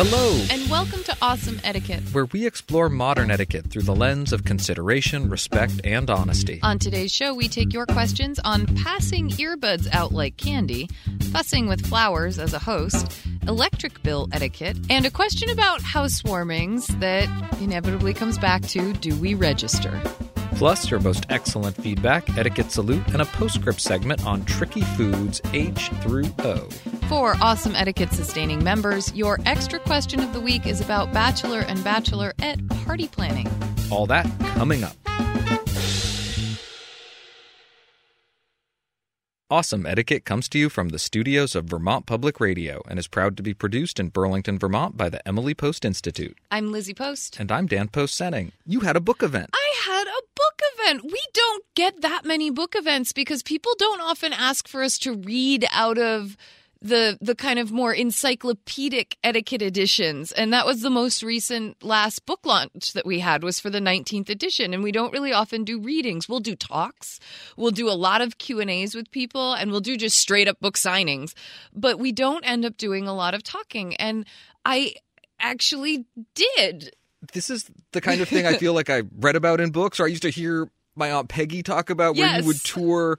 Hello, 0.00 0.40
And 0.52 0.70
welcome 0.70 1.02
to 1.02 1.16
Awesome 1.20 1.60
Etiquette. 1.64 2.04
where 2.12 2.26
we 2.26 2.46
explore 2.46 2.88
modern 2.88 3.32
etiquette 3.32 3.68
through 3.68 3.82
the 3.82 3.96
lens 3.96 4.32
of 4.32 4.44
consideration, 4.44 5.28
respect, 5.28 5.80
and 5.82 6.08
honesty. 6.08 6.60
On 6.62 6.78
today's 6.78 7.12
show, 7.12 7.34
we 7.34 7.48
take 7.48 7.72
your 7.72 7.84
questions 7.84 8.38
on 8.44 8.66
passing 8.76 9.30
earbuds 9.30 9.92
out 9.92 10.12
like 10.12 10.36
candy, 10.36 10.88
fussing 11.32 11.66
with 11.66 11.84
flowers 11.84 12.38
as 12.38 12.54
a 12.54 12.60
host, 12.60 13.20
electric 13.48 14.00
bill 14.04 14.28
etiquette, 14.30 14.76
and 14.88 15.04
a 15.04 15.10
question 15.10 15.50
about 15.50 15.80
housewarmings 15.80 16.86
that 17.00 17.28
inevitably 17.60 18.14
comes 18.14 18.38
back 18.38 18.62
to 18.68 18.92
do 18.92 19.16
we 19.16 19.34
register? 19.34 20.00
Plus, 20.58 20.90
your 20.90 20.98
most 20.98 21.24
excellent 21.28 21.76
feedback, 21.76 22.36
etiquette 22.36 22.72
salute, 22.72 23.06
and 23.12 23.22
a 23.22 23.24
postscript 23.26 23.80
segment 23.80 24.26
on 24.26 24.44
tricky 24.44 24.80
foods 24.80 25.40
H 25.52 25.88
through 26.02 26.24
O. 26.40 26.68
For 27.08 27.36
Awesome 27.40 27.76
Etiquette 27.76 28.10
sustaining 28.10 28.64
members, 28.64 29.14
your 29.14 29.38
extra 29.46 29.78
question 29.78 30.18
of 30.18 30.32
the 30.32 30.40
week 30.40 30.66
is 30.66 30.80
about 30.80 31.12
bachelor 31.12 31.60
and 31.60 31.78
bachelorette 31.78 32.84
party 32.84 33.06
planning. 33.06 33.48
All 33.92 34.06
that 34.06 34.28
coming 34.56 34.82
up. 34.82 34.96
Awesome 39.50 39.86
Etiquette 39.86 40.26
comes 40.26 40.46
to 40.50 40.58
you 40.58 40.68
from 40.68 40.90
the 40.90 40.98
studios 40.98 41.54
of 41.54 41.64
Vermont 41.64 42.04
Public 42.04 42.38
Radio 42.38 42.82
and 42.86 42.98
is 42.98 43.08
proud 43.08 43.34
to 43.38 43.42
be 43.42 43.54
produced 43.54 43.98
in 43.98 44.10
Burlington, 44.10 44.58
Vermont 44.58 44.94
by 44.94 45.08
the 45.08 45.26
Emily 45.26 45.54
Post 45.54 45.86
Institute. 45.86 46.36
I'm 46.50 46.70
Lizzie 46.70 46.92
Post. 46.92 47.40
And 47.40 47.50
I'm 47.50 47.64
Dan 47.64 47.88
Post 47.88 48.20
Senning. 48.20 48.52
You 48.66 48.80
had 48.80 48.94
a 48.94 49.00
book 49.00 49.22
event. 49.22 49.48
I 49.54 49.74
had 49.86 50.06
a 50.06 50.20
book 50.36 50.60
event. 50.74 51.04
We 51.04 51.24
don't 51.32 51.64
get 51.74 52.02
that 52.02 52.26
many 52.26 52.50
book 52.50 52.74
events 52.76 53.14
because 53.14 53.42
people 53.42 53.72
don't 53.78 54.02
often 54.02 54.34
ask 54.34 54.68
for 54.68 54.82
us 54.82 54.98
to 54.98 55.14
read 55.14 55.64
out 55.72 55.96
of 55.96 56.36
the 56.80 57.18
the 57.20 57.34
kind 57.34 57.58
of 57.58 57.72
more 57.72 57.92
encyclopedic 57.92 59.16
etiquette 59.24 59.62
editions. 59.62 60.32
And 60.32 60.52
that 60.52 60.66
was 60.66 60.80
the 60.82 60.90
most 60.90 61.22
recent 61.22 61.82
last 61.82 62.24
book 62.24 62.46
launch 62.46 62.92
that 62.92 63.04
we 63.06 63.18
had 63.18 63.42
was 63.42 63.58
for 63.58 63.68
the 63.70 63.80
19th 63.80 64.28
edition. 64.28 64.72
And 64.72 64.82
we 64.82 64.92
don't 64.92 65.12
really 65.12 65.32
often 65.32 65.64
do 65.64 65.80
readings. 65.80 66.28
We'll 66.28 66.40
do 66.40 66.54
talks. 66.54 67.18
We'll 67.56 67.72
do 67.72 67.88
a 67.88 67.92
lot 67.98 68.20
of 68.20 68.38
q&a's 68.38 68.94
with 68.94 69.10
people 69.10 69.54
and 69.54 69.70
we'll 69.70 69.80
do 69.80 69.96
just 69.96 70.18
straight 70.18 70.46
up 70.46 70.60
book 70.60 70.76
signings. 70.76 71.34
But 71.74 71.98
we 71.98 72.12
don't 72.12 72.44
end 72.44 72.64
up 72.64 72.76
doing 72.76 73.08
a 73.08 73.14
lot 73.14 73.34
of 73.34 73.42
talking. 73.42 73.96
And 73.96 74.24
i 74.64 74.94
actually 75.40 76.04
did. 76.34 76.94
This 77.32 77.50
is 77.50 77.70
the 77.92 78.00
kind 78.00 78.20
of 78.20 78.28
thing 78.28 78.46
I 78.46 78.56
feel 78.56 78.72
like 78.72 78.90
I 78.90 79.02
read 79.18 79.36
about 79.36 79.60
in 79.60 79.70
books, 79.70 79.98
or 80.00 80.04
I 80.04 80.08
used 80.08 80.22
to 80.22 80.30
hear 80.30 80.68
my 80.94 81.12
Aunt 81.12 81.28
Peggy 81.28 81.62
talk 81.62 81.90
about 81.90 82.16
where 82.16 82.26
Yes. 82.26 82.40
you 82.42 82.46
would 82.48 82.64
tour 82.64 83.18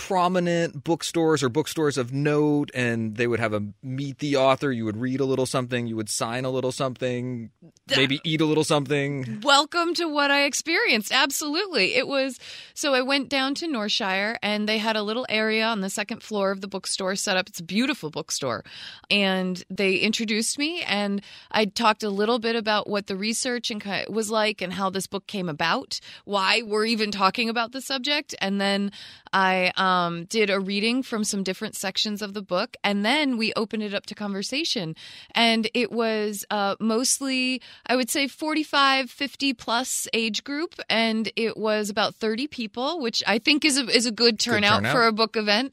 prominent 0.00 0.82
bookstores 0.82 1.42
or 1.42 1.50
bookstores 1.50 1.98
of 1.98 2.10
note 2.10 2.70
and 2.72 3.16
they 3.16 3.26
would 3.26 3.38
have 3.38 3.52
a 3.52 3.62
meet 3.82 4.18
the 4.18 4.34
author 4.34 4.72
you 4.72 4.86
would 4.86 4.96
read 4.96 5.20
a 5.20 5.26
little 5.26 5.44
something 5.44 5.86
you 5.86 5.94
would 5.94 6.08
sign 6.08 6.46
a 6.46 6.50
little 6.50 6.72
something 6.72 7.50
maybe 7.94 8.18
eat 8.24 8.40
a 8.40 8.46
little 8.46 8.64
something 8.64 9.40
welcome 9.42 9.92
to 9.94 10.06
what 10.06 10.30
I 10.30 10.44
experienced. 10.44 11.12
Absolutely. 11.12 11.94
It 11.94 12.06
was 12.06 12.38
so 12.74 12.94
I 12.94 13.02
went 13.02 13.28
down 13.28 13.54
to 13.56 13.66
Northshire 13.66 14.36
and 14.42 14.68
they 14.68 14.78
had 14.78 14.96
a 14.96 15.02
little 15.02 15.26
area 15.28 15.64
on 15.64 15.80
the 15.80 15.90
second 15.90 16.22
floor 16.22 16.50
of 16.50 16.60
the 16.60 16.68
bookstore 16.68 17.14
set 17.16 17.36
up. 17.36 17.48
It's 17.48 17.60
a 17.60 17.64
beautiful 17.64 18.10
bookstore. 18.10 18.64
And 19.10 19.62
they 19.68 19.96
introduced 19.96 20.58
me 20.58 20.82
and 20.82 21.22
I 21.50 21.66
talked 21.66 22.02
a 22.02 22.10
little 22.10 22.38
bit 22.38 22.56
about 22.56 22.88
what 22.88 23.06
the 23.06 23.16
research 23.16 23.70
and 23.70 23.82
was 24.08 24.30
like 24.30 24.62
and 24.62 24.72
how 24.72 24.88
this 24.90 25.06
book 25.06 25.26
came 25.26 25.48
about, 25.48 26.00
why 26.24 26.62
we're 26.62 26.86
even 26.86 27.10
talking 27.10 27.48
about 27.48 27.72
the 27.72 27.80
subject. 27.80 28.34
And 28.40 28.60
then 28.60 28.92
I 29.32 29.72
um, 29.76 29.89
did 30.28 30.50
a 30.50 30.60
reading 30.60 31.02
from 31.02 31.24
some 31.24 31.42
different 31.42 31.74
sections 31.74 32.22
of 32.22 32.34
the 32.34 32.42
book, 32.42 32.76
and 32.84 33.04
then 33.04 33.36
we 33.36 33.52
opened 33.54 33.82
it 33.82 33.94
up 33.94 34.06
to 34.06 34.14
conversation. 34.14 34.94
And 35.34 35.68
it 35.74 35.90
was 35.90 36.44
uh, 36.50 36.76
mostly, 36.80 37.60
I 37.86 37.96
would 37.96 38.10
say, 38.10 38.26
45, 38.26 39.10
50 39.10 39.54
plus 39.54 40.08
age 40.12 40.44
group, 40.44 40.74
and 40.88 41.30
it 41.36 41.56
was 41.56 41.90
about 41.90 42.14
30 42.14 42.46
people, 42.46 43.00
which 43.00 43.22
I 43.26 43.38
think 43.38 43.64
is 43.64 43.78
a, 43.78 43.88
is 43.88 44.06
a 44.06 44.12
good 44.12 44.38
turnout, 44.38 44.78
turnout. 44.78 44.92
for 44.92 45.06
a 45.06 45.12
book 45.12 45.36
event. 45.36 45.72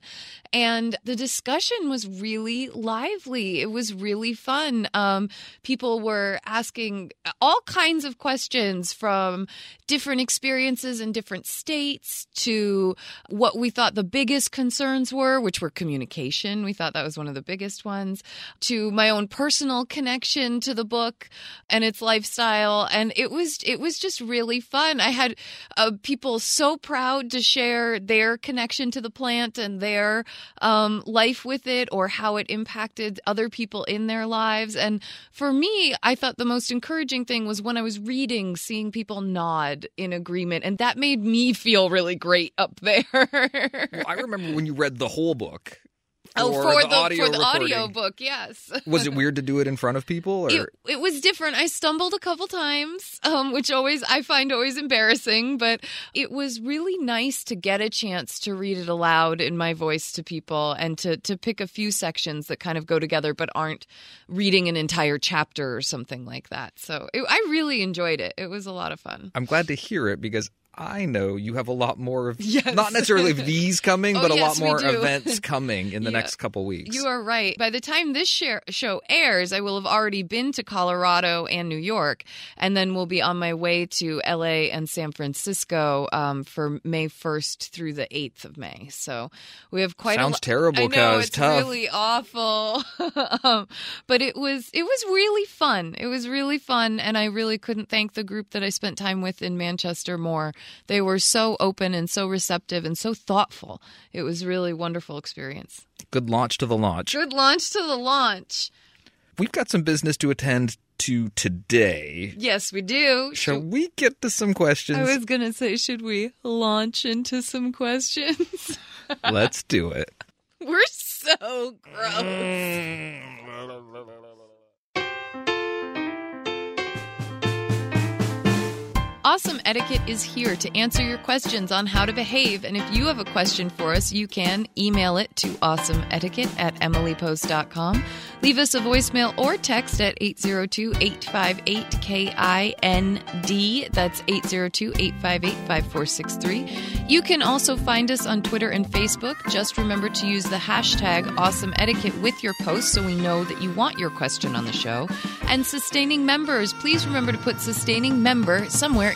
And 0.54 0.96
the 1.04 1.16
discussion 1.16 1.90
was 1.90 2.08
really 2.08 2.70
lively. 2.70 3.62
It 3.62 3.72
was 3.72 3.94
really 3.94 4.34
fun. 4.34 4.88
Um, 4.94 5.30
people 5.64 6.00
were 6.00 6.40
asking 6.46 7.12
all 7.42 7.60
kinds 7.66 8.06
of 8.06 8.18
questions 8.18 8.94
from 8.94 9.48
different 9.88 10.22
experiences 10.22 11.02
in 11.02 11.12
different 11.12 11.46
states 11.46 12.28
to 12.36 12.96
what 13.30 13.58
we 13.58 13.70
thought 13.70 13.96
the 13.96 14.04
biggest 14.10 14.52
concerns 14.52 15.14
were, 15.14 15.40
which 15.40 15.62
were 15.62 15.70
communication. 15.70 16.64
We 16.64 16.74
thought 16.74 16.94
that 16.94 17.04
was 17.04 17.18
one 17.18 17.28
of 17.28 17.36
the 17.36 17.42
biggest 17.42 17.86
ones, 17.86 18.24
to 18.62 18.92
my 18.92 19.10
own 19.10 19.28
personal 19.28 19.86
connection 19.86 20.60
to 20.62 20.74
the 20.74 20.86
book 20.86 21.30
and 21.70 21.84
its 21.84 22.02
lifestyle. 22.02 22.88
And 22.92 23.14
it 23.16 23.32
was 23.32 23.60
it 23.66 23.80
was 23.80 24.00
just 24.00 24.22
really 24.22 24.60
fun. 24.60 25.00
I 25.00 25.10
had 25.10 25.36
uh, 25.76 25.92
people 26.02 26.40
so 26.40 26.78
proud 26.78 27.32
to 27.32 27.42
share 27.42 28.00
their 28.00 28.38
connection 28.38 28.92
to 28.92 29.02
the 29.02 29.10
plant 29.10 29.58
and 29.58 29.80
their 29.80 30.24
um, 30.62 31.04
life 31.06 31.46
with 31.46 31.68
it 31.68 31.90
or 31.92 32.08
how 32.08 32.38
it 32.38 32.48
impacted 32.50 33.20
other 33.26 33.50
people 33.50 33.84
in 33.84 34.08
their 34.08 34.26
lives. 34.26 34.76
And 34.76 35.02
for 35.32 35.52
me, 35.52 35.96
I 36.04 36.16
thought 36.16 36.38
the 36.38 36.46
most 36.46 36.72
encouraging 36.72 37.26
thing 37.26 37.46
was 37.46 37.62
when 37.62 37.78
I 37.78 37.82
was 37.82 38.00
reading, 38.00 38.56
seeing 38.56 38.92
people 38.92 39.22
nod 39.22 39.88
in 39.98 40.14
agreement. 40.14 40.64
And 40.64 40.78
that 40.78 40.98
made 40.98 41.24
me 41.24 41.54
feel 41.54 41.90
really 41.90 42.16
great 42.16 42.54
up 42.58 42.80
there. 42.82 43.04
Well, 43.98 44.06
i 44.08 44.14
remember 44.14 44.54
when 44.54 44.66
you 44.66 44.74
read 44.74 44.98
the 44.98 45.08
whole 45.08 45.36
book 45.36 45.80
oh, 46.38 46.52
for 46.54 46.88
the, 46.88 46.96
audio 46.96 47.26
for 47.26 47.32
the 47.32 47.40
audio 47.40 47.88
book, 47.88 48.16
yes. 48.20 48.72
was 48.86 49.06
it 49.08 49.14
weird 49.14 49.36
to 49.38 49.42
do 49.42 49.60
it 49.60 49.68
in 49.68 49.78
front 49.78 49.98
of 49.98 50.06
people 50.06 50.34
or 50.34 50.52
It, 50.52 50.70
it 50.88 51.00
was 51.00 51.22
different. 51.22 51.56
I 51.56 51.68
stumbled 51.68 52.14
a 52.14 52.20
couple 52.20 52.48
times, 52.48 53.20
um, 53.24 53.52
which 53.52 53.72
always 53.72 54.04
I 54.04 54.22
find 54.22 54.52
always 54.52 54.78
embarrassing, 54.78 55.58
but 55.58 55.82
it 56.14 56.32
was 56.32 56.60
really 56.60 56.98
nice 56.98 57.44
to 57.46 57.56
get 57.56 57.82
a 57.82 57.90
chance 57.90 58.40
to 58.42 58.56
read 58.56 58.78
it 58.78 58.90
aloud 58.90 59.42
in 59.42 59.58
my 59.58 59.74
voice 59.74 60.12
to 60.14 60.24
people 60.24 60.74
and 60.74 60.98
to 61.00 61.18
to 61.18 61.38
pick 61.38 61.62
a 61.62 61.68
few 61.68 61.92
sections 61.92 62.48
that 62.48 62.60
kind 62.60 62.78
of 62.78 62.86
go 62.86 63.00
together 63.00 63.34
but 63.34 63.50
aren't 63.56 63.88
reading 64.28 64.68
an 64.68 64.76
entire 64.76 65.18
chapter 65.18 65.76
or 65.76 65.82
something 65.82 66.26
like 66.26 66.50
that. 66.50 66.80
So 66.80 67.10
it, 67.14 67.24
I 67.28 67.46
really 67.50 67.82
enjoyed 67.82 68.22
it. 68.22 68.34
It 68.38 68.48
was 68.48 68.66
a 68.66 68.72
lot 68.72 68.92
of 68.92 69.00
fun. 69.00 69.32
i'm 69.36 69.46
glad 69.46 69.68
to 69.68 69.76
hear 69.76 70.08
it 70.08 70.22
because 70.22 70.50
I 70.78 71.06
know 71.06 71.38
you 71.38 71.56
have 71.56 71.68
a 71.68 71.74
lot 71.74 71.98
more 71.98 72.30
of 72.30 72.40
Yes. 72.40 72.74
not 72.76 72.94
necessarily 72.94 73.32
of 73.32 73.38
these 73.46 73.80
coming, 73.80 74.16
Oh, 74.16 74.22
but 74.22 74.32
a 74.32 74.36
yes, 74.36 74.60
lot 74.60 74.66
more 74.66 74.86
events 74.86 75.40
coming 75.42 75.92
in 75.92 76.04
the 76.04 76.12
Yeah. 76.12 76.18
next 76.20 76.36
couple 76.36 76.66
weeks. 76.66 76.96
You 76.96 77.06
are 77.08 77.22
right. 77.24 77.58
By 77.58 77.72
the 77.72 77.80
time 77.82 78.14
this 78.14 78.30
share, 78.30 78.62
show 78.70 79.02
airs, 79.10 79.52
I 79.54 79.62
will 79.62 79.76
have 79.82 79.88
already 79.92 80.22
been 80.22 80.52
to 80.52 80.64
Colorado 80.64 81.48
and 81.48 81.68
New 81.68 81.78
York, 81.78 82.24
and 82.58 82.78
then 82.78 82.94
we'll 82.94 83.08
be 83.08 83.24
on 83.24 83.38
my 83.38 83.56
way 83.56 83.88
to 83.88 84.22
LA 84.24 84.70
and 84.72 84.88
San 84.88 85.12
Francisco 85.12 86.08
um, 86.12 86.44
for 86.44 86.80
May 86.84 87.08
1st 87.08 87.70
through 87.70 87.94
the 87.94 88.08
8th 88.12 88.46
of 88.46 88.58
May. 88.58 88.88
So 88.92 89.32
we 89.72 89.82
have 89.82 89.98
quite 89.98 90.18
Sounds 90.20 90.34
a 90.34 90.36
lo- 90.36 90.40
terrible, 90.42 90.84
I 90.84 90.88
know 90.88 91.18
it's 91.20 91.30
Tough. 91.32 91.58
really 91.58 91.90
awful, 91.90 92.84
um, 93.44 93.68
but 94.06 94.22
it 94.22 94.36
was 94.36 94.70
it 94.74 94.84
was 94.84 95.04
really 95.08 95.46
fun. 95.46 95.96
It 95.98 96.06
was 96.08 96.28
really 96.28 96.60
fun, 96.60 97.00
and 97.00 97.18
I 97.18 97.26
really 97.26 97.58
couldn't 97.58 97.90
thank 97.90 98.14
the 98.14 98.24
group 98.24 98.52
that 98.52 98.62
I 98.64 98.70
spent 98.70 98.98
time 98.98 99.22
with 99.22 99.42
in 99.42 99.58
Manchester 99.58 100.18
more. 100.18 100.54
They 100.88 101.02
were 101.02 101.20
so 101.20 101.58
open 101.60 101.94
and 101.94 102.10
so 102.10 102.28
receptive 102.28 102.86
and 102.86 102.98
so 102.98 103.14
thoughtful. 103.14 103.82
It 104.14 104.24
was 104.24 104.46
really 104.46 104.74
wonderful 104.74 105.18
experience. 105.18 105.86
Good 106.12 106.30
launch 106.30 106.58
to 106.60 106.66
the 106.66 106.78
launch. 106.78 107.14
Good 107.14 107.34
launch 107.34 107.70
to 107.72 107.80
the 107.80 107.98
launch. 107.98 108.72
We've 109.38 109.52
got 109.52 109.70
some 109.70 109.84
business 109.84 110.18
to 110.18 110.32
attend 110.32 110.78
to 111.00 111.30
today. 111.30 112.34
Yes, 112.38 112.74
we 112.74 112.82
do. 112.82 113.32
Shall 113.34 113.60
we 113.60 113.90
get 113.96 114.22
to 114.22 114.30
some 114.30 114.54
questions? 114.54 114.98
I 114.98 115.04
was 115.04 115.26
going 115.26 115.42
to 115.42 115.54
say, 115.54 115.78
should 115.78 116.02
we 116.02 116.32
launch 116.44 117.06
into 117.06 117.42
some 117.42 117.72
questions? 117.72 118.80
Let's 119.30 119.64
do 119.64 119.92
it. 119.92 120.12
We're 120.66 120.82
so 120.88 121.76
gross. 121.82 122.14
Awesome 129.28 129.60
Etiquette 129.66 130.08
is 130.08 130.24
here 130.24 130.56
to 130.56 130.74
answer 130.74 131.04
your 131.04 131.18
questions 131.18 131.70
on 131.70 131.86
how 131.86 132.06
to 132.06 132.14
behave. 132.14 132.64
And 132.64 132.78
if 132.78 132.96
you 132.96 133.08
have 133.08 133.20
a 133.20 133.26
question 133.26 133.70
for 133.70 133.92
us, 133.92 134.14
you 134.14 134.26
can 134.26 134.68
email 134.78 135.18
it 135.18 135.36
to 135.36 135.50
awesomeetiquette 135.50 136.58
at 136.58 136.76
emilypost.com. 136.76 138.06
Leave 138.42 138.58
us 138.58 138.74
a 138.74 138.80
voicemail 138.80 139.38
or 139.38 139.58
text 139.58 140.00
at 140.00 140.18
802 140.22 140.94
858 141.02 142.02
KIND. 142.02 143.92
That's 143.92 144.24
802 144.30 144.94
858 144.98 145.54
5463. 145.68 147.06
You 147.10 147.22
can 147.22 147.42
also 147.42 147.76
find 147.76 148.10
us 148.10 148.26
on 148.26 148.42
Twitter 148.44 148.70
and 148.70 148.86
Facebook. 148.86 149.36
Just 149.50 149.78
remember 149.78 150.08
to 150.08 150.26
use 150.26 150.46
the 150.46 150.56
hashtag 150.56 151.38
Awesome 151.38 151.74
Etiquette 151.76 152.18
with 152.22 152.42
your 152.44 152.54
post 152.62 152.94
so 152.94 153.06
we 153.06 153.16
know 153.16 153.44
that 153.44 153.62
you 153.62 153.74
want 153.74 154.00
your 154.00 154.10
question 154.10 154.56
on 154.56 154.64
the 154.64 154.72
show. 154.72 155.10
And 155.50 155.66
sustaining 155.66 156.26
members, 156.26 156.72
please 156.72 157.06
remember 157.06 157.34
to 157.34 157.38
put 157.40 157.60
sustaining 157.60 158.24
member 158.24 158.70
somewhere 158.70 159.16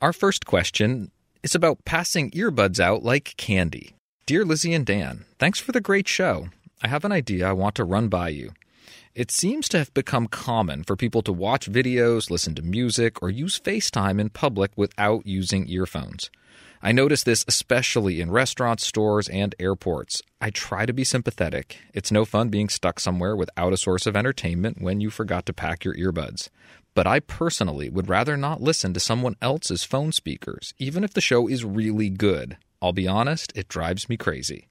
Our 0.00 0.12
first 0.12 0.46
question 0.46 1.10
is 1.42 1.56
about 1.56 1.84
passing 1.84 2.30
earbuds 2.30 2.78
out 2.78 3.02
like 3.02 3.34
candy. 3.36 3.96
Dear 4.26 4.44
Lizzie 4.44 4.72
and 4.72 4.86
Dan, 4.86 5.24
thanks 5.40 5.58
for 5.58 5.72
the 5.72 5.80
great 5.80 6.06
show. 6.06 6.50
I 6.80 6.86
have 6.86 7.04
an 7.04 7.10
idea 7.10 7.48
I 7.48 7.52
want 7.52 7.74
to 7.74 7.84
run 7.84 8.06
by 8.06 8.28
you. 8.28 8.52
It 9.16 9.32
seems 9.32 9.68
to 9.70 9.78
have 9.78 9.92
become 9.94 10.28
common 10.28 10.84
for 10.84 10.94
people 10.94 11.22
to 11.22 11.32
watch 11.32 11.68
videos, 11.68 12.30
listen 12.30 12.54
to 12.54 12.62
music, 12.62 13.20
or 13.20 13.28
use 13.28 13.58
FaceTime 13.58 14.20
in 14.20 14.30
public 14.30 14.70
without 14.76 15.26
using 15.26 15.68
earphones. 15.68 16.30
I 16.80 16.92
notice 16.92 17.24
this 17.24 17.44
especially 17.48 18.20
in 18.20 18.30
restaurants, 18.30 18.86
stores, 18.86 19.28
and 19.28 19.52
airports. 19.58 20.22
I 20.40 20.50
try 20.50 20.86
to 20.86 20.92
be 20.92 21.02
sympathetic. 21.02 21.78
It's 21.92 22.12
no 22.12 22.24
fun 22.24 22.50
being 22.50 22.68
stuck 22.68 23.00
somewhere 23.00 23.34
without 23.34 23.72
a 23.72 23.76
source 23.76 24.06
of 24.06 24.16
entertainment 24.16 24.80
when 24.80 25.00
you 25.00 25.10
forgot 25.10 25.44
to 25.46 25.52
pack 25.52 25.84
your 25.84 25.94
earbuds. 25.94 26.50
But 26.98 27.06
I 27.06 27.20
personally 27.20 27.88
would 27.88 28.08
rather 28.08 28.36
not 28.36 28.60
listen 28.60 28.92
to 28.92 28.98
someone 28.98 29.36
else's 29.40 29.84
phone 29.84 30.10
speakers, 30.10 30.74
even 30.78 31.04
if 31.04 31.14
the 31.14 31.20
show 31.20 31.46
is 31.46 31.64
really 31.64 32.10
good. 32.10 32.56
I'll 32.82 32.92
be 32.92 33.06
honest, 33.06 33.52
it 33.54 33.68
drives 33.68 34.08
me 34.08 34.16
crazy. 34.16 34.66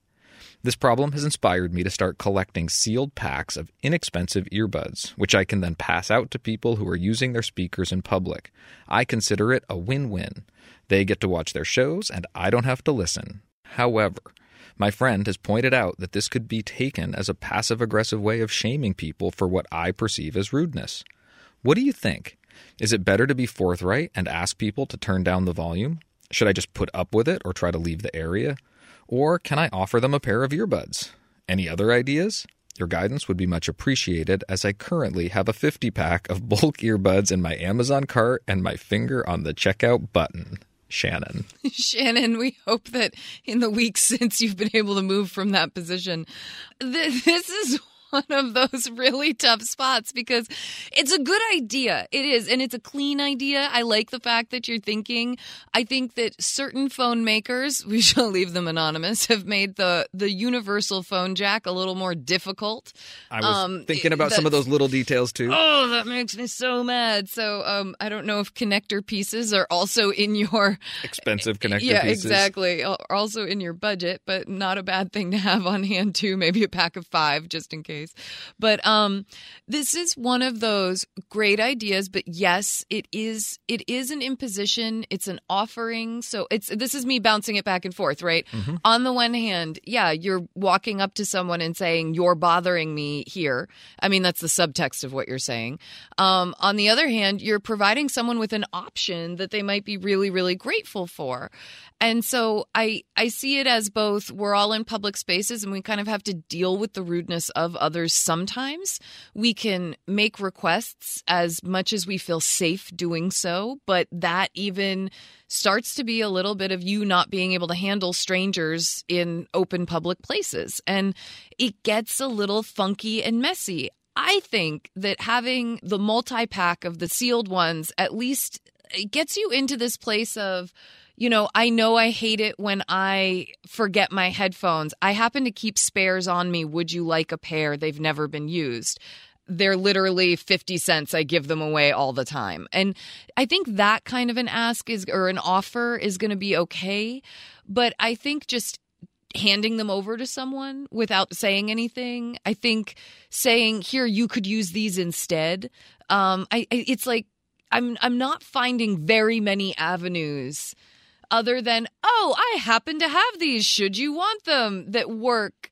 This 0.62 0.76
problem 0.76 1.14
has 1.14 1.24
inspired 1.24 1.74
me 1.74 1.84
to 1.84 1.90
start 1.90 2.18
collecting 2.18 2.68
sealed 2.68 3.16
packs 3.16 3.56
of 3.56 3.72
inexpensive 3.82 4.44
earbuds, 4.52 5.12
which 5.12 5.34
I 5.34 5.46
can 5.46 5.62
then 5.62 5.76
pass 5.76 6.12
out 6.12 6.30
to 6.32 6.38
people 6.38 6.76
who 6.76 6.88
are 6.90 6.98
using 6.98 7.31
their 7.31 7.42
speakers 7.42 7.94
in 7.94 8.02
public. 8.02 8.52
I 8.90 9.06
consider 9.06 9.54
it 9.54 9.64
a 9.69 9.78
win 9.78 10.10
win. 10.10 10.44
They 10.90 11.06
get 11.06 11.22
to 11.22 11.30
watch 11.30 11.54
their 11.54 11.64
shows, 11.64 12.10
and 12.10 12.28
I 12.36 12.50
don't 12.50 12.66
have 12.66 12.84
to 12.84 12.92
listen. 12.92 13.40
However, 13.64 14.19
my 14.78 14.92
friend 14.92 15.26
has 15.28 15.38
pointed 15.38 15.74
out 15.74 15.96
that 16.00 16.12
this 16.12 16.28
could 16.28 16.50
be 16.50 16.62
taken 16.62 17.16
as 17.16 17.30
a 17.30 17.34
passive 17.34 17.81
aggressive 17.81 18.19
way 18.19 18.42
of 18.42 18.52
shaming 18.52 18.96
people 18.96 19.31
for 19.31 19.48
what 19.48 19.66
I 19.72 19.94
perceive 19.94 20.36
as 20.36 20.52
rudeness. 20.52 21.06
What 21.61 21.76
do 21.76 21.81
you 21.81 21.92
think? 21.92 22.37
Is 22.80 22.94
it 22.94 23.06
better 23.06 23.28
to 23.28 23.35
be 23.35 23.45
forthright 23.45 24.11
and 24.16 24.28
ask 24.28 24.57
people 24.57 24.85
to 24.87 24.97
turn 24.97 25.23
down 25.23 25.45
the 25.45 25.54
volume? 25.54 25.99
Should 26.31 26.47
I 26.47 26.54
just 26.54 26.73
put 26.73 26.90
up 26.94 27.14
with 27.14 27.28
it 27.28 27.42
or 27.45 27.54
try 27.54 27.71
to 27.71 27.78
leave 27.78 28.02
the 28.02 28.16
area? 28.16 28.57
Or 29.07 29.40
can 29.40 29.57
I 29.57 29.69
offer 29.71 29.99
them 29.99 30.14
a 30.14 30.19
pair 30.19 30.44
of 30.44 30.52
earbuds? 30.52 31.11
Any 31.47 31.69
other 31.69 31.92
ideas? 31.92 32.45
Your 32.78 32.87
guidance 32.87 33.28
would 33.28 33.37
be 33.37 33.47
much 33.47 33.68
appreciated 33.68 34.44
as 34.47 34.64
I 34.64 34.73
currently 34.73 35.30
have 35.30 35.49
a 35.49 35.54
50 35.54 35.90
pack 35.92 36.30
of 36.30 36.47
bulk 36.49 36.78
earbuds 36.78 37.31
in 37.31 37.42
my 37.42 37.56
Amazon 37.56 38.04
cart 38.06 38.44
and 38.47 38.61
my 38.61 38.76
finger 38.76 39.28
on 39.28 39.44
the 39.44 39.54
checkout 39.54 40.11
button. 40.14 40.59
Shannon. 40.90 41.45
Shannon, 41.71 42.37
we 42.37 42.57
hope 42.66 42.90
that 42.90 43.14
in 43.45 43.59
the 43.59 43.69
weeks 43.69 44.02
since 44.04 44.42
you've 44.42 44.57
been 44.57 44.71
able 44.73 44.95
to 44.95 45.02
move 45.02 45.31
from 45.31 45.52
that 45.52 45.73
position, 45.73 46.26
th- 46.80 47.23
this 47.26 47.49
is 47.49 47.80
one 48.11 48.23
of 48.30 48.54
those 48.54 48.90
really 48.90 49.33
tough 49.33 49.61
spots 49.61 50.11
because 50.11 50.47
it's 50.92 51.11
a 51.11 51.19
good 51.19 51.42
idea. 51.54 52.07
It 52.11 52.26
is, 52.26 52.47
and 52.47 52.61
it's 52.61 52.73
a 52.73 52.80
clean 52.80 53.19
idea. 53.19 53.68
I 53.71 53.81
like 53.81 54.11
the 54.11 54.19
fact 54.19 54.52
that 54.52 54.68
you're 54.68 54.80
thinking. 54.80 55.37
I 55.73 55.83
think 55.83 56.16
that 56.16 56.42
certain 56.42 56.90
phone 56.90 57.23
makers, 57.23 57.85
we 57.87 58.02
shall 58.02 58.30
leave 58.30 58.54
them 58.54 58.68
anonymous, 58.68 59.26
have 59.28 59.45
made 59.45 59.76
the 59.76 60.07
the 60.14 60.31
universal 60.31 61.04
phone 61.04 61.35
jack 61.35 61.66
a 61.66 61.71
little 61.71 61.95
more 61.95 62.16
difficult. 62.16 62.94
I 63.30 63.42
was 63.42 63.56
um, 63.56 63.85
thinking 63.85 64.14
about 64.14 64.31
some 64.31 64.45
of 64.45 64.52
those 64.52 64.68
little 64.68 64.87
details 64.87 65.33
too. 65.33 65.49
Oh, 65.52 65.90
that 65.90 66.07
makes 66.07 66.37
me 66.37 66.47
so 66.47 66.83
mad. 66.83 67.30
So 67.30 67.64
um, 67.66 67.95
I 67.99 68.09
don't 68.09 68.26
know 68.26 68.40
if 68.40 68.54
connector 68.54 69.06
pieces 69.06 69.54
are 69.54 69.68
also 69.69 70.11
in 70.11 70.35
your 70.35 70.80
expensive 71.04 71.59
connector 71.59 71.81
yeah, 71.81 72.04
pieces. 72.04 72.26
exactly. 72.26 72.83
Also 72.83 73.45
in 73.45 73.59
your 73.59 73.73
budget, 73.73 74.21
but 74.26 74.47
not 74.47 74.78
a 74.78 74.83
bad 74.83 75.11
thing 75.11 75.31
to 75.31 75.37
have 75.37 75.66
on 75.66 75.83
hand 75.83 76.16
too. 76.16 76.37
Maybe 76.37 76.64
a 76.64 76.69
pack 76.69 76.95
of 76.95 77.06
five 77.07 77.49
just 77.49 77.73
in 77.73 77.83
case. 77.83 77.96
But 78.59 78.85
um, 78.85 79.25
this 79.68 79.95
is 79.95 80.13
one 80.13 80.42
of 80.42 80.59
those 80.59 81.06
great 81.30 81.59
ideas. 81.59 82.09
But 82.09 82.23
yes, 82.27 82.85
it 82.89 83.07
is 83.11 83.59
it 83.68 83.83
is 83.87 84.11
an 84.11 84.21
imposition. 84.21 85.06
It's 85.09 85.27
an 85.27 85.39
offering. 85.49 86.21
So 86.21 86.47
it's 86.51 86.68
this 86.68 86.94
is 86.94 87.06
me 87.06 87.19
bouncing 87.19 87.56
it 87.56 87.66
back 87.66 87.85
and 87.85 87.95
forth, 87.95 88.21
right? 88.21 88.45
Mm-hmm. 88.51 88.75
On 88.83 89.04
the 89.04 89.13
one 89.13 89.33
hand, 89.33 89.80
yeah, 89.83 90.11
you're 90.11 90.47
walking 90.56 91.01
up 91.01 91.13
to 91.16 91.25
someone 91.25 91.61
and 91.61 91.75
saying 91.75 92.13
you're 92.13 92.35
bothering 92.35 92.94
me 92.94 93.23
here. 93.27 93.69
I 93.99 94.09
mean, 94.09 94.23
that's 94.23 94.42
the 94.42 94.47
subtext 94.47 95.04
of 95.04 95.13
what 95.13 95.27
you're 95.27 95.39
saying. 95.39 95.80
Um, 96.18 96.56
on 96.59 96.75
the 96.75 96.89
other 96.89 97.07
hand, 97.07 97.42
you're 97.42 97.59
providing 97.59 98.09
someone 98.09 98.39
with 98.39 98.54
an 98.54 98.66
option 98.73 99.37
that 99.37 99.51
they 99.51 99.61
might 99.61 99.85
be 99.85 99.97
really, 99.97 100.30
really 100.30 100.56
grateful 100.56 101.07
for. 101.07 101.51
And 101.99 102.23
so 102.23 102.68
I 102.75 103.04
I 103.16 103.30
see 103.30 103.59
it 103.59 103.68
as 103.68 103.89
both 103.89 104.31
we're 104.31 104.54
all 104.54 104.73
in 104.73 104.85
public 104.85 105.18
spaces 105.18 105.63
and 105.63 105.71
we 105.71 105.81
kind 105.81 105.99
of 105.99 106.07
have 106.07 106.23
to 106.23 106.33
deal 106.33 106.77
with 106.77 106.94
the 106.94 107.01
rudeness 107.01 107.49
of 107.49 107.75
others 107.75 107.87
sometimes. 108.14 109.00
We 109.34 109.54
can 109.54 109.96
make 110.08 110.40
requests 110.40 111.24
as 111.28 111.64
much 111.64 111.94
as 111.94 112.06
we 112.06 112.18
feel 112.18 112.40
safe 112.40 112.92
doing 112.96 113.32
so, 113.32 113.80
but 113.86 114.08
that 114.12 114.50
even 114.54 115.12
starts 115.48 115.96
to 115.96 116.04
be 116.04 116.22
a 116.22 116.30
little 116.30 116.56
bit 116.56 116.72
of 116.72 116.84
you 116.84 117.06
not 117.06 117.30
being 117.30 117.54
able 117.54 117.68
to 117.68 117.76
handle 117.76 118.14
strangers 118.14 119.04
in 119.08 119.48
open 119.54 119.86
public 119.86 120.22
places. 120.22 120.82
And 120.86 121.16
it 121.58 121.82
gets 121.84 122.20
a 122.20 122.28
little 122.28 122.64
funky 122.64 123.24
and 123.24 123.42
messy. 123.42 123.90
I 124.16 124.42
think 124.44 124.90
that 124.96 125.22
having 125.22 125.80
the 125.84 126.00
multi 126.00 126.48
pack 126.48 126.86
of 126.86 126.98
the 126.98 127.08
sealed 127.08 127.48
ones 127.48 127.92
at 127.98 128.16
least 128.16 128.60
it 128.92 129.12
gets 129.12 129.38
you 129.38 129.50
into 129.52 129.78
this 129.78 129.98
place 129.98 130.38
of 130.38 130.74
you 131.18 131.31
know, 131.31 131.50
I 131.56 131.69
know 131.69 131.95
I 131.95 132.12
hate 132.12 132.40
it 132.40 132.59
when 132.59 132.83
I 132.88 133.47
forget 133.68 134.12
my 134.12 134.30
headphones. 134.30 134.94
I 135.02 135.12
happen 135.14 135.45
to 135.45 135.52
keep 135.52 135.80
spares 135.80 136.28
on 136.28 136.52
me. 136.52 136.64
Would 136.64 136.92
you 136.92 137.04
like 137.04 137.31
a 137.31 137.40
pair? 137.40 137.76
They've 137.76 138.00
never 138.00 138.28
been 138.28 138.47
used. 138.47 139.00
They're 139.47 139.76
literally 139.76 140.36
50 140.36 140.78
cents. 140.78 141.16
I 141.16 141.24
give 141.24 141.47
them 141.47 141.59
away 141.59 141.92
all 141.92 142.14
the 142.14 142.26
time. 142.26 142.68
And 142.71 142.95
I 143.36 143.45
think 143.45 143.68
that 143.68 144.04
kind 144.04 144.30
of 144.30 144.38
an 144.38 144.47
ask 144.47 144.92
is, 144.92 145.06
or 145.12 145.28
an 145.28 145.40
offer 145.40 145.95
is 145.97 146.19
going 146.19 146.30
to 146.30 146.38
be 146.38 146.56
okay. 146.56 147.24
But 147.68 147.95
I 148.00 148.14
think 148.14 148.45
just 148.45 148.80
handing 149.33 149.78
them 149.78 149.90
over 149.90 150.18
to 150.18 150.28
someone 150.28 150.86
without 150.92 151.33
saying 151.36 151.71
anything, 151.71 152.38
I 152.45 152.54
think 152.54 152.95
saying, 153.31 153.81
here, 153.81 154.06
you 154.06 154.28
could 154.28 154.45
use 154.45 154.71
these 154.71 155.00
instead. 155.00 155.71
Um, 156.12 156.45
I, 156.52 156.68
I 156.71 156.86
it's 156.88 157.07
like, 157.07 157.26
I'm 157.71 157.97
I'm 158.02 158.18
not 158.18 158.44
finding 158.44 159.06
very 159.06 159.42
many 159.42 159.76
avenues 159.78 160.74
other 161.31 161.62
than, 161.62 161.88
oh, 162.04 162.36
I 162.38 162.60
happen 162.60 163.00
to 163.00 163.07
have 163.07 163.40
these. 163.40 163.66
Should 163.66 163.98
you 163.98 164.14
want 164.14 164.44
them 164.46 164.92
that 164.92 165.10
work? 165.10 165.72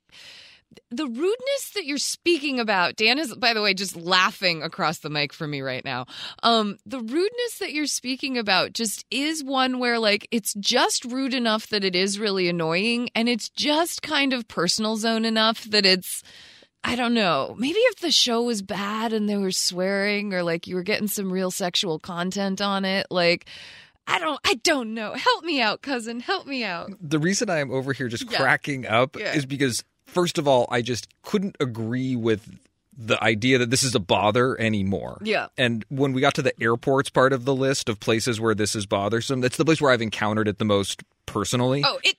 The 0.92 1.06
rudeness 1.08 1.72
that 1.74 1.86
you're 1.86 1.98
speaking 1.98 2.60
about, 2.60 2.96
Dan 2.96 3.18
is, 3.18 3.34
by 3.36 3.54
the 3.54 3.62
way, 3.62 3.74
just 3.74 3.96
laughing 3.96 4.62
across 4.62 5.00
the 5.00 5.10
mic 5.10 5.34
for 5.34 5.48
me 5.48 5.62
right 5.62 5.84
now. 5.84 6.06
Um, 6.44 6.78
the 6.86 7.00
rudeness 7.00 7.58
that 7.60 7.74
you're 7.74 7.86
speaking 7.86 8.38
about 8.38 8.74
just 8.74 9.06
is 9.10 9.44
one 9.44 9.80
where, 9.80 10.00
like, 10.00 10.28
it's 10.32 10.54
just 10.56 11.06
rude 11.06 11.34
enough 11.34 11.68
that 11.68 11.84
it 11.84 11.96
is 11.96 12.20
really 12.20 12.48
annoying, 12.48 13.10
and 13.16 13.28
it's 13.28 13.50
just 13.50 14.02
kind 14.02 14.32
of 14.32 14.48
personal 14.48 14.96
zone 14.98 15.26
enough 15.26 15.64
that 15.66 15.86
it's. 15.86 16.24
I 16.84 16.96
don't 16.96 17.16
know. 17.16 17.56
Maybe 17.58 17.80
if 17.80 17.96
the 17.96 18.12
show 18.12 18.44
was 18.44 18.62
bad 18.62 19.12
and 19.12 19.28
they 19.28 19.38
were 19.38 19.52
swearing 19.52 20.36
or 20.36 20.44
like 20.44 20.68
you 20.68 20.76
were 20.76 20.84
getting 20.84 21.08
some 21.08 21.34
real 21.34 21.50
sexual 21.50 21.98
content 21.98 22.62
on 22.62 22.86
it, 22.86 23.08
like 23.10 23.50
I 24.08 24.20
don't 24.20 24.40
I 24.46 24.56
don't 24.64 24.94
know. 24.94 25.14
Help 25.14 25.44
me 25.44 25.62
out, 25.62 25.82
cousin. 25.82 26.20
Help 26.20 26.46
me 26.48 26.64
out. 26.64 26.92
The 27.02 27.20
reason 27.20 27.50
I'm 27.50 27.72
over 27.72 27.94
here 27.94 28.08
just 28.08 28.30
Yeah. 28.32 28.38
cracking 28.38 28.86
up 28.86 29.18
Yeah. 29.18 29.34
is 29.34 29.46
because, 29.46 29.84
first 30.06 30.38
of 30.38 30.48
all, 30.48 30.68
I 30.70 30.82
just 30.82 31.08
couldn't 31.24 31.56
agree 31.60 32.16
with 32.16 32.60
the 32.98 33.22
idea 33.22 33.58
that 33.58 33.70
this 33.72 33.84
is 33.84 33.94
a 33.94 34.00
bother 34.00 34.58
anymore. 34.60 35.18
Yeah. 35.22 35.48
And 35.58 35.84
when 35.90 36.14
we 36.14 36.22
got 36.22 36.34
to 36.36 36.42
the 36.42 36.54
airports 36.64 37.10
part 37.10 37.34
of 37.34 37.44
the 37.44 37.54
list 37.54 37.90
of 37.90 38.00
places 38.00 38.40
where 38.40 38.56
this 38.56 38.74
is 38.74 38.86
bothersome, 38.86 39.42
that's 39.42 39.58
the 39.58 39.66
place 39.66 39.82
where 39.82 39.92
I've 39.92 40.02
encountered 40.02 40.48
it 40.48 40.60
the 40.60 40.66
most 40.66 41.04
personally. 41.26 41.84
Oh, 41.86 42.00
it 42.06 42.16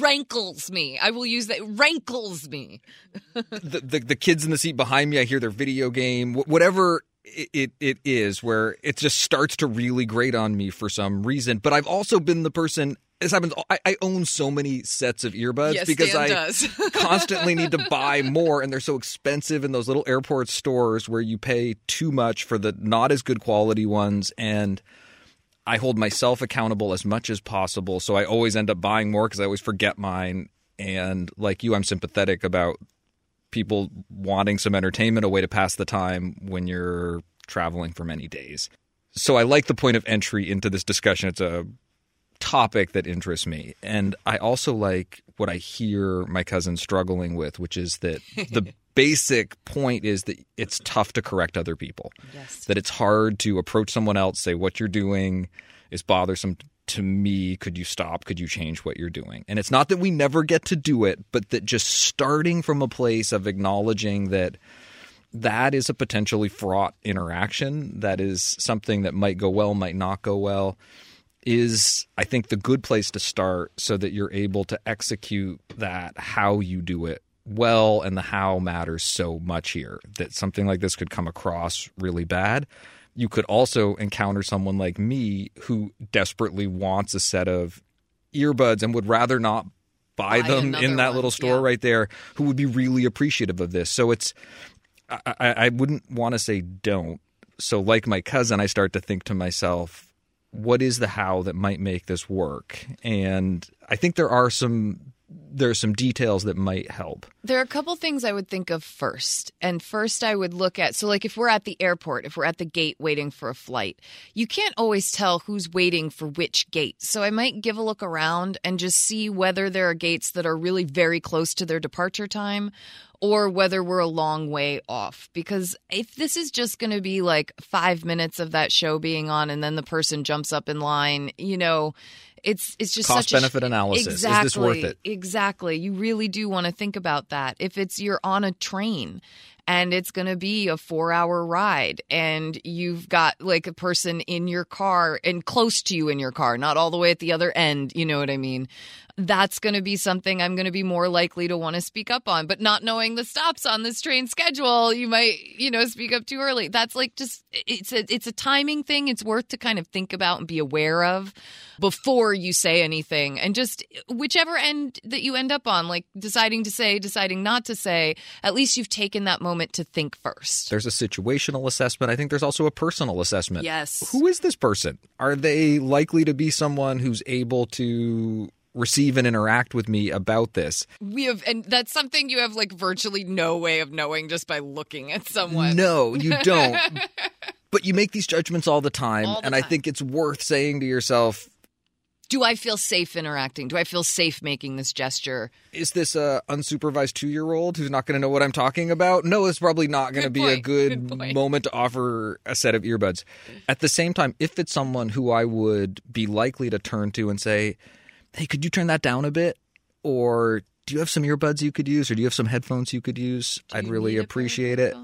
rankles 0.00 0.70
me. 0.70 0.98
I 1.02 1.10
will 1.10 1.26
use 1.26 1.48
that. 1.48 1.58
Rankles 1.66 2.48
me. 2.48 2.80
the, 3.34 3.80
the 3.82 3.98
the 4.00 4.14
kids 4.14 4.44
in 4.44 4.52
the 4.52 4.58
seat 4.58 4.76
behind 4.76 5.10
me, 5.10 5.18
I 5.18 5.24
hear 5.24 5.40
their 5.40 5.50
video 5.50 5.90
game, 5.90 6.34
whatever 6.34 7.02
it, 7.24 7.72
it 7.80 7.98
is, 8.04 8.42
where 8.42 8.76
it 8.82 8.96
just 8.96 9.20
starts 9.20 9.56
to 9.56 9.66
really 9.66 10.06
grate 10.06 10.34
on 10.34 10.56
me 10.56 10.70
for 10.70 10.88
some 10.88 11.22
reason. 11.22 11.58
But 11.58 11.72
I've 11.72 11.86
also 11.86 12.20
been 12.20 12.42
the 12.42 12.50
person. 12.50 12.96
This 13.20 13.32
happens. 13.32 13.52
I, 13.68 13.78
I 13.84 13.96
own 14.00 14.24
so 14.24 14.50
many 14.50 14.82
sets 14.82 15.24
of 15.24 15.34
earbuds 15.34 15.74
Yes, 15.74 15.86
because 15.86 16.12
Dan 16.12 16.26
I 16.26 16.90
constantly 16.98 17.54
need 17.54 17.72
to 17.72 17.86
buy 17.90 18.22
more, 18.22 18.62
and 18.62 18.72
they're 18.72 18.80
so 18.80 18.96
expensive 18.96 19.64
in 19.64 19.72
those 19.72 19.88
little 19.88 20.04
airport 20.06 20.48
stores 20.48 21.08
where 21.08 21.20
you 21.20 21.36
pay 21.36 21.76
too 21.86 22.10
much 22.10 22.44
for 22.44 22.58
the 22.58 22.74
not 22.78 23.12
as 23.12 23.22
good 23.22 23.40
quality 23.40 23.86
ones 23.86 24.32
and. 24.36 24.82
I 25.66 25.76
hold 25.76 25.98
myself 25.98 26.40
accountable 26.42 26.92
as 26.94 27.04
much 27.04 27.30
as 27.30 27.38
possible, 27.38 28.00
so 28.00 28.16
I 28.16 28.24
always 28.24 28.56
end 28.56 28.70
up 28.70 28.80
buying 28.80 29.10
more 29.10 29.28
because 29.28 29.38
I 29.38 29.44
always 29.44 29.60
forget 29.60 29.98
mine. 29.98 30.48
And 30.80 31.30
like 31.36 31.62
you, 31.62 31.74
I'm 31.74 31.84
sympathetic 31.84 32.42
about 32.42 32.78
people 33.50 33.90
wanting 34.10 34.58
some 34.58 34.74
entertainment, 34.74 35.24
a 35.24 35.28
way 35.28 35.40
to 35.40 35.48
pass 35.48 35.76
the 35.76 35.84
time 35.84 36.36
when 36.42 36.66
you're 36.66 37.22
traveling 37.46 37.92
for 37.92 38.04
many 38.04 38.28
days. 38.28 38.70
So 39.12 39.36
I 39.36 39.42
like 39.42 39.66
the 39.66 39.74
point 39.74 39.96
of 39.96 40.04
entry 40.06 40.50
into 40.50 40.70
this 40.70 40.84
discussion. 40.84 41.28
It's 41.28 41.40
a 41.40 41.66
topic 42.38 42.92
that 42.92 43.06
interests 43.06 43.46
me. 43.46 43.74
And 43.82 44.16
I 44.26 44.36
also 44.38 44.74
like 44.74 45.22
what 45.36 45.48
I 45.48 45.56
hear 45.56 46.24
my 46.26 46.44
cousin 46.44 46.76
struggling 46.76 47.34
with, 47.34 47.58
which 47.58 47.76
is 47.76 47.98
that 47.98 48.20
the 48.50 48.72
basic 48.94 49.62
point 49.64 50.04
is 50.04 50.24
that 50.24 50.38
it's 50.56 50.80
tough 50.84 51.12
to 51.14 51.22
correct 51.22 51.56
other 51.56 51.76
people. 51.76 52.12
Yes. 52.34 52.64
That 52.64 52.78
it's 52.78 52.90
hard 52.90 53.38
to 53.40 53.58
approach 53.58 53.90
someone 53.90 54.16
else, 54.16 54.40
say 54.40 54.54
what 54.54 54.80
you're 54.80 54.88
doing 54.88 55.48
is 55.90 56.02
bothersome 56.02 56.56
to 56.90 57.02
me. 57.02 57.56
Could 57.56 57.76
you 57.76 57.84
stop? 57.84 58.24
Could 58.24 58.40
you 58.40 58.46
change 58.46 58.80
what 58.80 58.96
you're 58.96 59.10
doing? 59.10 59.44
And 59.48 59.58
it's 59.58 59.70
not 59.70 59.88
that 59.88 59.98
we 59.98 60.10
never 60.10 60.42
get 60.42 60.64
to 60.66 60.76
do 60.76 61.04
it, 61.04 61.18
but 61.32 61.50
that 61.50 61.64
just 61.64 61.86
starting 61.88 62.62
from 62.62 62.82
a 62.82 62.88
place 62.88 63.32
of 63.32 63.46
acknowledging 63.46 64.30
that 64.30 64.56
that 65.32 65.74
is 65.74 65.88
a 65.88 65.94
potentially 65.94 66.48
fraught 66.48 66.94
interaction, 67.04 68.00
that 68.00 68.20
is 68.20 68.56
something 68.58 69.02
that 69.02 69.14
might 69.14 69.38
go 69.38 69.48
well, 69.48 69.74
might 69.74 69.94
not 69.94 70.22
go 70.22 70.36
well, 70.36 70.76
is 71.46 72.06
I 72.18 72.24
think 72.24 72.48
the 72.48 72.56
good 72.56 72.82
place 72.82 73.10
to 73.12 73.20
start 73.20 73.72
so 73.76 73.96
that 73.96 74.12
you're 74.12 74.32
able 74.32 74.64
to 74.64 74.80
execute 74.86 75.60
that 75.76 76.18
how 76.18 76.60
you 76.60 76.82
do 76.82 77.06
it 77.06 77.22
well 77.46 78.02
and 78.02 78.16
the 78.16 78.22
how 78.22 78.58
matters 78.58 79.02
so 79.02 79.38
much 79.40 79.70
here 79.70 80.00
that 80.18 80.32
something 80.32 80.66
like 80.66 80.80
this 80.80 80.96
could 80.96 81.10
come 81.10 81.26
across 81.26 81.88
really 81.98 82.24
bad. 82.24 82.66
You 83.14 83.28
could 83.28 83.44
also 83.46 83.94
encounter 83.96 84.42
someone 84.42 84.78
like 84.78 84.98
me 84.98 85.50
who 85.62 85.92
desperately 86.12 86.66
wants 86.66 87.14
a 87.14 87.20
set 87.20 87.48
of 87.48 87.82
earbuds 88.34 88.82
and 88.82 88.94
would 88.94 89.06
rather 89.06 89.40
not 89.40 89.66
buy, 90.16 90.42
Buy 90.42 90.48
them 90.48 90.74
in 90.74 90.96
that 90.96 91.08
one, 91.08 91.16
little 91.16 91.30
store 91.30 91.56
yeah. 91.56 91.62
right 91.62 91.80
there 91.80 92.08
who 92.36 92.44
would 92.44 92.56
be 92.56 92.66
really 92.66 93.04
appreciative 93.04 93.60
of 93.60 93.72
this. 93.72 93.90
So 93.90 94.10
it's 94.10 94.34
I, 95.08 95.20
I, 95.26 95.52
I 95.52 95.68
wouldn't 95.70 96.10
want 96.10 96.34
to 96.34 96.38
say 96.38 96.60
don't. 96.60 97.20
So 97.58 97.80
like 97.80 98.06
my 98.06 98.20
cousin, 98.20 98.60
I 98.60 98.66
start 98.66 98.92
to 98.94 99.00
think 99.00 99.24
to 99.24 99.34
myself, 99.34 100.12
what 100.50 100.82
is 100.82 100.98
the 100.98 101.08
how 101.08 101.42
that 101.42 101.54
might 101.54 101.80
make 101.80 102.06
this 102.06 102.28
work? 102.28 102.86
And 103.02 103.68
I 103.88 103.96
think 103.96 104.16
there 104.16 104.30
are 104.30 104.50
some 104.50 105.12
there 105.52 105.70
are 105.70 105.74
some 105.74 105.92
details 105.92 106.44
that 106.44 106.56
might 106.56 106.90
help. 106.90 107.26
There 107.42 107.58
are 107.58 107.62
a 107.62 107.66
couple 107.66 107.94
things 107.96 108.24
I 108.24 108.32
would 108.32 108.48
think 108.48 108.70
of 108.70 108.82
first. 108.82 109.52
And 109.60 109.82
first, 109.82 110.24
I 110.24 110.34
would 110.34 110.54
look 110.54 110.78
at 110.78 110.94
so, 110.94 111.06
like, 111.06 111.24
if 111.24 111.36
we're 111.36 111.48
at 111.48 111.64
the 111.64 111.80
airport, 111.80 112.24
if 112.24 112.36
we're 112.36 112.44
at 112.44 112.58
the 112.58 112.64
gate 112.64 112.96
waiting 112.98 113.30
for 113.30 113.48
a 113.48 113.54
flight, 113.54 114.00
you 114.34 114.46
can't 114.46 114.74
always 114.76 115.12
tell 115.12 115.40
who's 115.40 115.70
waiting 115.70 116.10
for 116.10 116.26
which 116.26 116.70
gate. 116.70 117.00
So, 117.02 117.22
I 117.22 117.30
might 117.30 117.62
give 117.62 117.76
a 117.76 117.82
look 117.82 118.02
around 118.02 118.58
and 118.64 118.78
just 118.78 118.98
see 118.98 119.28
whether 119.30 119.70
there 119.70 119.88
are 119.88 119.94
gates 119.94 120.32
that 120.32 120.46
are 120.46 120.56
really 120.56 120.84
very 120.84 121.20
close 121.20 121.54
to 121.54 121.66
their 121.66 121.80
departure 121.80 122.26
time 122.26 122.72
or 123.20 123.50
whether 123.50 123.84
we're 123.84 123.98
a 123.98 124.06
long 124.06 124.50
way 124.50 124.80
off. 124.88 125.28
Because 125.32 125.76
if 125.90 126.16
this 126.16 126.36
is 126.36 126.50
just 126.50 126.78
going 126.78 126.90
to 126.90 127.00
be 127.00 127.20
like 127.20 127.52
five 127.60 128.04
minutes 128.04 128.40
of 128.40 128.52
that 128.52 128.72
show 128.72 128.98
being 128.98 129.28
on 129.28 129.50
and 129.50 129.62
then 129.62 129.76
the 129.76 129.82
person 129.82 130.24
jumps 130.24 130.52
up 130.52 130.68
in 130.68 130.80
line, 130.80 131.30
you 131.36 131.58
know, 131.58 131.94
it's 132.44 132.76
it's 132.78 132.92
just 132.92 133.08
Cost 133.08 133.28
such 133.28 133.32
a 133.32 133.36
sh- 133.36 133.40
benefit 133.40 133.62
analysis. 133.64 134.06
Is 134.06 134.12
Exactly. 134.14 134.44
this 134.44 134.56
worth 134.56 134.84
it? 134.84 134.98
Exactly. 135.04 135.76
You 135.78 135.92
really 135.92 136.28
do 136.28 136.48
want 136.48 136.66
to 136.66 136.72
think 136.72 136.96
about 136.96 137.28
that. 137.30 137.56
If 137.58 137.78
it's 137.78 137.98
you're 138.00 138.20
on 138.24 138.44
a 138.44 138.52
train 138.52 139.20
and 139.68 139.92
it's 139.94 140.10
going 140.10 140.26
to 140.26 140.36
be 140.36 140.68
a 140.68 140.74
4-hour 140.74 141.46
ride 141.46 142.02
and 142.10 142.58
you've 142.64 143.08
got 143.08 143.40
like 143.40 143.66
a 143.66 143.72
person 143.72 144.20
in 144.22 144.48
your 144.48 144.64
car 144.64 145.20
and 145.22 145.44
close 145.44 145.82
to 145.82 145.96
you 145.96 146.08
in 146.08 146.18
your 146.18 146.32
car, 146.32 146.58
not 146.58 146.76
all 146.76 146.90
the 146.90 146.96
way 146.98 147.10
at 147.12 147.18
the 147.20 147.32
other 147.32 147.52
end, 147.54 147.92
you 147.94 148.04
know 148.04 148.18
what 148.18 148.30
I 148.30 148.36
mean? 148.36 148.66
That's 149.26 149.58
going 149.58 149.74
to 149.74 149.82
be 149.82 149.96
something 149.96 150.42
I'm 150.42 150.56
going 150.56 150.66
to 150.66 150.72
be 150.72 150.82
more 150.82 151.08
likely 151.08 151.48
to 151.48 151.56
want 151.56 151.76
to 151.76 151.80
speak 151.80 152.10
up 152.10 152.28
on. 152.28 152.46
But 152.46 152.60
not 152.60 152.82
knowing 152.82 153.14
the 153.14 153.24
stops 153.24 153.66
on 153.66 153.82
this 153.82 154.00
train 154.00 154.26
schedule, 154.26 154.92
you 154.92 155.08
might, 155.08 155.38
you 155.58 155.70
know, 155.70 155.84
speak 155.86 156.12
up 156.12 156.26
too 156.26 156.40
early. 156.40 156.68
That's 156.68 156.94
like 156.94 157.16
just 157.16 157.44
it's 157.52 157.92
a 157.92 158.12
it's 158.12 158.26
a 158.26 158.32
timing 158.32 158.82
thing. 158.82 159.08
It's 159.08 159.24
worth 159.24 159.48
to 159.48 159.56
kind 159.56 159.78
of 159.78 159.86
think 159.88 160.12
about 160.12 160.38
and 160.38 160.46
be 160.46 160.58
aware 160.58 161.04
of 161.04 161.32
before 161.78 162.20
before 162.20 162.34
you 162.34 162.52
say 162.52 162.82
anything. 162.82 163.40
And 163.40 163.54
just 163.54 163.84
whichever 164.08 164.56
end 164.56 164.98
that 165.04 165.22
you 165.22 165.36
end 165.36 165.52
up 165.52 165.66
on, 165.66 165.88
like 165.88 166.06
deciding 166.18 166.64
to 166.64 166.70
say, 166.70 166.98
deciding 166.98 167.42
not 167.42 167.64
to 167.66 167.74
say, 167.74 168.16
at 168.42 168.54
least 168.54 168.76
you've 168.76 168.88
taken 168.88 169.24
that 169.24 169.40
moment 169.40 169.72
to 169.74 169.84
think 169.84 170.16
first. 170.16 170.70
There's 170.70 170.86
a 170.86 170.90
situational 170.90 171.66
assessment. 171.66 172.10
I 172.10 172.16
think 172.16 172.30
there's 172.30 172.42
also 172.42 172.66
a 172.66 172.70
personal 172.70 173.20
assessment. 173.20 173.64
Yes. 173.64 174.10
Who 174.12 174.26
is 174.26 174.40
this 174.40 174.56
person? 174.56 174.98
Are 175.18 175.36
they 175.36 175.78
likely 175.78 176.24
to 176.24 176.34
be 176.34 176.50
someone 176.50 176.98
who's 176.98 177.22
able 177.26 177.66
to 177.66 178.48
receive 178.80 179.16
and 179.16 179.26
interact 179.26 179.74
with 179.74 179.88
me 179.88 180.10
about 180.10 180.54
this? 180.54 180.86
We 181.00 181.24
have, 181.24 181.42
and 181.46 181.64
that's 181.64 181.92
something 181.92 182.28
you 182.28 182.40
have 182.40 182.56
like 182.56 182.72
virtually 182.72 183.24
no 183.24 183.56
way 183.58 183.80
of 183.80 183.92
knowing 183.92 184.28
just 184.28 184.46
by 184.46 184.58
looking 184.58 185.12
at 185.12 185.28
someone. 185.28 185.76
No, 185.76 186.14
you 186.14 186.34
don't. 186.42 186.78
but 187.70 187.84
you 187.84 187.94
make 187.94 188.12
these 188.12 188.26
judgments 188.26 188.66
all 188.66 188.80
the 188.80 188.90
time. 188.90 189.26
All 189.26 189.40
the 189.40 189.46
and 189.46 189.54
I 189.54 189.62
think 189.62 189.86
it's 189.86 190.02
worth 190.02 190.42
saying 190.42 190.80
to 190.80 190.86
yourself, 190.86 191.48
Do 192.28 192.42
I 192.42 192.54
feel 192.54 192.76
safe 192.76 193.16
interacting? 193.16 193.68
Do 193.68 193.76
I 193.76 193.84
feel 193.84 194.02
safe 194.02 194.42
making 194.42 194.76
this 194.76 194.92
gesture? 194.92 195.50
is 195.72 195.92
this 195.92 196.16
a 196.16 196.42
unsupervised 196.48 197.12
two 197.12 197.28
year 197.28 197.52
old 197.52 197.76
who's 197.76 197.90
not 197.90 198.06
going 198.06 198.14
to 198.14 198.20
know 198.20 198.28
what 198.28 198.42
I'm 198.42 198.52
talking 198.52 198.90
about? 198.90 199.24
No, 199.24 199.46
it's 199.46 199.58
probably 199.60 199.86
not 199.88 200.12
going 200.12 200.24
to 200.24 200.30
be 200.30 200.44
a 200.44 200.60
good, 200.60 201.08
Good 201.08 201.34
moment 201.34 201.64
to 201.64 201.72
offer 201.72 202.40
a 202.44 202.54
set 202.56 202.74
of 202.74 202.82
earbuds. 202.82 203.24
At 203.68 203.80
the 203.80 203.88
same 203.88 204.14
time, 204.14 204.34
if 204.38 204.58
it's 204.58 204.72
someone 204.72 205.10
who 205.10 205.30
I 205.30 205.44
would 205.44 206.00
be 206.10 206.26
likely 206.26 206.70
to 206.70 206.78
turn 206.78 207.12
to 207.12 207.30
and 207.30 207.40
say, 207.40 207.76
"Hey, 208.32 208.46
could 208.46 208.64
you 208.64 208.70
turn 208.70 208.86
that 208.88 209.02
down 209.02 209.24
a 209.24 209.30
bit?" 209.30 209.58
or 210.02 210.62
"Do 210.86 210.94
you 210.94 211.00
have 211.00 211.10
some 211.10 211.24
earbuds 211.24 211.62
you 211.62 211.72
could 211.72 211.88
use?" 211.88 212.10
or 212.10 212.14
"Do 212.14 212.22
you 212.22 212.26
have 212.26 212.34
some 212.34 212.46
headphones 212.46 212.92
you 212.92 213.00
could 213.00 213.18
use?" 213.18 213.60
Do 213.68 213.78
I'd 213.78 213.88
really 213.88 214.12
need 214.12 214.18
a 214.18 214.20
pair 214.20 214.20
of 214.20 214.24
appreciate 214.24 214.78
it. 214.78 214.94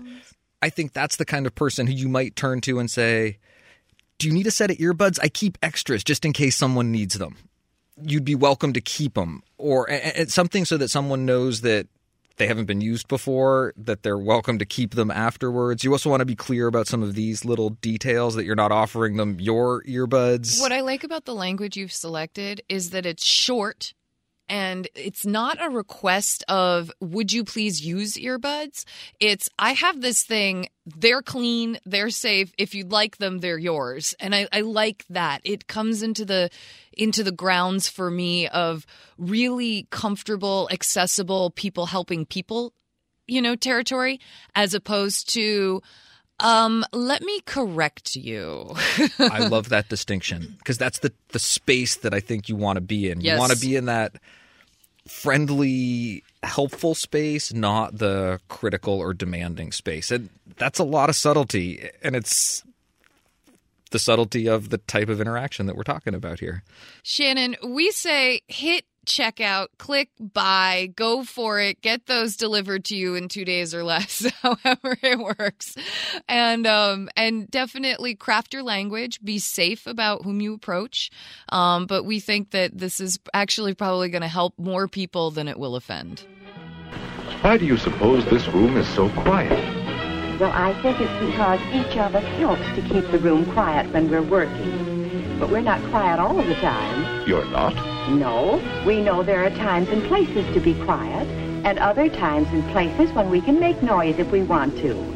I 0.62 0.70
think 0.70 0.92
that's 0.92 1.16
the 1.16 1.24
kind 1.24 1.46
of 1.46 1.54
person 1.54 1.86
who 1.86 1.92
you 1.92 2.08
might 2.08 2.34
turn 2.34 2.60
to 2.62 2.78
and 2.78 2.90
say, 2.90 3.38
Do 4.18 4.26
you 4.26 4.32
need 4.32 4.46
a 4.46 4.50
set 4.50 4.70
of 4.70 4.78
earbuds? 4.78 5.18
I 5.22 5.28
keep 5.28 5.58
extras 5.62 6.02
just 6.02 6.24
in 6.24 6.32
case 6.32 6.56
someone 6.56 6.90
needs 6.90 7.16
them. 7.16 7.36
You'd 8.02 8.24
be 8.24 8.34
welcome 8.34 8.72
to 8.72 8.80
keep 8.80 9.14
them, 9.14 9.42
or 9.58 9.88
something 10.28 10.64
so 10.64 10.76
that 10.78 10.88
someone 10.90 11.24
knows 11.26 11.60
that 11.62 11.88
they 12.36 12.46
haven't 12.46 12.66
been 12.66 12.80
used 12.80 13.08
before, 13.08 13.72
that 13.76 14.02
they're 14.02 14.18
welcome 14.18 14.58
to 14.58 14.64
keep 14.64 14.94
them 14.94 15.10
afterwards. 15.10 15.84
You 15.84 15.92
also 15.92 16.10
want 16.10 16.20
to 16.20 16.26
be 16.26 16.36
clear 16.36 16.66
about 16.66 16.86
some 16.86 17.02
of 17.02 17.14
these 17.14 17.44
little 17.44 17.70
details 17.70 18.34
that 18.34 18.44
you're 18.44 18.54
not 18.54 18.72
offering 18.72 19.16
them 19.16 19.40
your 19.40 19.82
earbuds. 19.84 20.60
What 20.60 20.72
I 20.72 20.80
like 20.80 21.04
about 21.04 21.24
the 21.24 21.34
language 21.34 21.76
you've 21.76 21.92
selected 21.92 22.62
is 22.68 22.90
that 22.90 23.06
it's 23.06 23.24
short 23.24 23.94
and 24.48 24.86
it's 24.94 25.26
not 25.26 25.58
a 25.60 25.70
request 25.70 26.44
of, 26.46 26.92
would 27.00 27.32
you 27.32 27.42
please 27.42 27.84
use 27.84 28.14
earbuds? 28.14 28.84
It's, 29.18 29.48
I 29.58 29.72
have 29.72 30.00
this 30.00 30.22
thing, 30.22 30.68
they're 30.84 31.22
clean, 31.22 31.78
they're 31.84 32.10
safe. 32.10 32.52
If 32.56 32.74
you'd 32.74 32.92
like 32.92 33.16
them, 33.16 33.38
they're 33.38 33.58
yours. 33.58 34.14
And 34.20 34.34
I, 34.34 34.46
I 34.52 34.60
like 34.60 35.04
that. 35.10 35.40
It 35.42 35.66
comes 35.66 36.02
into 36.02 36.24
the, 36.24 36.50
into 36.96 37.22
the 37.22 37.32
grounds 37.32 37.88
for 37.88 38.10
me 38.10 38.48
of 38.48 38.86
really 39.18 39.86
comfortable, 39.90 40.68
accessible 40.72 41.50
people 41.50 41.86
helping 41.86 42.26
people, 42.26 42.72
you 43.26 43.42
know, 43.42 43.54
territory, 43.54 44.20
as 44.54 44.74
opposed 44.74 45.28
to, 45.34 45.82
um, 46.40 46.84
let 46.92 47.22
me 47.22 47.40
correct 47.40 48.16
you. 48.16 48.74
I 49.18 49.46
love 49.46 49.70
that 49.70 49.88
distinction 49.88 50.56
because 50.58 50.78
that's 50.78 50.98
the 50.98 51.12
the 51.28 51.38
space 51.38 51.96
that 51.96 52.12
I 52.12 52.20
think 52.20 52.48
you 52.48 52.56
want 52.56 52.76
to 52.76 52.82
be 52.82 53.10
in. 53.10 53.20
You 53.20 53.38
want 53.38 53.52
to 53.52 53.58
be 53.58 53.76
in 53.76 53.86
that 53.86 54.16
friendly, 55.08 56.24
helpful 56.42 56.94
space, 56.94 57.52
not 57.52 57.98
the 57.98 58.40
critical 58.48 58.94
or 58.94 59.14
demanding 59.14 59.72
space. 59.72 60.10
And 60.10 60.28
that's 60.56 60.78
a 60.78 60.84
lot 60.84 61.08
of 61.08 61.16
subtlety, 61.16 61.88
and 62.02 62.14
it's 62.16 62.62
the 63.90 63.98
subtlety 63.98 64.48
of 64.48 64.70
the 64.70 64.78
type 64.78 65.08
of 65.08 65.20
interaction 65.20 65.66
that 65.66 65.76
we're 65.76 65.82
talking 65.82 66.14
about 66.14 66.40
here. 66.40 66.62
Shannon, 67.02 67.56
we 67.64 67.90
say 67.90 68.40
hit 68.48 68.84
checkout, 69.06 69.68
click 69.78 70.10
buy, 70.18 70.92
go 70.96 71.24
for 71.24 71.60
it, 71.60 71.80
get 71.80 72.06
those 72.06 72.36
delivered 72.36 72.84
to 72.86 72.96
you 72.96 73.14
in 73.14 73.28
two 73.28 73.44
days 73.44 73.74
or 73.74 73.84
less, 73.84 74.28
however 74.42 74.96
it 75.02 75.18
works. 75.18 75.76
And 76.28 76.66
um 76.66 77.08
and 77.16 77.50
definitely 77.50 78.14
craft 78.16 78.52
your 78.52 78.62
language, 78.62 79.20
be 79.22 79.38
safe 79.38 79.86
about 79.86 80.24
whom 80.24 80.40
you 80.40 80.54
approach. 80.54 81.10
Um, 81.48 81.86
but 81.86 82.04
we 82.04 82.20
think 82.20 82.50
that 82.50 82.76
this 82.76 83.00
is 83.00 83.18
actually 83.32 83.74
probably 83.74 84.08
gonna 84.10 84.28
help 84.28 84.54
more 84.58 84.88
people 84.88 85.30
than 85.30 85.48
it 85.48 85.58
will 85.58 85.76
offend. 85.76 86.24
Why 87.40 87.56
do 87.56 87.64
you 87.64 87.76
suppose 87.76 88.24
this 88.26 88.48
room 88.48 88.76
is 88.76 88.88
so 88.88 89.08
quiet? 89.10 89.85
Well, 90.38 90.52
I 90.52 90.74
think 90.82 91.00
it's 91.00 91.18
because 91.24 91.60
each 91.72 91.96
of 91.96 92.14
us 92.14 92.24
helps 92.36 92.66
to 92.74 92.82
keep 92.82 93.10
the 93.10 93.18
room 93.18 93.50
quiet 93.52 93.90
when 93.90 94.10
we're 94.10 94.20
working. 94.20 95.38
But 95.40 95.48
we're 95.48 95.62
not 95.62 95.82
quiet 95.88 96.20
all 96.20 96.34
the 96.34 96.54
time. 96.56 97.26
You're 97.26 97.46
not? 97.46 97.74
No, 98.10 98.62
we 98.84 99.00
know 99.00 99.22
there 99.22 99.46
are 99.46 99.50
times 99.50 99.88
and 99.88 100.04
places 100.04 100.44
to 100.52 100.60
be 100.60 100.74
quiet, 100.84 101.26
and 101.64 101.78
other 101.78 102.10
times 102.10 102.48
and 102.52 102.62
places 102.70 103.10
when 103.14 103.30
we 103.30 103.40
can 103.40 103.58
make 103.58 103.82
noise 103.82 104.18
if 104.18 104.30
we 104.30 104.42
want 104.42 104.76
to. 104.78 105.15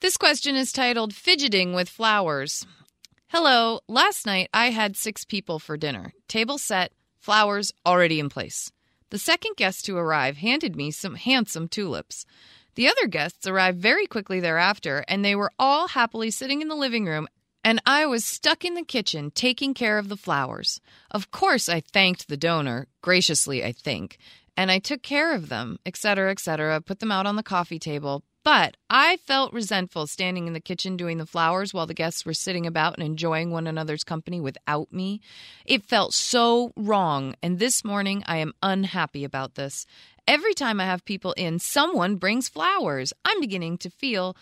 This 0.00 0.18
question 0.18 0.56
is 0.56 0.72
titled 0.72 1.14
Fidgeting 1.14 1.72
with 1.72 1.88
Flowers. 1.88 2.66
Hello, 3.28 3.80
last 3.88 4.26
night 4.26 4.50
I 4.52 4.68
had 4.68 4.94
six 4.94 5.24
people 5.24 5.58
for 5.58 5.78
dinner. 5.78 6.12
Table 6.28 6.58
set, 6.58 6.92
flowers 7.18 7.72
already 7.86 8.20
in 8.20 8.28
place. 8.28 8.70
The 9.08 9.18
second 9.18 9.56
guest 9.56 9.86
to 9.86 9.96
arrive 9.96 10.36
handed 10.36 10.76
me 10.76 10.90
some 10.90 11.14
handsome 11.14 11.66
tulips. 11.66 12.26
The 12.74 12.88
other 12.88 13.06
guests 13.06 13.46
arrived 13.46 13.78
very 13.78 14.06
quickly 14.06 14.38
thereafter, 14.38 15.02
and 15.08 15.24
they 15.24 15.34
were 15.34 15.50
all 15.58 15.88
happily 15.88 16.30
sitting 16.30 16.60
in 16.60 16.68
the 16.68 16.74
living 16.74 17.06
room, 17.06 17.26
and 17.64 17.80
I 17.86 18.04
was 18.04 18.22
stuck 18.22 18.66
in 18.66 18.74
the 18.74 18.84
kitchen 18.84 19.30
taking 19.30 19.72
care 19.72 19.96
of 19.96 20.10
the 20.10 20.16
flowers. 20.18 20.78
Of 21.10 21.30
course, 21.30 21.70
I 21.70 21.80
thanked 21.80 22.28
the 22.28 22.36
donor, 22.36 22.86
graciously, 23.00 23.64
I 23.64 23.72
think, 23.72 24.18
and 24.58 24.70
I 24.70 24.78
took 24.78 25.02
care 25.02 25.34
of 25.34 25.48
them, 25.48 25.78
etc., 25.86 26.30
etc., 26.30 26.82
put 26.82 27.00
them 27.00 27.10
out 27.10 27.24
on 27.24 27.36
the 27.36 27.42
coffee 27.42 27.78
table. 27.78 28.24
But 28.46 28.76
I 28.88 29.16
felt 29.16 29.52
resentful 29.52 30.06
standing 30.06 30.46
in 30.46 30.52
the 30.52 30.60
kitchen 30.60 30.96
doing 30.96 31.18
the 31.18 31.26
flowers 31.26 31.74
while 31.74 31.88
the 31.88 31.94
guests 31.94 32.24
were 32.24 32.32
sitting 32.32 32.64
about 32.64 32.94
and 32.94 33.04
enjoying 33.04 33.50
one 33.50 33.66
another's 33.66 34.04
company 34.04 34.40
without 34.40 34.92
me. 34.92 35.20
It 35.64 35.84
felt 35.84 36.14
so 36.14 36.72
wrong, 36.76 37.34
and 37.42 37.58
this 37.58 37.84
morning 37.84 38.22
I 38.24 38.36
am 38.36 38.52
unhappy 38.62 39.24
about 39.24 39.56
this. 39.56 39.84
Every 40.28 40.54
time 40.54 40.78
I 40.78 40.84
have 40.84 41.04
people 41.04 41.32
in, 41.32 41.58
someone 41.58 42.14
brings 42.14 42.48
flowers. 42.48 43.12
I'm 43.24 43.40
beginning 43.40 43.78
to 43.78 43.90
feel 43.90 44.36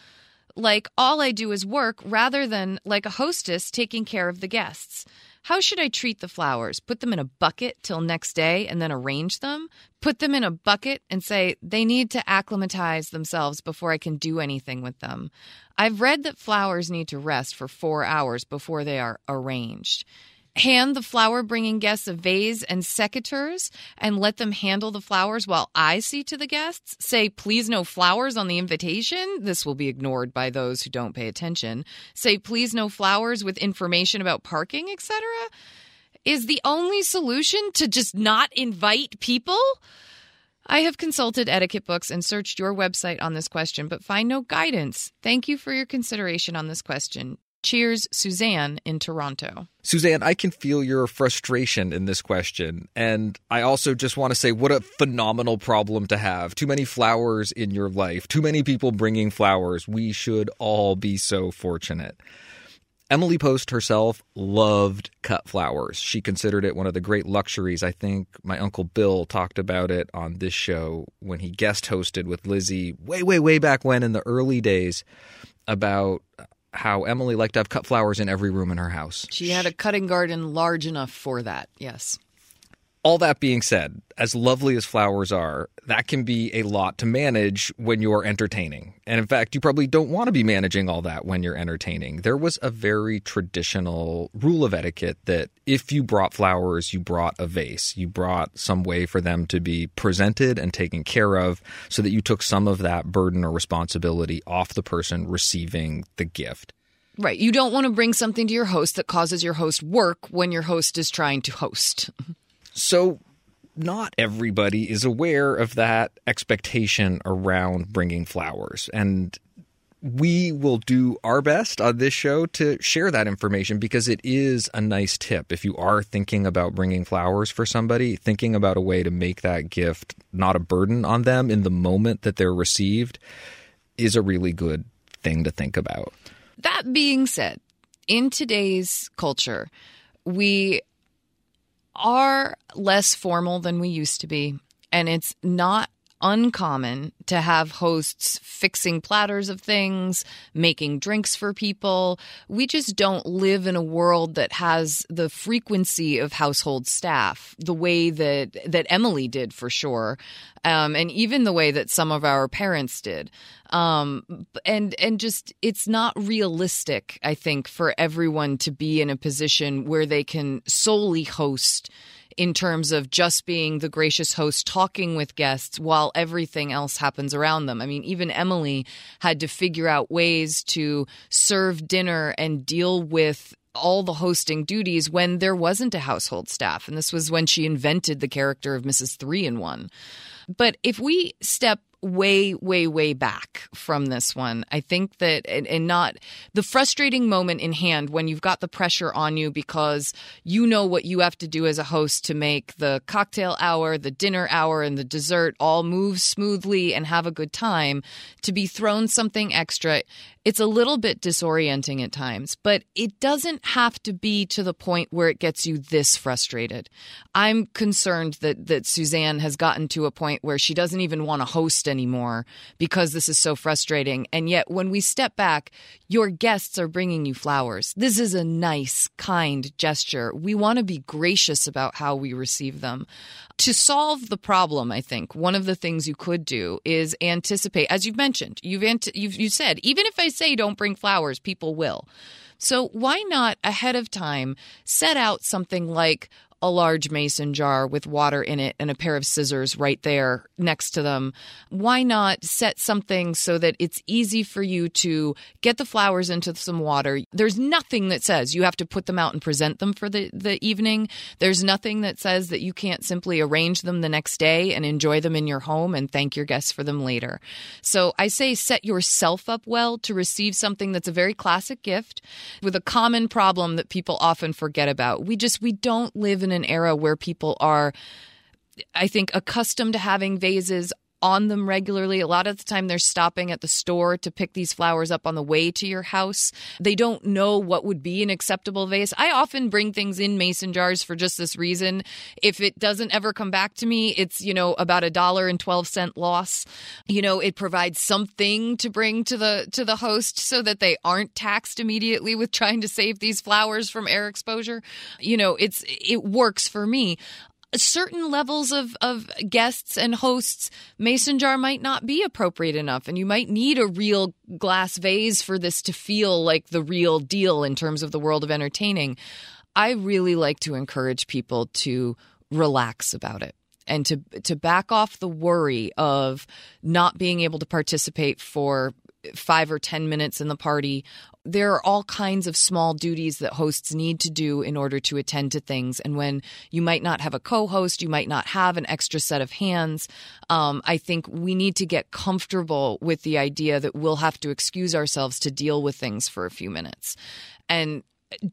like 0.54 0.86
all 0.98 1.22
I 1.22 1.32
do 1.32 1.50
is 1.50 1.64
work 1.64 2.02
rather 2.04 2.46
than 2.46 2.80
like 2.84 3.06
a 3.06 3.10
hostess 3.16 3.70
taking 3.70 4.04
care 4.04 4.28
of 4.28 4.42
the 4.42 4.48
guests. 4.48 5.06
How 5.44 5.60
should 5.60 5.78
I 5.78 5.88
treat 5.88 6.20
the 6.20 6.28
flowers? 6.28 6.80
Put 6.80 7.00
them 7.00 7.12
in 7.12 7.18
a 7.18 7.24
bucket 7.24 7.76
till 7.82 8.00
next 8.00 8.32
day 8.32 8.66
and 8.66 8.80
then 8.80 8.90
arrange 8.90 9.40
them? 9.40 9.68
Put 10.00 10.18
them 10.18 10.34
in 10.34 10.42
a 10.42 10.50
bucket 10.50 11.02
and 11.10 11.22
say 11.22 11.56
they 11.60 11.84
need 11.84 12.10
to 12.12 12.24
acclimatize 12.26 13.10
themselves 13.10 13.60
before 13.60 13.92
I 13.92 13.98
can 13.98 14.16
do 14.16 14.40
anything 14.40 14.80
with 14.80 14.98
them. 15.00 15.30
I've 15.76 16.00
read 16.00 16.22
that 16.22 16.38
flowers 16.38 16.90
need 16.90 17.08
to 17.08 17.18
rest 17.18 17.54
for 17.54 17.68
four 17.68 18.04
hours 18.04 18.44
before 18.44 18.84
they 18.84 18.98
are 18.98 19.20
arranged. 19.28 20.06
Hand 20.56 20.94
the 20.94 21.02
flower 21.02 21.42
bringing 21.42 21.80
guests 21.80 22.06
a 22.06 22.14
vase 22.14 22.62
and 22.62 22.82
secateurs 22.82 23.70
and 23.98 24.20
let 24.20 24.36
them 24.36 24.52
handle 24.52 24.92
the 24.92 25.00
flowers 25.00 25.48
while 25.48 25.68
I 25.74 25.98
see 25.98 26.22
to 26.24 26.36
the 26.36 26.46
guests. 26.46 26.96
Say, 27.00 27.28
please 27.28 27.68
no 27.68 27.82
flowers 27.82 28.36
on 28.36 28.46
the 28.46 28.58
invitation. 28.58 29.38
This 29.40 29.66
will 29.66 29.74
be 29.74 29.88
ignored 29.88 30.32
by 30.32 30.50
those 30.50 30.82
who 30.82 30.90
don't 30.90 31.12
pay 31.12 31.26
attention. 31.26 31.84
Say, 32.14 32.38
please 32.38 32.72
no 32.72 32.88
flowers 32.88 33.42
with 33.42 33.58
information 33.58 34.20
about 34.20 34.44
parking, 34.44 34.90
etc. 34.90 35.20
Is 36.24 36.46
the 36.46 36.60
only 36.64 37.02
solution 37.02 37.60
to 37.74 37.88
just 37.88 38.14
not 38.14 38.52
invite 38.52 39.18
people? 39.18 39.58
I 40.66 40.80
have 40.80 40.98
consulted 40.98 41.48
etiquette 41.48 41.84
books 41.84 42.12
and 42.12 42.24
searched 42.24 42.60
your 42.60 42.72
website 42.72 43.20
on 43.20 43.34
this 43.34 43.48
question, 43.48 43.88
but 43.88 44.04
find 44.04 44.28
no 44.28 44.42
guidance. 44.42 45.12
Thank 45.20 45.48
you 45.48 45.58
for 45.58 45.72
your 45.72 45.84
consideration 45.84 46.54
on 46.54 46.68
this 46.68 46.80
question. 46.80 47.38
Cheers, 47.64 48.06
Suzanne 48.12 48.78
in 48.84 48.98
Toronto. 48.98 49.66
Suzanne, 49.82 50.22
I 50.22 50.34
can 50.34 50.50
feel 50.50 50.84
your 50.84 51.06
frustration 51.06 51.94
in 51.94 52.04
this 52.04 52.20
question. 52.20 52.88
And 52.94 53.38
I 53.50 53.62
also 53.62 53.94
just 53.94 54.18
want 54.18 54.32
to 54.32 54.34
say 54.34 54.52
what 54.52 54.70
a 54.70 54.82
phenomenal 54.82 55.56
problem 55.56 56.06
to 56.08 56.18
have. 56.18 56.54
Too 56.54 56.66
many 56.66 56.84
flowers 56.84 57.52
in 57.52 57.70
your 57.70 57.88
life, 57.88 58.28
too 58.28 58.42
many 58.42 58.62
people 58.62 58.92
bringing 58.92 59.30
flowers. 59.30 59.88
We 59.88 60.12
should 60.12 60.50
all 60.58 60.94
be 60.94 61.16
so 61.16 61.50
fortunate. 61.50 62.20
Emily 63.10 63.38
Post 63.38 63.70
herself 63.70 64.22
loved 64.34 65.10
cut 65.22 65.48
flowers. 65.48 65.98
She 65.98 66.20
considered 66.20 66.66
it 66.66 66.76
one 66.76 66.86
of 66.86 66.92
the 66.92 67.00
great 67.00 67.24
luxuries. 67.24 67.82
I 67.82 67.92
think 67.92 68.28
my 68.42 68.58
uncle 68.58 68.84
Bill 68.84 69.24
talked 69.24 69.58
about 69.58 69.90
it 69.90 70.10
on 70.12 70.34
this 70.34 70.54
show 70.54 71.06
when 71.20 71.40
he 71.40 71.50
guest 71.50 71.86
hosted 71.86 72.24
with 72.24 72.46
Lizzie 72.46 72.94
way, 73.02 73.22
way, 73.22 73.38
way 73.38 73.58
back 73.58 73.86
when 73.86 74.02
in 74.02 74.12
the 74.12 74.26
early 74.26 74.60
days 74.60 75.02
about 75.66 76.22
how 76.74 77.04
Emily 77.04 77.34
liked 77.34 77.54
to 77.54 77.60
have 77.60 77.68
cut 77.68 77.86
flowers 77.86 78.20
in 78.20 78.28
every 78.28 78.50
room 78.50 78.70
in 78.70 78.78
her 78.78 78.90
house. 78.90 79.26
She 79.30 79.50
had 79.50 79.66
a 79.66 79.72
cutting 79.72 80.06
garden 80.06 80.54
large 80.54 80.86
enough 80.86 81.10
for 81.10 81.42
that, 81.42 81.68
yes. 81.78 82.18
All 83.04 83.18
that 83.18 83.38
being 83.38 83.60
said, 83.60 84.00
as 84.16 84.34
lovely 84.34 84.76
as 84.76 84.86
flowers 84.86 85.30
are, 85.30 85.68
that 85.86 86.06
can 86.06 86.24
be 86.24 86.50
a 86.54 86.62
lot 86.62 86.96
to 86.98 87.06
manage 87.06 87.70
when 87.76 88.00
you're 88.00 88.24
entertaining. 88.24 88.94
And 89.06 89.20
in 89.20 89.26
fact, 89.26 89.54
you 89.54 89.60
probably 89.60 89.86
don't 89.86 90.08
want 90.08 90.28
to 90.28 90.32
be 90.32 90.42
managing 90.42 90.88
all 90.88 91.02
that 91.02 91.26
when 91.26 91.42
you're 91.42 91.54
entertaining. 91.54 92.22
There 92.22 92.36
was 92.36 92.58
a 92.62 92.70
very 92.70 93.20
traditional 93.20 94.30
rule 94.32 94.64
of 94.64 94.72
etiquette 94.72 95.18
that 95.26 95.50
if 95.66 95.92
you 95.92 96.02
brought 96.02 96.32
flowers, 96.32 96.94
you 96.94 96.98
brought 96.98 97.34
a 97.38 97.46
vase. 97.46 97.94
You 97.94 98.08
brought 98.08 98.58
some 98.58 98.84
way 98.84 99.04
for 99.04 99.20
them 99.20 99.44
to 99.48 99.60
be 99.60 99.88
presented 99.88 100.58
and 100.58 100.72
taken 100.72 101.04
care 101.04 101.36
of 101.36 101.60
so 101.90 102.00
that 102.00 102.10
you 102.10 102.22
took 102.22 102.42
some 102.42 102.66
of 102.66 102.78
that 102.78 103.12
burden 103.12 103.44
or 103.44 103.52
responsibility 103.52 104.40
off 104.46 104.72
the 104.72 104.82
person 104.82 105.28
receiving 105.28 106.06
the 106.16 106.24
gift. 106.24 106.72
Right. 107.18 107.38
You 107.38 107.52
don't 107.52 107.72
want 107.72 107.84
to 107.84 107.90
bring 107.90 108.14
something 108.14 108.48
to 108.48 108.54
your 108.54 108.64
host 108.64 108.96
that 108.96 109.06
causes 109.06 109.44
your 109.44 109.52
host 109.52 109.82
work 109.82 110.26
when 110.30 110.52
your 110.52 110.62
host 110.62 110.96
is 110.96 111.10
trying 111.10 111.42
to 111.42 111.52
host. 111.52 112.08
So, 112.74 113.20
not 113.76 114.14
everybody 114.18 114.90
is 114.90 115.04
aware 115.04 115.54
of 115.54 115.74
that 115.76 116.12
expectation 116.26 117.20
around 117.24 117.92
bringing 117.92 118.24
flowers. 118.24 118.88
And 118.92 119.36
we 120.04 120.52
will 120.52 120.76
do 120.76 121.16
our 121.24 121.40
best 121.40 121.80
on 121.80 121.96
this 121.96 122.12
show 122.12 122.44
to 122.44 122.80
share 122.80 123.10
that 123.10 123.26
information 123.26 123.78
because 123.78 124.06
it 124.06 124.20
is 124.22 124.68
a 124.74 124.80
nice 124.80 125.16
tip. 125.16 125.50
If 125.50 125.64
you 125.64 125.74
are 125.76 126.02
thinking 126.02 126.46
about 126.46 126.74
bringing 126.74 127.06
flowers 127.06 127.50
for 127.50 127.64
somebody, 127.64 128.14
thinking 128.14 128.54
about 128.54 128.76
a 128.76 128.82
way 128.82 129.02
to 129.02 129.10
make 129.10 129.40
that 129.40 129.70
gift 129.70 130.14
not 130.30 130.56
a 130.56 130.60
burden 130.60 131.06
on 131.06 131.22
them 131.22 131.50
in 131.50 131.62
the 131.62 131.70
moment 131.70 132.22
that 132.22 132.36
they're 132.36 132.54
received 132.54 133.18
is 133.96 134.14
a 134.14 134.20
really 134.20 134.52
good 134.52 134.84
thing 135.22 135.42
to 135.44 135.50
think 135.50 135.76
about. 135.76 136.12
That 136.58 136.92
being 136.92 137.26
said, 137.26 137.60
in 138.06 138.28
today's 138.28 139.08
culture, 139.16 139.68
we 140.26 140.82
are 141.96 142.56
less 142.74 143.14
formal 143.14 143.60
than 143.60 143.80
we 143.80 143.88
used 143.88 144.20
to 144.22 144.26
be. 144.26 144.58
And 144.92 145.08
it's 145.08 145.34
not 145.42 145.90
uncommon 146.20 147.12
to 147.26 147.40
have 147.40 147.70
hosts 147.70 148.38
fixing 148.42 149.00
platters 149.00 149.48
of 149.48 149.60
things, 149.60 150.24
making 150.54 150.98
drinks 150.98 151.36
for 151.36 151.52
people. 151.52 152.18
We 152.48 152.66
just 152.66 152.96
don't 152.96 153.26
live 153.26 153.66
in 153.66 153.76
a 153.76 153.82
world 153.82 154.34
that 154.36 154.52
has 154.52 155.04
the 155.08 155.28
frequency 155.28 156.18
of 156.18 156.32
household 156.32 156.86
staff 156.86 157.54
the 157.58 157.74
way 157.74 158.10
that 158.10 158.56
that 158.66 158.86
Emily 158.88 159.28
did 159.28 159.52
for 159.52 159.68
sure, 159.68 160.18
um, 160.64 160.96
and 160.96 161.10
even 161.10 161.44
the 161.44 161.52
way 161.52 161.70
that 161.70 161.90
some 161.90 162.10
of 162.10 162.24
our 162.24 162.48
parents 162.48 163.00
did. 163.00 163.30
Um, 163.70 164.46
and 164.64 164.94
and 165.00 165.18
just 165.18 165.52
it's 165.62 165.88
not 165.88 166.12
realistic, 166.16 167.18
I 167.22 167.34
think, 167.34 167.68
for 167.68 167.94
everyone 167.98 168.58
to 168.58 168.70
be 168.70 169.00
in 169.00 169.10
a 169.10 169.16
position 169.16 169.84
where 169.84 170.06
they 170.06 170.24
can 170.24 170.62
solely 170.66 171.24
host 171.24 171.90
in 172.36 172.54
terms 172.54 172.92
of 172.92 173.10
just 173.10 173.46
being 173.46 173.78
the 173.78 173.88
gracious 173.88 174.34
host 174.34 174.66
talking 174.66 175.16
with 175.16 175.36
guests 175.36 175.78
while 175.78 176.12
everything 176.14 176.72
else 176.72 176.96
happens 176.96 177.34
around 177.34 177.66
them. 177.66 177.80
I 177.80 177.86
mean, 177.86 178.04
even 178.04 178.30
Emily 178.30 178.86
had 179.20 179.40
to 179.40 179.48
figure 179.48 179.88
out 179.88 180.10
ways 180.10 180.62
to 180.64 181.06
serve 181.28 181.86
dinner 181.86 182.34
and 182.38 182.64
deal 182.64 183.02
with 183.02 183.54
all 183.74 184.02
the 184.02 184.14
hosting 184.14 184.64
duties 184.64 185.10
when 185.10 185.38
there 185.38 185.56
wasn't 185.56 185.94
a 185.94 186.00
household 186.00 186.48
staff. 186.48 186.88
And 186.88 186.96
this 186.96 187.12
was 187.12 187.30
when 187.30 187.46
she 187.46 187.66
invented 187.66 188.20
the 188.20 188.28
character 188.28 188.74
of 188.74 188.84
Mrs. 188.84 189.16
Three 189.16 189.46
in 189.46 189.58
One. 189.58 189.90
But 190.48 190.76
if 190.82 190.98
we 190.98 191.34
step 191.40 191.80
way, 192.04 192.54
way, 192.54 192.86
way 192.86 193.14
back 193.14 193.68
from 193.74 194.06
this 194.06 194.36
one. 194.36 194.64
I 194.70 194.80
think 194.80 195.18
that, 195.18 195.46
and, 195.48 195.66
and, 195.66 195.86
not 195.86 196.16
the 196.52 196.62
frustrating 196.62 197.28
moment 197.28 197.60
in 197.60 197.72
hand 197.72 198.10
when 198.10 198.28
you've 198.28 198.40
got 198.40 198.60
the 198.60 198.68
pressure 198.68 199.12
on 199.12 199.36
you 199.36 199.50
because 199.50 200.12
you 200.44 200.66
know 200.66 200.84
what 200.84 201.04
you 201.04 201.20
have 201.20 201.36
to 201.38 201.48
do 201.48 201.66
as 201.66 201.78
a 201.78 201.84
host 201.84 202.24
to 202.26 202.34
make 202.34 202.76
the 202.76 203.02
cocktail 203.06 203.56
hour, 203.60 203.98
the 203.98 204.10
dinner 204.10 204.46
hour, 204.50 204.82
and 204.82 204.96
the 204.96 205.04
dessert 205.04 205.56
all 205.58 205.82
move 205.82 206.20
smoothly 206.20 206.94
and 206.94 207.06
have 207.06 207.26
a 207.26 207.30
good 207.30 207.52
time. 207.52 208.02
To 208.42 208.52
be 208.52 208.66
thrown 208.66 209.08
something 209.08 209.54
extra, 209.54 210.02
it's 210.44 210.60
a 210.60 210.66
little 210.66 210.98
bit 210.98 211.22
disorienting 211.22 212.02
at 212.02 212.12
times, 212.12 212.54
but 212.54 212.84
it 212.94 213.18
doesn't 213.18 213.64
have 213.64 214.02
to 214.02 214.12
be 214.12 214.44
to 214.46 214.62
the 214.62 214.74
point 214.74 215.08
where 215.10 215.30
it 215.30 215.38
gets 215.38 215.66
you 215.66 215.78
this 215.78 216.16
frustrated. 216.16 216.90
I'm 217.34 217.66
concerned 217.66 218.34
that 218.34 218.66
that 218.66 218.84
Suzanne 218.84 219.38
has 219.38 219.56
gotten 219.56 219.88
to 219.88 220.04
a 220.04 220.10
point 220.10 220.44
where 220.44 220.58
she 220.58 220.74
doesn't 220.74 221.00
even 221.00 221.24
want 221.24 221.40
to 221.40 221.46
host 221.46 221.88
anymore 221.88 222.44
because 222.76 223.12
this 223.12 223.28
is 223.28 223.38
so 223.38 223.56
frustrating. 223.56 224.26
And 224.32 224.48
yet 224.48 224.70
when 224.70 224.90
we 224.90 225.00
step 225.00 225.34
back, 225.34 225.70
your 226.08 226.28
guests 226.28 226.78
are 226.78 226.88
bringing 226.88 227.24
you 227.24 227.34
flowers. 227.34 227.94
This 227.96 228.18
is 228.18 228.34
a 228.34 228.44
nice, 228.44 229.08
kind 229.16 229.76
gesture. 229.78 230.34
We 230.34 230.54
want 230.54 230.78
to 230.78 230.84
be 230.84 230.98
gracious 230.98 231.66
about 231.66 231.94
how 231.94 232.16
we 232.16 232.34
receive 232.34 232.82
them. 232.82 233.06
To 233.58 233.72
solve 233.72 234.28
the 234.28 234.36
problem, 234.36 234.92
I 234.92 235.00
think 235.00 235.34
one 235.34 235.54
of 235.54 235.64
the 235.64 235.74
things 235.74 236.06
you 236.06 236.14
could 236.14 236.44
do 236.44 236.80
is 236.84 237.16
anticipate, 237.20 237.86
as 237.88 238.04
you've 238.04 238.16
mentioned, 238.16 238.60
you've, 238.62 238.82
ant- 238.82 239.14
you've 239.14 239.36
you 239.36 239.48
said, 239.48 239.78
even 239.82 240.04
if 240.06 240.18
I 240.18 240.28
say 240.34 240.56
don't 240.56 240.78
bring 240.78 240.94
flowers, 240.94 241.38
people 241.38 241.74
will. 241.74 242.06
So 242.58 242.88
why 242.88 243.22
not 243.28 243.58
ahead 243.62 243.96
of 243.96 244.10
time 244.10 244.56
set 244.84 245.16
out 245.16 245.44
something 245.44 245.88
like 245.88 246.28
a 246.64 246.70
large 246.70 247.10
mason 247.10 247.52
jar 247.52 247.86
with 247.86 248.06
water 248.06 248.42
in 248.42 248.58
it 248.58 248.74
and 248.80 248.90
a 248.90 248.94
pair 248.94 249.16
of 249.16 249.26
scissors 249.26 249.76
right 249.76 250.00
there 250.02 250.46
next 250.56 250.92
to 250.92 251.02
them. 251.02 251.34
Why 251.68 252.02
not 252.02 252.42
set 252.42 252.78
something 252.78 253.34
so 253.34 253.58
that 253.58 253.76
it's 253.78 254.02
easy 254.06 254.42
for 254.42 254.62
you 254.62 254.88
to 254.88 255.34
get 255.60 255.76
the 255.76 255.84
flowers 255.84 256.30
into 256.30 256.54
some 256.54 256.80
water? 256.80 257.20
There's 257.32 257.58
nothing 257.58 258.08
that 258.08 258.22
says 258.22 258.54
you 258.54 258.62
have 258.62 258.76
to 258.76 258.86
put 258.86 259.04
them 259.04 259.18
out 259.18 259.34
and 259.34 259.42
present 259.42 259.78
them 259.78 259.92
for 259.92 260.08
the, 260.08 260.30
the 260.32 260.58
evening. 260.66 261.08
There's 261.38 261.62
nothing 261.62 262.00
that 262.00 262.18
says 262.18 262.48
that 262.48 262.62
you 262.62 262.72
can't 262.72 263.04
simply 263.04 263.42
arrange 263.42 263.82
them 263.82 264.00
the 264.00 264.08
next 264.08 264.38
day 264.38 264.72
and 264.74 264.86
enjoy 264.86 265.20
them 265.20 265.36
in 265.36 265.46
your 265.46 265.60
home 265.60 265.94
and 265.94 266.10
thank 266.10 266.34
your 266.34 266.46
guests 266.46 266.72
for 266.72 266.82
them 266.82 267.04
later. 267.04 267.42
So 267.82 268.14
I 268.18 268.28
say 268.28 268.54
set 268.54 268.86
yourself 268.86 269.50
up 269.50 269.66
well 269.66 269.98
to 269.98 270.14
receive 270.14 270.56
something 270.56 270.92
that's 270.92 271.08
a 271.08 271.12
very 271.12 271.34
classic 271.34 271.82
gift 271.82 272.22
with 272.62 272.74
a 272.74 272.80
common 272.80 273.28
problem 273.28 273.76
that 273.76 273.90
people 273.90 274.16
often 274.18 274.54
forget 274.54 274.88
about. 274.88 275.26
We 275.26 275.36
just, 275.36 275.60
we 275.60 275.72
don't 275.72 276.16
live 276.16 276.42
in 276.42 276.53
an 276.54 276.64
era 276.64 276.96
where 276.96 277.16
people 277.16 277.56
are 277.60 277.92
I 278.94 279.06
think 279.06 279.30
accustomed 279.34 279.92
to 279.92 279.98
having 279.98 280.38
vases 280.38 280.92
on 281.24 281.48
them 281.48 281.66
regularly. 281.66 282.20
A 282.20 282.26
lot 282.26 282.46
of 282.46 282.58
the 282.58 282.64
time, 282.64 282.86
they're 282.86 282.98
stopping 282.98 283.50
at 283.50 283.62
the 283.62 283.66
store 283.66 284.18
to 284.18 284.30
pick 284.30 284.52
these 284.52 284.74
flowers 284.74 285.10
up 285.10 285.26
on 285.26 285.34
the 285.34 285.42
way 285.42 285.70
to 285.70 285.86
your 285.86 286.02
house. 286.02 286.52
They 286.78 286.94
don't 286.94 287.24
know 287.24 287.58
what 287.58 287.82
would 287.82 288.02
be 288.02 288.22
an 288.22 288.28
acceptable 288.28 288.86
vase. 288.86 289.14
I 289.16 289.30
often 289.30 289.70
bring 289.70 289.94
things 289.94 290.20
in 290.20 290.36
mason 290.36 290.74
jars 290.74 291.02
for 291.02 291.16
just 291.16 291.38
this 291.38 291.56
reason. 291.56 292.02
If 292.42 292.60
it 292.60 292.78
doesn't 292.78 293.14
ever 293.14 293.32
come 293.32 293.50
back 293.50 293.72
to 293.76 293.86
me, 293.86 294.10
it's, 294.10 294.42
you 294.42 294.52
know, 294.52 294.74
about 294.74 295.02
a 295.02 295.08
dollar 295.08 295.48
and 295.48 295.58
12 295.58 295.88
cent 295.88 296.16
loss. 296.18 296.66
You 297.08 297.22
know, 297.22 297.40
it 297.40 297.56
provides 297.56 298.00
something 298.00 298.76
to 298.76 298.90
bring 298.90 299.24
to 299.24 299.38
the 299.38 299.66
to 299.72 299.86
the 299.86 299.96
host 299.96 300.38
so 300.38 300.60
that 300.60 300.80
they 300.80 300.98
aren't 301.02 301.34
taxed 301.34 301.80
immediately 301.80 302.34
with 302.34 302.50
trying 302.52 302.82
to 302.82 302.88
save 302.88 303.20
these 303.20 303.40
flowers 303.40 303.88
from 303.88 304.06
air 304.08 304.28
exposure. 304.28 304.82
You 305.20 305.38
know, 305.38 305.56
it's 305.56 305.84
it 305.88 306.22
works 306.22 306.68
for 306.68 306.86
me 306.86 307.16
certain 307.76 308.30
levels 308.30 308.72
of, 308.72 308.96
of 309.00 309.28
guests 309.48 309.96
and 309.96 310.14
hosts, 310.14 310.70
mason 310.98 311.38
jar 311.38 311.58
might 311.58 311.82
not 311.82 312.06
be 312.06 312.22
appropriate 312.22 312.76
enough. 312.76 313.08
And 313.08 313.18
you 313.18 313.26
might 313.26 313.48
need 313.48 313.78
a 313.78 313.86
real 313.86 314.34
glass 314.58 314.96
vase 314.96 315.42
for 315.42 315.58
this 315.58 315.82
to 315.82 315.92
feel 315.92 316.42
like 316.42 316.68
the 316.68 316.82
real 316.82 317.18
deal 317.18 317.64
in 317.64 317.74
terms 317.74 318.02
of 318.02 318.10
the 318.10 318.20
world 318.20 318.44
of 318.44 318.50
entertaining. 318.50 319.16
I 319.76 319.92
really 319.92 320.36
like 320.36 320.60
to 320.60 320.74
encourage 320.74 321.26
people 321.26 321.66
to 321.74 322.16
relax 322.50 323.14
about 323.14 323.42
it 323.42 323.54
and 323.86 324.06
to 324.06 324.16
to 324.44 324.56
back 324.56 324.92
off 324.92 325.18
the 325.18 325.28
worry 325.28 325.92
of 325.96 326.46
not 326.82 327.18
being 327.18 327.40
able 327.40 327.58
to 327.58 327.66
participate 327.66 328.40
for 328.40 328.92
five 329.34 329.70
or 329.70 329.78
10 329.78 330.08
minutes 330.08 330.40
in 330.40 330.48
the 330.48 330.56
party. 330.56 331.04
There 331.44 331.72
are 331.72 331.84
all 331.84 332.04
kinds 332.04 332.46
of 332.46 332.56
small 332.56 332.94
duties 332.94 333.38
that 333.38 333.54
hosts 333.54 333.94
need 333.94 334.20
to 334.20 334.30
do 334.30 334.62
in 334.62 334.76
order 334.76 334.98
to 335.00 335.16
attend 335.16 335.52
to 335.52 335.60
things. 335.60 336.00
And 336.00 336.16
when 336.16 336.42
you 336.70 336.80
might 336.80 337.02
not 337.02 337.20
have 337.20 337.34
a 337.34 337.40
co 337.40 337.66
host, 337.66 338.00
you 338.00 338.08
might 338.08 338.28
not 338.28 338.46
have 338.48 338.76
an 338.76 338.88
extra 338.88 339.20
set 339.20 339.42
of 339.42 339.52
hands. 339.52 340.08
Um, 340.48 340.80
I 340.84 340.96
think 340.96 341.28
we 341.28 341.54
need 341.54 341.76
to 341.76 341.86
get 341.86 342.10
comfortable 342.10 342.98
with 343.00 343.22
the 343.22 343.38
idea 343.38 343.78
that 343.80 343.94
we'll 343.94 344.16
have 344.16 344.40
to 344.40 344.50
excuse 344.50 344.94
ourselves 344.94 345.38
to 345.40 345.50
deal 345.50 345.82
with 345.82 345.96
things 345.96 346.28
for 346.28 346.46
a 346.46 346.50
few 346.50 346.70
minutes. 346.70 347.16
And 347.68 348.02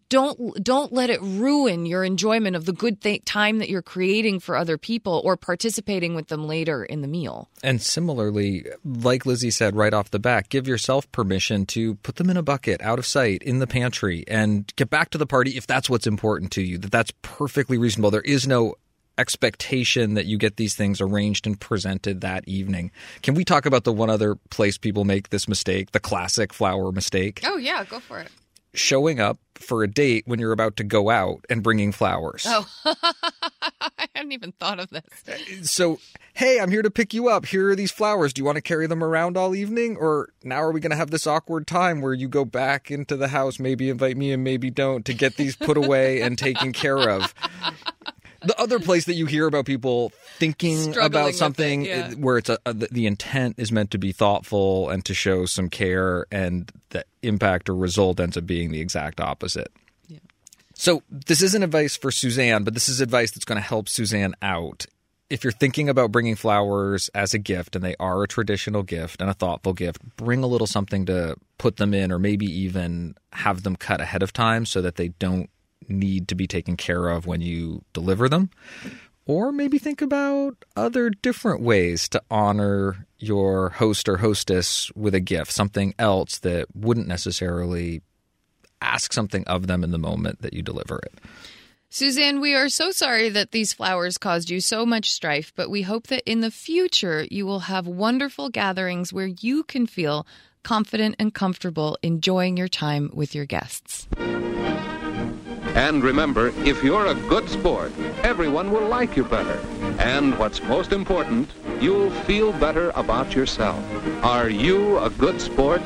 don't 0.10 0.64
don't 0.64 0.94
let 0.94 1.10
it 1.10 1.22
ruin 1.22 1.86
your 1.86 2.04
enjoyment 2.04 2.56
of 2.56 2.66
the 2.66 2.74
good 2.74 3.02
th- 3.02 3.24
time 3.26 3.60
that 3.60 3.70
you're 3.70 3.82
creating 3.82 4.40
for 4.40 4.56
other 4.56 4.78
people 4.78 5.22
or 5.24 5.38
participating 5.38 6.16
with 6.16 6.28
them 6.28 6.46
later 6.48 6.84
in 6.84 7.02
the 7.02 7.08
meal. 7.08 7.50
And 7.64 7.82
similarly, 7.82 8.66
like 8.84 9.26
Lizzie 9.26 9.52
said 9.52 9.76
right 9.76 9.94
off 9.94 10.12
the 10.12 10.20
bat, 10.20 10.50
give 10.50 10.68
yourself 10.68 11.12
permission 11.12 11.66
to 11.68 11.96
put 11.96 12.16
them 12.16 12.30
in 12.30 12.38
a 12.38 12.44
bucket 12.44 12.82
out 12.82 13.00
of 13.00 13.06
sight 13.06 13.44
in 13.44 13.60
the 13.60 13.68
pantry 13.68 14.24
and 14.28 14.72
get 14.76 14.90
back 14.90 15.10
to 15.12 15.18
the 15.18 15.28
party 15.28 15.58
if 15.58 15.68
that's 15.68 15.90
what's 15.90 16.08
important 16.08 16.52
to 16.54 16.62
you. 16.62 16.78
That 16.78 16.92
that's 16.92 17.12
perfectly 17.22 17.78
reasonable. 17.78 18.12
There 18.12 18.22
is 18.22 18.48
no 18.48 18.76
expectation 19.18 20.14
that 20.16 20.26
you 20.26 20.38
get 20.38 20.58
these 20.58 20.74
things 20.74 21.02
arranged 21.02 21.46
and 21.46 21.60
presented 21.60 22.22
that 22.22 22.48
evening. 22.48 22.92
Can 23.22 23.36
we 23.36 23.44
talk 23.44 23.66
about 23.66 23.84
the 23.84 23.94
one 23.94 24.10
other 24.10 24.36
place 24.50 24.78
people 24.78 25.04
make 25.04 25.30
this 25.30 25.48
mistake, 25.48 25.92
the 25.92 26.00
classic 26.00 26.54
flower 26.54 26.92
mistake? 26.92 27.42
Oh 27.46 27.58
yeah, 27.58 27.84
go 27.84 28.00
for 28.00 28.20
it 28.20 28.32
showing 28.74 29.20
up 29.20 29.40
for 29.56 29.84
a 29.84 29.88
date 29.88 30.24
when 30.26 30.40
you're 30.40 30.52
about 30.52 30.76
to 30.78 30.84
go 30.84 31.10
out 31.10 31.46
and 31.50 31.64
bringing 31.64 31.92
flowers. 31.92 32.46
Oh, 32.48 32.68
I 33.82 34.08
hadn't 34.16 34.32
even 34.32 34.52
thought 34.54 34.80
of 34.80 34.90
this. 34.90 35.04
Uh, 35.28 35.64
so, 35.64 36.00
hey, 36.34 36.60
I'm 36.60 36.72
here 36.72 36.82
to 36.82 36.92
pick 36.92 37.14
you 37.14 37.30
up. 37.30 37.46
Here 37.46 37.70
are 37.70 37.76
these 37.76 37.92
flowers. 37.92 38.34
Do 38.34 38.42
you 38.42 38.46
want 38.46 38.56
to 38.56 38.62
carry 38.62 38.88
them 38.88 39.04
around 39.04 39.38
all 39.38 39.56
evening? 39.56 39.98
Or 39.98 40.30
now 40.44 40.62
are 40.62 40.72
we 40.72 40.80
going 40.80 40.92
to 40.92 40.98
have 40.98 41.12
this 41.12 41.28
awkward 41.28 41.68
time 41.68 42.02
where 42.02 42.14
you 42.14 42.28
go 42.28 42.46
back 42.46 42.90
into 42.90 43.16
the 43.16 43.28
house, 43.28 43.60
maybe 43.60 43.90
invite 43.90 44.18
me 44.18 44.32
and 44.32 44.44
maybe 44.44 44.70
don't, 44.70 45.06
to 45.06 45.14
get 45.14 45.38
these 45.38 45.56
put 45.56 45.78
away 45.78 46.22
and 46.22 46.38
taken 46.38 46.74
care 46.74 47.10
of? 47.10 47.34
The 48.42 48.60
other 48.60 48.80
place 48.80 49.06
that 49.06 49.14
you 49.14 49.26
hear 49.26 49.48
about 49.48 49.66
people 49.66 50.12
thinking 50.38 50.78
Struggling 50.78 51.06
about 51.06 51.34
something 51.36 51.86
it, 51.86 51.88
yeah. 51.88 52.12
where 52.14 52.38
it's 52.38 52.50
a, 52.50 52.58
a, 52.66 52.74
the 52.74 53.06
intent 53.06 53.56
is 53.58 53.72
meant 53.72 53.92
to 53.92 53.98
be 53.98 54.12
thoughtful 54.12 54.90
and 54.90 55.06
to 55.06 55.14
show 55.14 55.46
some 55.46 55.70
care 55.70 56.26
and 56.32 56.72
the 56.90 57.06
impact 57.22 57.70
or 57.70 57.76
result 57.76 58.20
ends 58.20 58.38
up 58.38 58.46
being 58.46 58.72
the 58.72 58.82
exact 58.82 59.22
opposite 59.22 59.72
yeah. 60.08 60.20
so 60.74 61.04
this 61.10 61.42
isn't 61.42 61.64
advice 61.64 61.96
for 61.96 62.12
suzanne 62.12 62.64
but 62.64 62.74
this 62.74 62.90
is 62.90 63.00
advice 63.00 63.32
that's 63.32 63.46
going 63.46 63.62
to 63.62 63.68
help 63.68 63.88
suzanne 63.88 64.36
out 64.42 64.86
if 65.30 65.46
you're 65.46 65.54
thinking 65.54 65.88
about 65.88 66.12
bringing 66.12 66.36
flowers 66.36 67.10
as 67.16 67.34
a 67.34 67.40
gift 67.40 67.76
and 67.76 67.86
they 67.86 67.96
are 68.00 68.24
a 68.24 68.28
traditional 68.28 68.84
gift 68.84 69.22
and 69.22 69.30
a 69.30 69.34
thoughtful 69.34 69.74
gift 69.74 70.02
bring 70.18 70.44
a 70.44 70.48
little 70.48 70.68
something 70.68 71.06
to 71.06 71.36
put 71.58 71.78
them 71.78 71.94
in 71.94 72.12
or 72.12 72.20
maybe 72.20 72.46
even 72.46 73.16
have 73.34 73.64
them 73.64 73.76
cut 73.76 74.02
ahead 74.02 74.24
of 74.24 74.34
time 74.34 74.66
so 74.66 74.82
that 74.82 74.96
they 74.96 75.10
don't 75.10 75.50
need 75.88 76.28
to 76.30 76.36
be 76.36 76.48
taken 76.48 76.78
care 76.78 77.10
of 77.10 77.26
when 77.26 77.42
you 77.42 77.84
deliver 77.94 78.30
them. 78.30 78.50
Or 79.26 79.52
maybe 79.52 79.78
think 79.78 80.02
about 80.02 80.66
other 80.76 81.10
different 81.10 81.62
ways 81.62 82.10
to 82.10 82.22
honor 82.32 83.06
your 83.20 83.70
host 83.70 84.10
or 84.10 84.18
hostess 84.18 84.92
with 84.96 85.14
a 85.14 85.20
gift, 85.20 85.52
something 85.52 85.94
else 86.00 86.40
that 86.40 86.68
wouldn't 86.76 87.08
necessarily 87.08 88.02
ask 88.82 89.14
something 89.14 89.46
of 89.46 89.68
them 89.68 89.84
in 89.84 89.92
the 89.92 90.00
moment 90.00 90.42
that 90.42 90.54
you 90.54 90.62
deliver 90.62 91.00
it. 91.00 91.14
Suzanne, 91.94 92.40
we 92.40 92.56
are 92.56 92.70
so 92.70 92.92
sorry 92.92 93.30
that 93.30 93.52
these 93.52 93.74
flowers 93.74 94.18
caused 94.18 94.50
you 94.50 94.62
so 94.62 94.86
much 94.86 95.12
strife, 95.12 95.52
but 95.56 95.70
we 95.70 95.82
hope 95.82 96.08
that 96.08 96.24
in 96.26 96.40
the 96.40 96.50
future 96.50 97.28
you 97.30 97.46
will 97.46 97.60
have 97.60 97.86
wonderful 97.86 98.50
gatherings 98.50 99.12
where 99.12 99.28
you 99.28 99.64
can 99.64 99.86
feel 99.86 100.26
confident 100.64 101.16
and 101.20 101.34
comfortable 101.34 101.98
enjoying 102.02 102.56
your 102.56 102.70
time 102.70 103.12
with 103.14 103.36
your 103.36 103.46
guests. 103.46 104.08
And 105.76 106.04
remember, 106.04 106.48
if 106.66 106.84
you're 106.84 107.08
a 107.08 107.16
good 107.16 107.48
sport, 107.48 107.94
everyone 108.24 108.72
will 108.72 108.88
like 108.88 109.16
you 109.16 109.24
better. 109.24 109.60
And 110.00 110.38
what's 110.38 110.62
most 110.64 110.92
important, 110.92 111.50
you'll 111.80 112.12
feel 112.12 112.52
better 112.54 112.92
about 112.92 113.34
yourself. 113.34 113.82
Are 114.24 114.50
you 114.50 115.00
a 115.00 115.10
good 115.10 115.40
sport? 115.40 115.82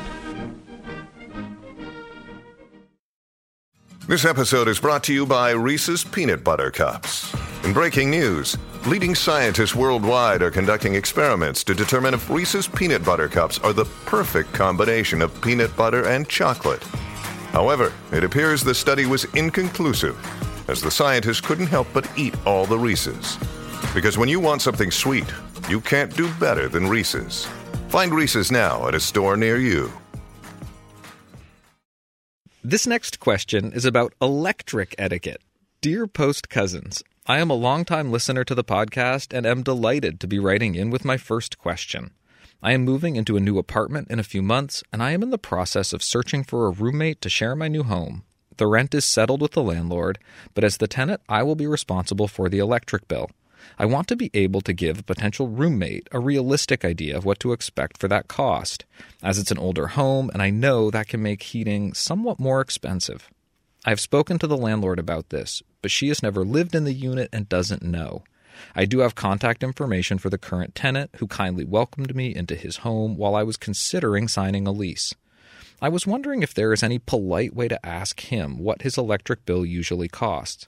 This 4.08 4.24
episode 4.24 4.68
is 4.68 4.80
brought 4.80 5.04
to 5.04 5.14
you 5.14 5.24
by 5.24 5.50
Reese's 5.50 6.02
Peanut 6.02 6.42
Butter 6.42 6.70
Cups. 6.70 7.34
In 7.64 7.72
breaking 7.72 8.10
news, 8.10 8.56
leading 8.86 9.14
scientists 9.14 9.74
worldwide 9.74 10.42
are 10.42 10.50
conducting 10.50 10.94
experiments 10.94 11.64
to 11.64 11.74
determine 11.74 12.14
if 12.14 12.30
Reese's 12.30 12.68
Peanut 12.68 13.04
Butter 13.04 13.28
Cups 13.28 13.58
are 13.58 13.72
the 13.72 13.84
perfect 14.04 14.52
combination 14.52 15.22
of 15.22 15.40
peanut 15.42 15.74
butter 15.76 16.06
and 16.06 16.28
chocolate. 16.28 16.84
However, 17.56 17.90
it 18.12 18.22
appears 18.22 18.62
the 18.62 18.74
study 18.74 19.06
was 19.06 19.24
inconclusive, 19.32 20.14
as 20.68 20.82
the 20.82 20.90
scientists 20.90 21.40
couldn't 21.40 21.68
help 21.68 21.88
but 21.94 22.06
eat 22.14 22.34
all 22.46 22.66
the 22.66 22.78
Reese's. 22.78 23.38
Because 23.94 24.18
when 24.18 24.28
you 24.28 24.40
want 24.40 24.60
something 24.60 24.90
sweet, 24.90 25.24
you 25.66 25.80
can't 25.80 26.14
do 26.14 26.30
better 26.34 26.68
than 26.68 26.86
Reese's. 26.86 27.46
Find 27.88 28.12
Reese's 28.12 28.52
now 28.52 28.86
at 28.88 28.94
a 28.94 29.00
store 29.00 29.38
near 29.38 29.56
you. 29.56 29.90
This 32.62 32.86
next 32.86 33.20
question 33.20 33.72
is 33.72 33.86
about 33.86 34.12
electric 34.20 34.94
etiquette. 34.98 35.40
Dear 35.80 36.06
Post 36.06 36.50
Cousins, 36.50 37.02
I 37.26 37.38
am 37.38 37.48
a 37.48 37.54
longtime 37.54 38.12
listener 38.12 38.44
to 38.44 38.54
the 38.54 38.64
podcast 38.64 39.34
and 39.34 39.46
am 39.46 39.62
delighted 39.62 40.20
to 40.20 40.26
be 40.26 40.38
writing 40.38 40.74
in 40.74 40.90
with 40.90 41.06
my 41.06 41.16
first 41.16 41.56
question. 41.56 42.10
I 42.62 42.72
am 42.72 42.84
moving 42.84 43.16
into 43.16 43.36
a 43.36 43.40
new 43.40 43.58
apartment 43.58 44.10
in 44.10 44.18
a 44.18 44.24
few 44.24 44.42
months, 44.42 44.82
and 44.92 45.02
I 45.02 45.12
am 45.12 45.22
in 45.22 45.30
the 45.30 45.38
process 45.38 45.92
of 45.92 46.02
searching 46.02 46.42
for 46.42 46.66
a 46.66 46.70
roommate 46.70 47.20
to 47.20 47.28
share 47.28 47.54
my 47.54 47.68
new 47.68 47.82
home. 47.82 48.24
The 48.56 48.66
rent 48.66 48.94
is 48.94 49.04
settled 49.04 49.42
with 49.42 49.52
the 49.52 49.62
landlord, 49.62 50.18
but 50.54 50.64
as 50.64 50.78
the 50.78 50.88
tenant, 50.88 51.20
I 51.28 51.42
will 51.42 51.54
be 51.54 51.66
responsible 51.66 52.28
for 52.28 52.48
the 52.48 52.58
electric 52.58 53.08
bill. 53.08 53.30
I 53.78 53.84
want 53.84 54.08
to 54.08 54.16
be 54.16 54.30
able 54.32 54.62
to 54.62 54.72
give 54.72 54.98
a 54.98 55.02
potential 55.02 55.48
roommate 55.48 56.08
a 56.12 56.18
realistic 56.18 56.84
idea 56.84 57.16
of 57.16 57.24
what 57.24 57.40
to 57.40 57.52
expect 57.52 57.98
for 57.98 58.08
that 58.08 58.28
cost, 58.28 58.84
as 59.22 59.38
it's 59.38 59.50
an 59.50 59.58
older 59.58 59.88
home 59.88 60.30
and 60.32 60.40
I 60.40 60.50
know 60.50 60.90
that 60.90 61.08
can 61.08 61.22
make 61.22 61.42
heating 61.42 61.92
somewhat 61.92 62.40
more 62.40 62.60
expensive. 62.60 63.28
I 63.84 63.90
have 63.90 64.00
spoken 64.00 64.38
to 64.38 64.46
the 64.46 64.56
landlord 64.56 64.98
about 64.98 65.28
this, 65.28 65.62
but 65.82 65.90
she 65.90 66.08
has 66.08 66.22
never 66.22 66.44
lived 66.44 66.74
in 66.74 66.84
the 66.84 66.92
unit 66.92 67.28
and 67.32 67.48
doesn't 67.48 67.82
know. 67.82 68.24
I 68.74 68.84
do 68.84 69.00
have 69.00 69.14
contact 69.14 69.62
information 69.62 70.18
for 70.18 70.30
the 70.30 70.38
current 70.38 70.74
tenant 70.74 71.10
who 71.16 71.26
kindly 71.26 71.64
welcomed 71.64 72.14
me 72.14 72.34
into 72.34 72.54
his 72.54 72.78
home 72.78 73.16
while 73.16 73.34
I 73.34 73.42
was 73.42 73.56
considering 73.56 74.28
signing 74.28 74.66
a 74.66 74.72
lease. 74.72 75.14
I 75.80 75.88
was 75.88 76.06
wondering 76.06 76.42
if 76.42 76.54
there 76.54 76.72
is 76.72 76.82
any 76.82 76.98
polite 76.98 77.54
way 77.54 77.68
to 77.68 77.86
ask 77.86 78.20
him 78.20 78.58
what 78.58 78.82
his 78.82 78.96
electric 78.96 79.44
bill 79.44 79.66
usually 79.66 80.08
costs. 80.08 80.66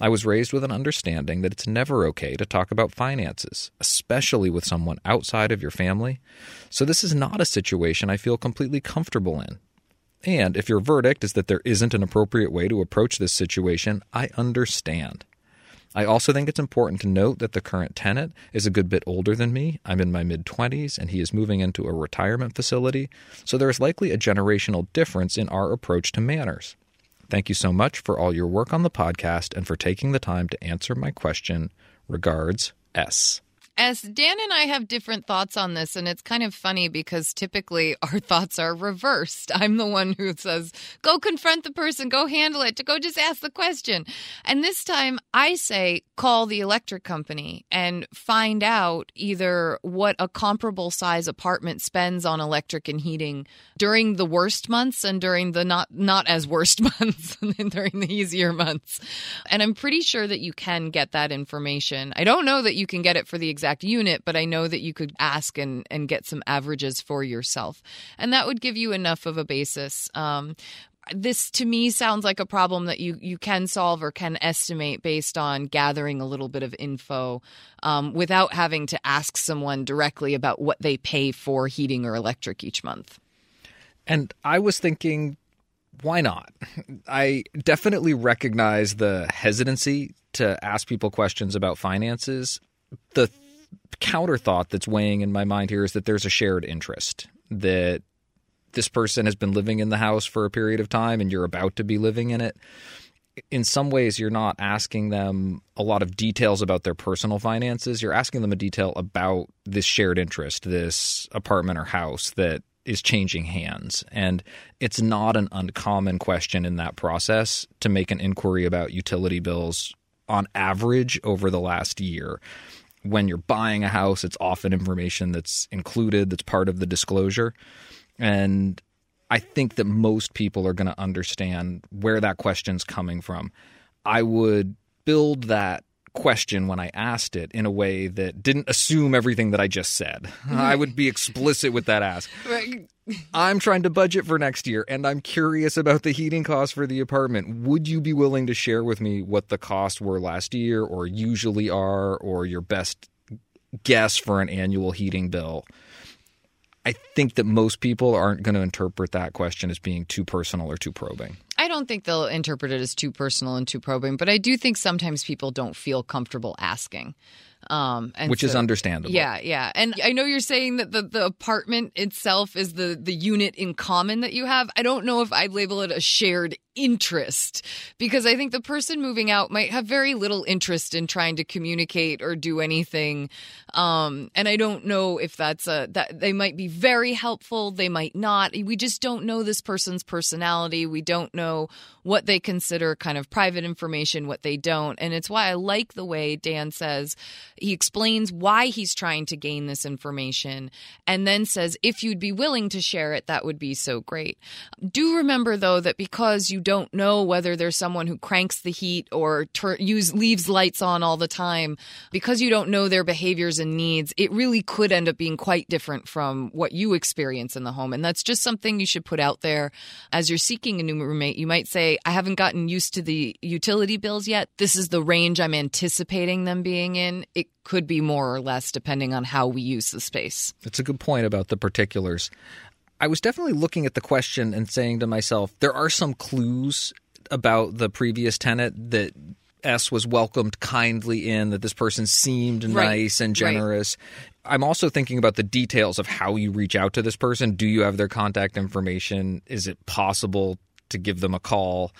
I 0.00 0.08
was 0.08 0.26
raised 0.26 0.52
with 0.52 0.64
an 0.64 0.72
understanding 0.72 1.42
that 1.42 1.52
it's 1.52 1.66
never 1.66 2.04
okay 2.06 2.34
to 2.36 2.44
talk 2.44 2.70
about 2.70 2.94
finances, 2.94 3.70
especially 3.80 4.50
with 4.50 4.64
someone 4.64 4.98
outside 5.04 5.52
of 5.52 5.62
your 5.62 5.70
family, 5.70 6.20
so 6.70 6.84
this 6.84 7.04
is 7.04 7.14
not 7.14 7.40
a 7.40 7.46
situation 7.46 8.10
I 8.10 8.16
feel 8.16 8.36
completely 8.36 8.80
comfortable 8.80 9.40
in. 9.40 9.58
And 10.24 10.56
if 10.56 10.68
your 10.68 10.80
verdict 10.80 11.24
is 11.24 11.32
that 11.34 11.46
there 11.46 11.62
isn't 11.64 11.94
an 11.94 12.02
appropriate 12.02 12.52
way 12.52 12.68
to 12.68 12.80
approach 12.80 13.18
this 13.18 13.32
situation, 13.32 14.02
I 14.12 14.28
understand. 14.36 15.24
I 15.94 16.04
also 16.04 16.32
think 16.32 16.48
it's 16.48 16.58
important 16.58 17.00
to 17.02 17.08
note 17.08 17.38
that 17.38 17.52
the 17.52 17.60
current 17.60 17.94
tenant 17.94 18.32
is 18.52 18.66
a 18.66 18.70
good 18.70 18.88
bit 18.88 19.02
older 19.06 19.36
than 19.36 19.52
me. 19.52 19.80
I'm 19.84 20.00
in 20.00 20.10
my 20.10 20.24
mid 20.24 20.46
20s 20.46 20.98
and 20.98 21.10
he 21.10 21.20
is 21.20 21.34
moving 21.34 21.60
into 21.60 21.84
a 21.84 21.92
retirement 21.92 22.54
facility, 22.54 23.10
so 23.44 23.58
there 23.58 23.70
is 23.70 23.80
likely 23.80 24.10
a 24.10 24.18
generational 24.18 24.86
difference 24.92 25.36
in 25.36 25.48
our 25.50 25.72
approach 25.72 26.12
to 26.12 26.20
manners. 26.20 26.76
Thank 27.28 27.48
you 27.48 27.54
so 27.54 27.72
much 27.72 28.00
for 28.00 28.18
all 28.18 28.34
your 28.34 28.46
work 28.46 28.72
on 28.72 28.82
the 28.82 28.90
podcast 28.90 29.56
and 29.56 29.66
for 29.66 29.76
taking 29.76 30.12
the 30.12 30.18
time 30.18 30.48
to 30.48 30.64
answer 30.64 30.94
my 30.94 31.10
question. 31.10 31.70
Regards, 32.08 32.72
S. 32.94 33.40
As 33.76 34.02
Dan 34.02 34.36
and 34.40 34.52
I 34.52 34.62
have 34.62 34.86
different 34.86 35.26
thoughts 35.26 35.56
on 35.56 35.74
this, 35.74 35.96
and 35.96 36.06
it's 36.06 36.22
kind 36.22 36.42
of 36.42 36.54
funny 36.54 36.88
because 36.88 37.32
typically 37.32 37.96
our 38.02 38.18
thoughts 38.18 38.58
are 38.58 38.74
reversed. 38.74 39.50
I'm 39.54 39.76
the 39.76 39.86
one 39.86 40.14
who 40.18 40.34
says, 40.36 40.72
go 41.00 41.18
confront 41.18 41.64
the 41.64 41.72
person, 41.72 42.08
go 42.08 42.26
handle 42.26 42.62
it, 42.62 42.76
to 42.76 42.82
go 42.82 42.98
just 42.98 43.18
ask 43.18 43.40
the 43.40 43.50
question. 43.50 44.04
And 44.44 44.62
this 44.62 44.84
time 44.84 45.18
I 45.32 45.54
say, 45.54 46.02
call 46.16 46.46
the 46.46 46.60
electric 46.60 47.02
company 47.02 47.64
and 47.70 48.06
find 48.12 48.62
out 48.62 49.10
either 49.14 49.78
what 49.82 50.16
a 50.18 50.28
comparable 50.28 50.90
size 50.90 51.26
apartment 51.26 51.80
spends 51.80 52.26
on 52.26 52.40
electric 52.40 52.88
and 52.88 53.00
heating 53.00 53.46
during 53.78 54.16
the 54.16 54.26
worst 54.26 54.68
months 54.68 55.02
and 55.02 55.20
during 55.20 55.52
the 55.52 55.64
not 55.64 55.88
not 55.90 56.28
as 56.28 56.46
worst 56.46 56.80
months 57.00 57.36
and 57.40 57.70
during 57.70 58.00
the 58.00 58.12
easier 58.12 58.52
months. 58.52 59.00
And 59.50 59.62
I'm 59.62 59.74
pretty 59.74 60.00
sure 60.00 60.26
that 60.26 60.40
you 60.40 60.52
can 60.52 60.90
get 60.90 61.12
that 61.12 61.32
information. 61.32 62.12
I 62.14 62.24
don't 62.24 62.44
know 62.44 62.62
that 62.62 62.74
you 62.74 62.86
can 62.86 63.02
get 63.02 63.16
it 63.16 63.26
for 63.26 63.38
the 63.38 63.48
exact 63.62 63.84
unit, 63.84 64.24
but 64.24 64.34
I 64.34 64.44
know 64.44 64.66
that 64.66 64.80
you 64.80 64.92
could 64.92 65.12
ask 65.20 65.56
and, 65.56 65.86
and 65.88 66.08
get 66.08 66.26
some 66.26 66.42
averages 66.48 67.00
for 67.00 67.22
yourself. 67.22 67.80
And 68.18 68.32
that 68.32 68.48
would 68.48 68.60
give 68.60 68.76
you 68.76 68.90
enough 68.90 69.24
of 69.24 69.38
a 69.38 69.44
basis. 69.44 70.08
Um, 70.14 70.56
this 71.14 71.48
to 71.52 71.64
me 71.64 71.90
sounds 71.90 72.24
like 72.24 72.40
a 72.40 72.46
problem 72.46 72.86
that 72.86 72.98
you 72.98 73.18
you 73.20 73.38
can 73.38 73.68
solve 73.68 74.02
or 74.02 74.10
can 74.10 74.36
estimate 74.40 75.02
based 75.02 75.38
on 75.38 75.66
gathering 75.66 76.20
a 76.20 76.26
little 76.26 76.48
bit 76.48 76.64
of 76.64 76.74
info 76.78 77.40
um, 77.84 78.12
without 78.14 78.52
having 78.52 78.86
to 78.86 78.98
ask 79.04 79.36
someone 79.36 79.84
directly 79.84 80.34
about 80.34 80.60
what 80.60 80.78
they 80.80 80.96
pay 80.96 81.30
for 81.30 81.68
heating 81.68 82.04
or 82.04 82.16
electric 82.16 82.64
each 82.64 82.82
month. 82.82 83.20
And 84.08 84.34
I 84.44 84.58
was 84.58 84.80
thinking, 84.80 85.36
why 86.02 86.20
not? 86.20 86.52
I 87.08 87.44
definitely 87.58 88.14
recognize 88.14 88.96
the 88.96 89.28
hesitancy 89.32 90.14
to 90.34 90.58
ask 90.64 90.88
people 90.88 91.12
questions 91.12 91.54
about 91.54 91.78
finances. 91.78 92.60
The 93.14 93.28
counter 94.12 94.36
thought 94.36 94.68
that's 94.68 94.86
weighing 94.86 95.22
in 95.22 95.32
my 95.32 95.42
mind 95.44 95.70
here 95.70 95.84
is 95.84 95.94
that 95.94 96.04
there's 96.04 96.26
a 96.26 96.30
shared 96.30 96.66
interest 96.66 97.28
that 97.50 98.02
this 98.72 98.86
person 98.86 99.24
has 99.24 99.34
been 99.34 99.52
living 99.52 99.78
in 99.78 99.88
the 99.88 99.96
house 99.96 100.26
for 100.26 100.44
a 100.44 100.50
period 100.50 100.80
of 100.80 100.88
time 100.90 101.18
and 101.18 101.32
you're 101.32 101.44
about 101.44 101.76
to 101.76 101.82
be 101.82 101.96
living 101.96 102.28
in 102.28 102.42
it, 102.42 102.54
in 103.50 103.64
some 103.64 103.88
ways 103.88 104.18
you're 104.18 104.28
not 104.28 104.54
asking 104.58 105.08
them 105.08 105.62
a 105.78 105.82
lot 105.82 106.02
of 106.02 106.14
details 106.14 106.60
about 106.60 106.82
their 106.82 106.94
personal 106.94 107.38
finances. 107.38 108.02
You're 108.02 108.12
asking 108.12 108.42
them 108.42 108.52
a 108.52 108.56
detail 108.56 108.92
about 108.96 109.46
this 109.64 109.86
shared 109.86 110.18
interest, 110.18 110.64
this 110.64 111.26
apartment 111.32 111.78
or 111.78 111.84
house 111.84 112.32
that 112.32 112.62
is 112.84 113.00
changing 113.00 113.46
hands. 113.46 114.04
And 114.12 114.42
it's 114.78 115.00
not 115.00 115.38
an 115.38 115.48
uncommon 115.52 116.18
question 116.18 116.66
in 116.66 116.76
that 116.76 116.96
process 116.96 117.66
to 117.80 117.88
make 117.88 118.10
an 118.10 118.20
inquiry 118.20 118.66
about 118.66 118.92
utility 118.92 119.40
bills 119.40 119.94
on 120.28 120.48
average 120.54 121.18
over 121.24 121.50
the 121.50 121.60
last 121.60 121.98
year. 121.98 122.40
When 123.02 123.28
you're 123.28 123.38
buying 123.38 123.84
a 123.84 123.88
house, 123.88 124.24
it's 124.24 124.36
often 124.40 124.72
information 124.72 125.32
that's 125.32 125.66
included, 125.70 126.30
that's 126.30 126.42
part 126.42 126.68
of 126.68 126.78
the 126.78 126.86
disclosure. 126.86 127.52
And 128.18 128.80
I 129.30 129.38
think 129.38 129.76
that 129.76 129.84
most 129.84 130.34
people 130.34 130.66
are 130.66 130.74
going 130.74 130.86
to 130.86 131.00
understand 131.00 131.84
where 131.90 132.20
that 132.20 132.36
question's 132.36 132.84
coming 132.84 133.20
from. 133.20 133.50
I 134.04 134.22
would 134.22 134.76
build 135.04 135.44
that 135.44 135.84
question 136.14 136.66
when 136.66 136.78
I 136.78 136.90
asked 136.92 137.36
it 137.36 137.50
in 137.52 137.66
a 137.66 137.70
way 137.70 138.06
that 138.06 138.42
didn't 138.42 138.68
assume 138.68 139.14
everything 139.14 139.50
that 139.50 139.60
I 139.60 139.68
just 139.68 139.94
said. 139.94 140.28
I 140.50 140.74
would 140.76 140.94
be 140.94 141.08
explicit 141.08 141.72
with 141.72 141.86
that 141.86 142.02
ask. 142.02 142.28
I'm 143.34 143.58
trying 143.58 143.82
to 143.82 143.90
budget 143.90 144.26
for 144.26 144.38
next 144.38 144.66
year 144.66 144.84
and 144.88 145.06
I'm 145.06 145.20
curious 145.20 145.76
about 145.76 146.02
the 146.02 146.12
heating 146.12 146.44
costs 146.44 146.74
for 146.74 146.86
the 146.86 147.00
apartment. 147.00 147.66
Would 147.66 147.88
you 147.88 148.00
be 148.00 148.12
willing 148.12 148.46
to 148.46 148.54
share 148.54 148.84
with 148.84 149.00
me 149.00 149.22
what 149.22 149.48
the 149.48 149.58
costs 149.58 150.00
were 150.00 150.20
last 150.20 150.54
year 150.54 150.84
or 150.84 151.06
usually 151.06 151.68
are 151.68 152.16
or 152.16 152.46
your 152.46 152.60
best 152.60 153.08
guess 153.82 154.16
for 154.16 154.40
an 154.40 154.48
annual 154.48 154.92
heating 154.92 155.30
bill? 155.30 155.64
I 156.84 156.94
think 157.14 157.34
that 157.34 157.44
most 157.44 157.80
people 157.80 158.14
aren't 158.14 158.42
going 158.42 158.56
to 158.56 158.60
interpret 158.60 159.12
that 159.12 159.32
question 159.34 159.70
as 159.70 159.78
being 159.78 160.04
too 160.04 160.24
personal 160.24 160.66
or 160.66 160.76
too 160.76 160.92
probing. 160.92 161.36
I 161.56 161.68
don't 161.68 161.86
think 161.86 162.04
they'll 162.04 162.26
interpret 162.26 162.72
it 162.72 162.80
as 162.80 162.94
too 162.94 163.12
personal 163.12 163.54
and 163.56 163.68
too 163.68 163.78
probing, 163.78 164.16
but 164.16 164.28
I 164.28 164.38
do 164.38 164.56
think 164.56 164.76
sometimes 164.76 165.22
people 165.22 165.52
don't 165.52 165.76
feel 165.76 166.02
comfortable 166.02 166.56
asking. 166.58 167.14
Um, 167.70 168.12
and 168.16 168.28
Which 168.28 168.40
so, 168.40 168.48
is 168.48 168.56
understandable. 168.56 169.14
Yeah, 169.14 169.38
yeah. 169.40 169.70
And 169.74 169.94
I 170.02 170.12
know 170.12 170.24
you're 170.24 170.40
saying 170.40 170.78
that 170.78 170.90
the, 170.90 171.02
the 171.02 171.24
apartment 171.24 171.92
itself 171.94 172.56
is 172.56 172.72
the, 172.72 172.98
the 173.00 173.14
unit 173.14 173.54
in 173.54 173.74
common 173.74 174.22
that 174.22 174.32
you 174.32 174.46
have. 174.46 174.68
I 174.76 174.82
don't 174.82 175.04
know 175.04 175.22
if 175.22 175.32
I'd 175.32 175.52
label 175.52 175.82
it 175.82 175.92
a 175.92 176.00
shared 176.00 176.56
interest 176.74 177.64
because 177.98 178.26
I 178.26 178.36
think 178.36 178.52
the 178.52 178.60
person 178.60 179.02
moving 179.02 179.30
out 179.30 179.50
might 179.50 179.70
have 179.70 179.84
very 179.84 180.14
little 180.14 180.44
interest 180.46 180.94
in 180.94 181.06
trying 181.06 181.36
to 181.36 181.44
communicate 181.44 182.22
or 182.22 182.34
do 182.34 182.60
anything. 182.60 183.28
Um, 183.74 184.30
and 184.34 184.48
I 184.48 184.56
don't 184.56 184.86
know 184.86 185.18
if 185.18 185.36
that's 185.36 185.66
a 185.66 185.88
that 185.90 186.18
they 186.18 186.32
might 186.32 186.56
be 186.56 186.68
very 186.68 187.12
helpful, 187.12 187.70
they 187.70 187.88
might 187.88 188.14
not. 188.14 188.52
We 188.52 188.76
just 188.76 189.02
don't 189.02 189.24
know 189.24 189.42
this 189.42 189.60
person's 189.60 190.02
personality. 190.02 190.86
We 190.86 191.02
don't 191.02 191.32
know 191.34 191.68
what 192.02 192.26
they 192.26 192.40
consider 192.40 192.96
kind 192.96 193.16
of 193.16 193.30
private 193.30 193.64
information, 193.64 194.26
what 194.26 194.42
they 194.42 194.56
don't. 194.56 194.98
And 195.00 195.12
it's 195.14 195.30
why 195.30 195.48
I 195.48 195.54
like 195.54 195.94
the 195.94 196.04
way 196.04 196.36
Dan 196.36 196.70
says 196.70 197.16
he 197.56 197.72
explains 197.72 198.32
why 198.32 198.66
he's 198.66 198.94
trying 198.94 199.26
to 199.26 199.36
gain 199.36 199.66
this 199.66 199.84
information 199.84 200.70
and 201.06 201.26
then 201.26 201.44
says 201.44 201.76
if 201.82 202.02
you'd 202.02 202.18
be 202.18 202.32
willing 202.32 202.68
to 202.70 202.80
share 202.80 203.12
it, 203.12 203.26
that 203.26 203.44
would 203.44 203.58
be 203.58 203.74
so 203.74 204.00
great. 204.00 204.38
Do 204.86 205.16
remember 205.16 205.56
though 205.56 205.80
that 205.80 205.96
because 205.96 206.50
you 206.50 206.60
don't 206.62 206.92
know 206.94 207.22
whether 207.22 207.56
there's 207.56 207.76
someone 207.76 208.06
who 208.06 208.18
cranks 208.18 208.62
the 208.62 208.70
heat 208.70 209.08
or 209.12 209.46
use 209.78 210.14
leaves 210.14 210.48
lights 210.48 210.82
on 210.82 211.02
all 211.02 211.16
the 211.16 211.28
time. 211.28 211.76
Because 212.10 212.40
you 212.40 212.50
don't 212.50 212.70
know 212.70 212.88
their 212.88 213.04
behaviors 213.04 213.58
and 213.58 213.76
needs 213.76 214.12
it 214.16 214.30
really 214.32 214.62
could 214.62 214.92
end 214.92 215.08
up 215.08 215.16
being 215.16 215.36
quite 215.36 215.68
different 215.68 216.08
from 216.08 216.50
what 216.52 216.72
you 216.72 216.94
experience 216.94 217.56
in 217.56 217.64
the 217.64 217.72
home. 217.72 217.92
And 217.92 218.04
that's 218.04 218.22
just 218.22 218.42
something 218.42 218.80
you 218.80 218.86
should 218.86 219.04
put 219.04 219.20
out 219.20 219.40
there. 219.40 219.70
As 220.12 220.28
you're 220.28 220.38
seeking 220.38 220.80
a 220.80 220.82
new 220.82 221.02
roommate 221.02 221.36
you 221.36 221.46
might 221.46 221.66
say 221.66 221.98
i 222.04 222.10
haven't 222.10 222.36
gotten 222.36 222.68
used 222.68 222.94
to 222.94 223.02
the 223.02 223.36
utility 223.42 223.96
bills 223.96 224.28
yet. 224.28 224.48
This 224.58 224.76
is 224.76 224.88
the 224.88 225.02
range 225.02 225.40
i'm 225.40 225.54
anticipating 225.54 226.44
them 226.44 226.62
being 226.62 226.96
in. 226.96 227.26
It 227.34 227.48
could 227.64 227.86
be 227.86 228.00
more 228.00 228.34
or 228.34 228.40
less 228.40 228.72
depending 228.72 229.14
on 229.14 229.24
how 229.24 229.46
we 229.46 229.62
use 229.62 229.90
the 229.90 230.00
space. 230.00 230.52
It's 230.62 230.78
a 230.78 230.82
good 230.82 231.00
point 231.00 231.26
about 231.26 231.48
the 231.48 231.56
particulars. 231.56 232.30
I 233.02 233.08
was 233.08 233.20
definitely 233.20 233.54
looking 233.54 233.84
at 233.84 233.94
the 233.94 234.00
question 234.00 234.54
and 234.54 234.70
saying 234.70 235.00
to 235.00 235.08
myself, 235.08 235.52
there 235.58 235.72
are 235.72 235.90
some 235.90 236.14
clues 236.14 236.92
about 237.32 237.76
the 237.76 237.90
previous 237.90 238.38
tenant 238.38 238.92
that 238.92 239.12
S 239.64 239.90
was 239.90 240.06
welcomed 240.06 240.60
kindly 240.60 241.28
in, 241.28 241.50
that 241.50 241.62
this 241.62 241.72
person 241.72 242.06
seemed 242.06 242.62
right. 242.62 242.84
nice 242.84 243.20
and 243.20 243.34
generous. 243.34 243.96
Right. 244.44 244.52
I'm 244.54 244.62
also 244.62 244.88
thinking 244.88 245.18
about 245.18 245.34
the 245.34 245.42
details 245.42 245.98
of 245.98 246.06
how 246.06 246.36
you 246.36 246.52
reach 246.52 246.76
out 246.76 246.92
to 246.92 247.02
this 247.02 247.16
person. 247.16 247.56
Do 247.56 247.66
you 247.66 247.82
have 247.82 247.96
their 247.96 248.06
contact 248.06 248.56
information? 248.56 249.42
Is 249.46 249.66
it 249.66 249.84
possible 249.84 250.58
to 250.90 250.98
give 250.98 251.18
them 251.18 251.34
a 251.34 251.40
call? 251.40 251.90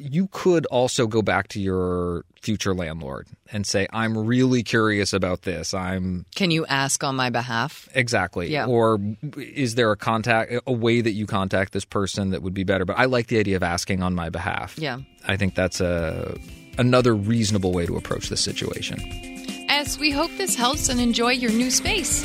You 0.00 0.28
could 0.32 0.66
also 0.66 1.06
go 1.06 1.20
back 1.22 1.48
to 1.48 1.60
your 1.60 2.24
future 2.40 2.74
landlord 2.74 3.28
and 3.52 3.66
say, 3.66 3.86
I'm 3.92 4.16
really 4.16 4.62
curious 4.62 5.12
about 5.12 5.42
this. 5.42 5.74
I'm. 5.74 6.24
Can 6.34 6.50
you 6.50 6.64
ask 6.66 7.04
on 7.04 7.16
my 7.16 7.28
behalf? 7.28 7.88
Exactly. 7.94 8.50
Yeah. 8.50 8.66
Or 8.66 8.98
is 9.36 9.74
there 9.74 9.92
a 9.92 9.96
contact, 9.96 10.52
a 10.66 10.72
way 10.72 11.00
that 11.02 11.12
you 11.12 11.26
contact 11.26 11.72
this 11.72 11.84
person 11.84 12.30
that 12.30 12.42
would 12.42 12.54
be 12.54 12.64
better? 12.64 12.84
But 12.84 12.98
I 12.98 13.04
like 13.04 13.26
the 13.26 13.38
idea 13.38 13.56
of 13.56 13.62
asking 13.62 14.02
on 14.02 14.14
my 14.14 14.30
behalf. 14.30 14.78
Yeah. 14.78 15.00
I 15.28 15.36
think 15.36 15.54
that's 15.54 15.80
a 15.80 16.38
another 16.78 17.14
reasonable 17.14 17.72
way 17.72 17.84
to 17.84 17.96
approach 17.96 18.30
this 18.30 18.40
situation. 18.40 18.98
S, 19.68 19.98
we 19.98 20.10
hope 20.10 20.30
this 20.38 20.54
helps 20.54 20.88
and 20.88 20.98
enjoy 20.98 21.32
your 21.32 21.52
new 21.52 21.70
space. 21.70 22.24